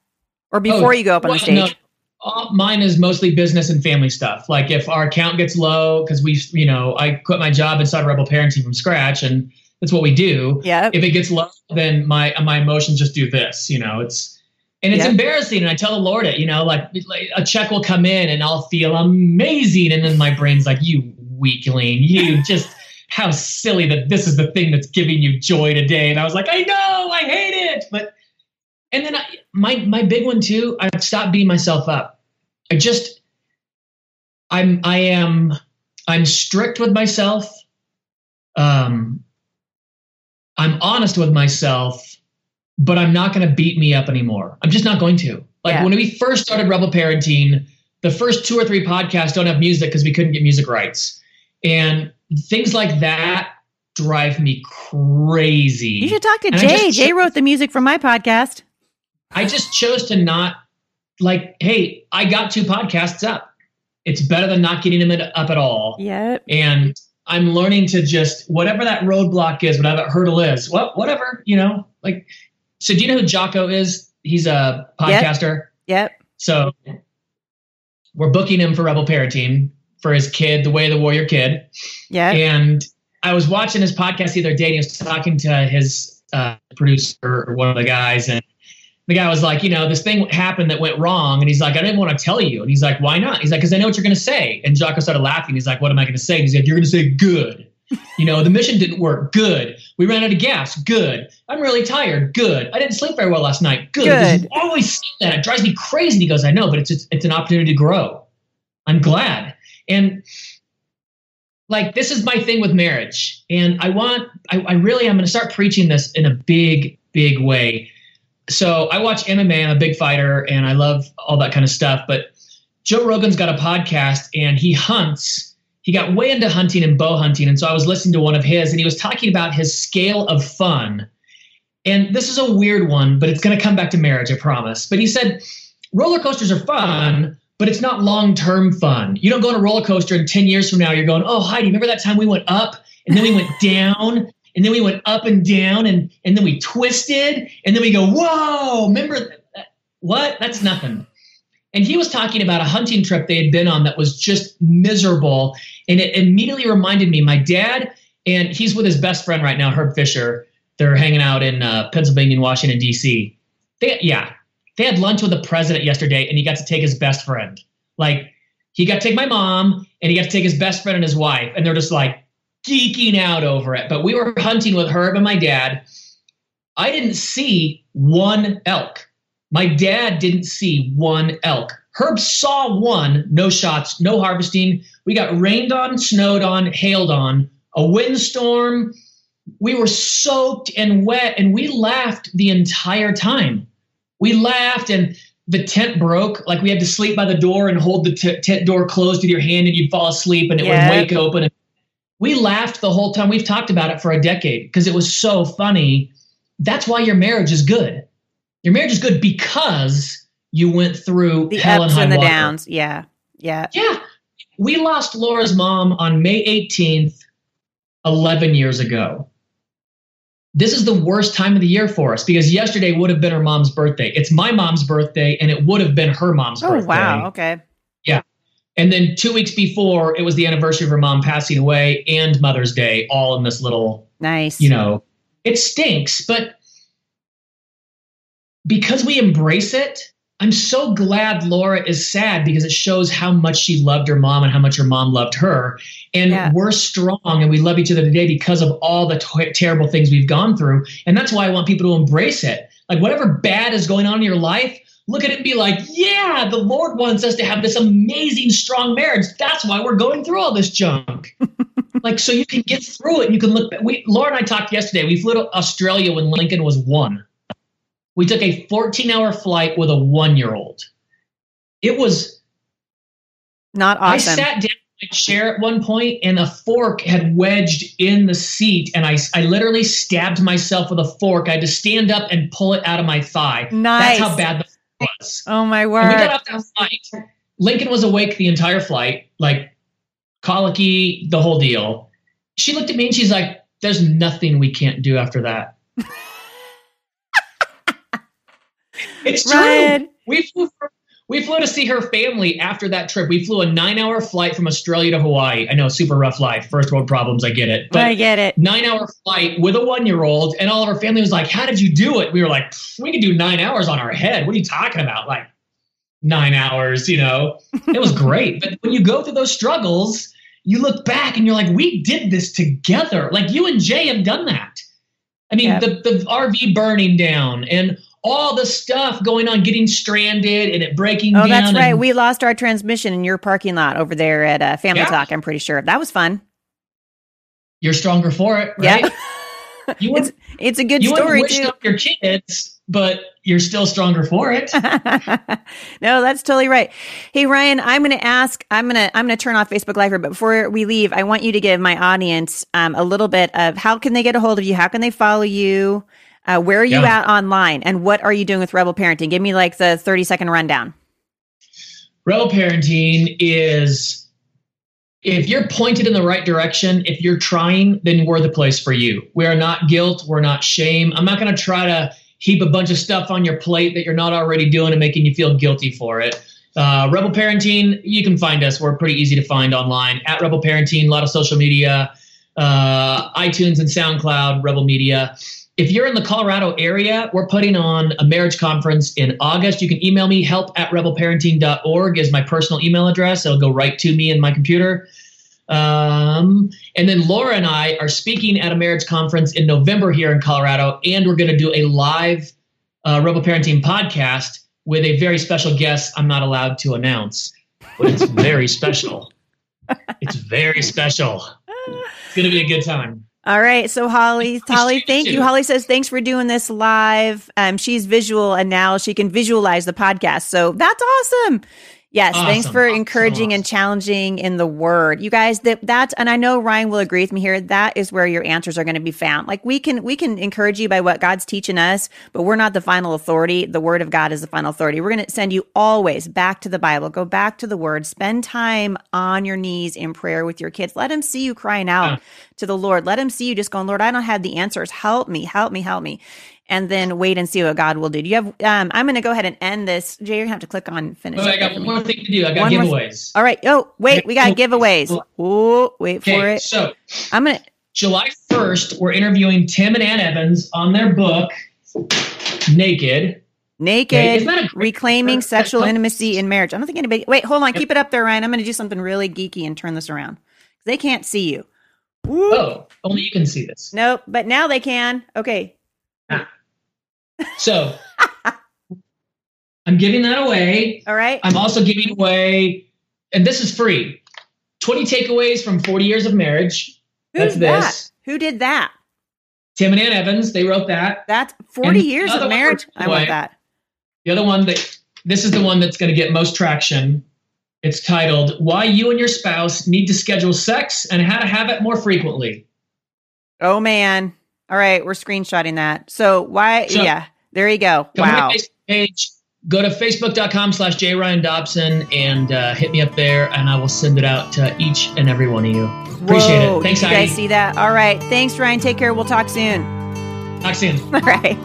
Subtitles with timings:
[0.51, 1.57] Or before oh, you go up on well, the stage.
[1.57, 4.49] No, uh, mine is mostly business and family stuff.
[4.49, 7.89] Like if our account gets low because we, you know, I quit my job and
[7.89, 10.61] started Rebel Parenting from scratch, and that's what we do.
[10.63, 10.91] Yeah.
[10.93, 13.71] If it gets low, then my my emotions just do this.
[13.71, 14.39] You know, it's
[14.83, 15.13] and it's yep.
[15.13, 15.63] embarrassing.
[15.63, 16.39] And I tell the Lord it.
[16.39, 20.19] You know, like, like a check will come in and I'll feel amazing, and then
[20.19, 22.69] my brain's like, "You weakling, you just."
[23.13, 26.09] How silly that this is the thing that's giving you joy today.
[26.09, 27.85] And I was like, I know, I hate it.
[27.91, 28.15] But
[28.91, 32.23] and then I, my my big one too, I've stopped beating myself up.
[32.71, 33.21] I just
[34.51, 35.53] I'm I am
[36.09, 37.55] I'm strict with myself.
[38.57, 39.23] Um
[40.57, 42.17] I'm honest with myself,
[42.79, 44.57] but I'm not going to beat me up anymore.
[44.63, 45.45] I'm just not going to.
[45.65, 45.85] Like yeah.
[45.85, 47.67] when we first started Rebel Parenting,
[48.01, 51.21] the first two or three podcasts don't have music because we couldn't get music rights.
[51.65, 53.51] And things like that
[53.95, 55.89] drive me crazy.
[55.89, 56.91] You should talk to and Jay.
[56.91, 58.63] Jay wrote the music for my podcast.
[59.31, 60.57] I just chose to not
[61.21, 63.51] like, hey, I got two podcasts up.
[64.05, 65.97] It's better than not getting them up at all.
[65.99, 66.45] Yep.
[66.49, 71.43] And I'm learning to just whatever that roadblock is, whatever that hurdle is, what whatever,
[71.47, 72.27] you know, like
[72.81, 74.11] so do you know who Jocko is?
[74.25, 75.67] He's a podcaster.
[75.87, 76.11] Yep.
[76.11, 76.13] yep.
[76.39, 76.73] So
[78.15, 79.71] we're booking him for Rebel Parenting
[80.03, 81.65] for his kid, the Way of the Warrior Kid.
[82.11, 82.33] Yeah.
[82.33, 82.85] And
[83.23, 86.57] I was watching his podcast the other day and he was talking to his uh,
[86.77, 88.43] producer or one of the guys and
[89.09, 91.41] the guy was like, you know, this thing happened that went wrong.
[91.41, 92.61] And he's like, I didn't want to tell you.
[92.61, 93.41] And he's like, why not?
[93.41, 94.63] He's like, because I know what you're going to say.
[94.65, 95.55] And Jocko started laughing.
[95.55, 96.37] He's like, what am I going to say?
[96.37, 97.69] And he's like, you're going to say good.
[98.19, 99.33] You know, the mission didn't work.
[99.33, 99.77] Good.
[99.99, 100.81] We ran out of gas.
[100.83, 101.29] Good.
[101.49, 102.33] I'm really tired.
[102.33, 102.71] Good.
[102.73, 103.93] I didn't sleep very well last night.
[103.93, 104.05] Good.
[104.05, 104.49] Good.
[104.53, 105.35] always that.
[105.35, 106.19] It drives me crazy.
[106.19, 108.25] he goes, I know, but it's, it's, it's an opportunity to grow.
[108.87, 109.52] I'm glad.
[109.89, 110.23] And
[111.69, 113.43] like this is my thing with marriage.
[113.51, 116.99] And I want, I, I really, I'm going to start preaching this in a big,
[117.13, 117.91] big way.
[118.51, 119.65] So I watch MMA.
[119.65, 122.05] I'm a big fighter and I love all that kind of stuff.
[122.07, 122.33] But
[122.85, 125.55] Joe Rogan's got a podcast and he hunts.
[125.83, 127.49] He got way into hunting and bow hunting.
[127.49, 129.77] And so I was listening to one of his and he was talking about his
[129.77, 131.09] scale of fun.
[131.85, 134.37] And this is a weird one, but it's going to come back to marriage, I
[134.37, 134.87] promise.
[134.87, 135.43] But he said,
[135.93, 139.15] roller coasters are fun, but it's not long term fun.
[139.21, 141.39] You don't go on a roller coaster and 10 years from now, you're going, oh,
[141.39, 142.75] Heidi, remember that time we went up
[143.07, 146.43] and then we went down and then we went up and down and, and then
[146.43, 149.21] we twisted and then we go, whoa, remember
[149.55, 149.67] that?
[150.01, 150.39] what?
[150.41, 151.07] That's nothing.
[151.73, 154.61] And he was talking about a hunting trip they had been on that was just
[154.61, 155.55] miserable.
[155.87, 157.95] And it immediately reminded me, my dad,
[158.27, 160.49] and he's with his best friend right now, Herb Fisher.
[160.79, 163.39] They're hanging out in uh, Pennsylvania and Washington, D.C.
[163.79, 164.33] They, yeah,
[164.77, 167.61] they had lunch with the president yesterday, and he got to take his best friend.
[167.99, 168.31] Like,
[168.73, 171.05] he got to take my mom, and he got to take his best friend and
[171.05, 171.53] his wife.
[171.55, 172.25] And they're just like
[172.67, 173.89] geeking out over it.
[173.89, 175.83] But we were hunting with Herb and my dad.
[176.77, 179.07] I didn't see one elk.
[179.51, 181.73] My dad didn't see one elk.
[181.95, 184.83] Herb saw one, no shots, no harvesting.
[185.05, 188.95] We got rained on, snowed on, hailed on, a windstorm.
[189.61, 193.67] We were soaked and wet, and we laughed the entire time.
[194.23, 195.17] We laughed, and
[195.49, 196.47] the tent broke.
[196.47, 199.23] Like we had to sleep by the door and hold the t- tent door closed
[199.23, 201.51] with your hand, and you'd fall asleep, and it would wake open.
[202.19, 203.29] We laughed the whole time.
[203.29, 206.11] We've talked about it for a decade because it was so funny.
[206.59, 208.07] That's why your marriage is good
[208.63, 212.29] your marriage is good because you went through the ups and, and the water.
[212.29, 212.69] downs.
[212.69, 213.05] Yeah.
[213.39, 213.67] Yeah.
[213.75, 213.99] Yeah.
[214.59, 217.19] We lost Laura's mom on May 18th,
[218.05, 219.29] 11 years ago.
[220.55, 223.33] This is the worst time of the year for us because yesterday would have been
[223.33, 224.13] her mom's birthday.
[224.15, 226.85] It's my mom's birthday and it would have been her mom's oh, birthday.
[226.85, 227.01] oh, birthday.
[227.01, 227.27] wow.
[227.29, 227.57] Okay.
[228.05, 228.23] Yeah.
[228.77, 232.39] And then two weeks before, it was the anniversary of her mom passing away and
[232.41, 234.61] Mother's Day, all in this little nice.
[234.61, 235.05] You know,
[235.45, 236.57] it stinks, but
[238.67, 240.13] because we embrace it,
[240.43, 244.43] I'm so glad Laura is sad because it shows how much she loved her mom
[244.43, 245.79] and how much her mom loved her.
[246.15, 246.51] And yeah.
[246.53, 250.11] we're strong and we love each other today because of all the t- terrible things
[250.11, 250.85] we've gone through.
[251.07, 252.69] And that's why I want people to embrace it.
[252.89, 254.77] Like, whatever bad is going on in your life,
[255.07, 258.51] look at it and be like, yeah, the Lord wants us to have this amazing,
[258.51, 259.27] strong marriage.
[259.39, 261.37] That's why we're going through all this junk.
[262.03, 263.27] like, so you can get through it.
[263.27, 263.71] And you can look.
[263.71, 263.83] Back.
[263.83, 265.07] We, Laura and I talked yesterday.
[265.07, 267.25] We flew to Australia when Lincoln was one.
[268.15, 270.85] We took a 14 hour flight with a one year old.
[271.81, 272.41] It was
[273.75, 274.15] not awesome.
[274.15, 278.27] I sat down in my chair at one point and a fork had wedged in
[278.27, 281.49] the seat and I, I literally stabbed myself with a fork.
[281.49, 283.69] I had to stand up and pull it out of my thigh.
[283.73, 284.19] Nice.
[284.19, 285.43] That's how bad the fork was.
[285.47, 286.03] Oh my word.
[286.03, 287.25] And we got off that flight.
[287.59, 289.75] Lincoln was awake the entire flight, like
[290.43, 292.11] colicky, the whole deal.
[292.57, 295.79] She looked at me and she's like, There's nothing we can't do after that.
[299.25, 300.03] It's Ryan.
[300.03, 300.09] true.
[300.27, 300.71] We flew,
[301.29, 303.29] we flew to see her family after that trip.
[303.29, 305.67] We flew a nine hour flight from Australia to Hawaii.
[305.69, 307.45] I know, super rough life, first world problems.
[307.45, 307.91] I get it.
[307.91, 308.59] But I get it.
[308.59, 311.49] Nine hour flight with a one year old, and all of our family was like,
[311.49, 312.33] How did you do it?
[312.33, 314.47] We were like, We could do nine hours on our head.
[314.47, 315.27] What are you talking about?
[315.27, 315.47] Like,
[316.23, 317.59] nine hours, you know?
[317.89, 318.61] It was great.
[318.61, 320.33] but when you go through those struggles,
[320.65, 323.31] you look back and you're like, We did this together.
[323.33, 324.79] Like, you and Jay have done that.
[325.51, 325.81] I mean, yep.
[325.81, 330.97] the, the RV burning down and all the stuff going on, getting stranded and it
[330.97, 331.47] breaking down.
[331.47, 331.95] oh, that's right.
[331.95, 335.09] we lost our transmission in your parking lot over there at uh, Family yeah.
[335.09, 335.33] Talk.
[335.33, 336.41] I'm pretty sure that was fun.
[337.81, 339.03] You're stronger for it, right?
[339.03, 339.95] Yeah.
[339.99, 341.71] you it's, it's a good you story wish too.
[341.83, 344.71] Your kids, but you're still stronger for it.
[346.01, 346.93] no, that's totally right.
[347.33, 348.65] Hey Ryan, I'm going to ask.
[348.71, 351.13] I'm going to I'm going to turn off Facebook Live here, but before we leave,
[351.13, 354.23] I want you to give my audience um, a little bit of how can they
[354.23, 354.77] get a hold of you?
[354.77, 356.05] How can they follow you?
[356.47, 357.21] Uh, where are you yeah.
[357.21, 359.31] at online and what are you doing with Rebel Parenting?
[359.31, 360.93] Give me like the 30 second rundown.
[362.25, 364.29] Rebel Parenting is
[365.23, 368.93] if you're pointed in the right direction, if you're trying, then we're the place for
[368.93, 369.23] you.
[369.35, 371.13] We are not guilt, we're not shame.
[371.15, 374.05] I'm not going to try to heap a bunch of stuff on your plate that
[374.05, 376.45] you're not already doing and making you feel guilty for it.
[376.75, 378.81] Uh, Rebel Parenting, you can find us.
[378.81, 382.13] We're pretty easy to find online at Rebel Parenting, a lot of social media,
[382.57, 385.37] uh, iTunes and SoundCloud, Rebel Media
[385.83, 389.83] if you're in the Colorado area, we're putting on a marriage conference in August.
[389.83, 393.45] You can email me, help at rebelparenting.org is my personal email address.
[393.45, 395.09] It'll go right to me in my computer.
[395.69, 400.31] Um, and then Laura and I are speaking at a marriage conference in November here
[400.31, 402.53] in Colorado, and we're going to do a live
[403.05, 407.53] uh, Rebel Parenting podcast with a very special guest I'm not allowed to announce,
[407.99, 409.33] but it's very special.
[410.21, 411.45] It's very special.
[411.67, 413.27] It's going to be a good time.
[413.45, 413.91] All right.
[413.91, 415.43] So Holly, Holly, thank you.
[415.43, 417.51] Holly says, thanks for doing this live.
[417.57, 420.43] Um, she's visual and now she can visualize the podcast.
[420.43, 421.63] So that's awesome.
[422.13, 422.47] Yes, Awesome.
[422.47, 422.97] thanks for Awesome.
[422.97, 425.23] encouraging and challenging in the word.
[425.23, 427.61] You guys, that that's and I know Ryan will agree with me here.
[427.61, 429.49] That is where your answers are going to be found.
[429.49, 432.75] Like we can we can encourage you by what God's teaching us, but we're not
[432.75, 433.67] the final authority.
[433.67, 435.01] The word of God is the final authority.
[435.01, 437.11] We're going to send you always back to the Bible.
[437.11, 438.07] Go back to the word.
[438.07, 440.97] Spend time on your knees in prayer with your kids.
[440.97, 442.19] Let them see you crying out Yeah.
[442.59, 443.07] to the Lord.
[443.07, 444.91] Let them see you just going, Lord, I don't have the answers.
[444.91, 446.21] Help me, help me, help me.
[446.73, 448.23] And then wait and see what God will do.
[448.23, 450.17] Do you have um I'm going to go ahead and end this.
[450.17, 451.39] Jay, you're going to have to click on finish.
[451.39, 452.47] But I got one more thing to do.
[452.47, 453.31] I got One giveaways.
[453.35, 453.59] All right.
[453.65, 455.23] Oh, wait, we got Giveaways.
[455.39, 456.63] Oh, wait for it.
[456.63, 456.95] so
[457.31, 457.61] I'm gonna.
[457.93, 461.51] July 1st, we're interviewing Tim and Ann Evans on their book,
[462.75, 463.43] Naked.
[463.79, 466.73] Naked, Okay, isn't that a reclaiming sexual intimacy in marriage.
[466.73, 467.27] I don't think anybody.
[467.29, 467.75] Wait, hold on.
[467.75, 468.45] Keep it up there, Ryan.
[468.45, 470.39] I'm going to do something really geeky and turn this around.
[470.87, 471.67] They can't see you.
[472.27, 472.55] Woo.
[472.55, 473.93] Oh, only you can see this.
[473.93, 475.23] Nope, but now they can.
[475.37, 475.77] Okay.
[477.59, 477.97] So
[479.87, 481.03] I'm giving that away.
[481.07, 481.41] All right.
[481.43, 482.87] I'm also giving away,
[483.33, 484.23] and this is free
[484.81, 487.01] 20 takeaways from 40 years of marriage.
[487.35, 488.11] Who's That's that?
[488.27, 488.93] Who did that?
[489.77, 491.25] Tim and Ann Evans, they wrote that.
[491.27, 492.87] That's 40 And years of marriage.
[492.95, 493.59] I want that.
[494.25, 497.25] The other one that this is the one that's going to get most traction.
[497.83, 501.69] It's titled Why You and Your Spouse Need to Schedule Sex and How to Have
[501.71, 502.67] It More Frequently.
[503.61, 504.35] Oh man.
[504.73, 506.11] All right, we're screenshotting that.
[506.11, 506.87] So why?
[506.87, 508.09] So- yeah, there you go.
[508.17, 508.51] Wow.
[508.89, 509.29] page.
[509.69, 513.79] Go to facebook.com slash J Ryan Dobson and uh, hit me up there, and I
[513.79, 515.85] will send it out to each and every one of you.
[516.25, 516.83] Appreciate Whoa, it.
[516.83, 517.43] Thanks, did you guys Heidi.
[517.43, 517.77] see that?
[517.77, 518.21] All right.
[518.25, 518.81] Thanks, Ryan.
[518.81, 519.15] Take care.
[519.15, 519.83] We'll talk soon.
[520.63, 520.99] Talk soon.
[521.15, 521.57] All right.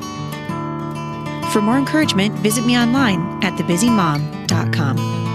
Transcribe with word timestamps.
For 1.52 1.62
more 1.62 1.78
encouragement, 1.78 2.36
visit 2.36 2.66
me 2.66 2.78
online 2.78 3.22
at 3.44 3.54
thebusymom.com. 3.54 5.27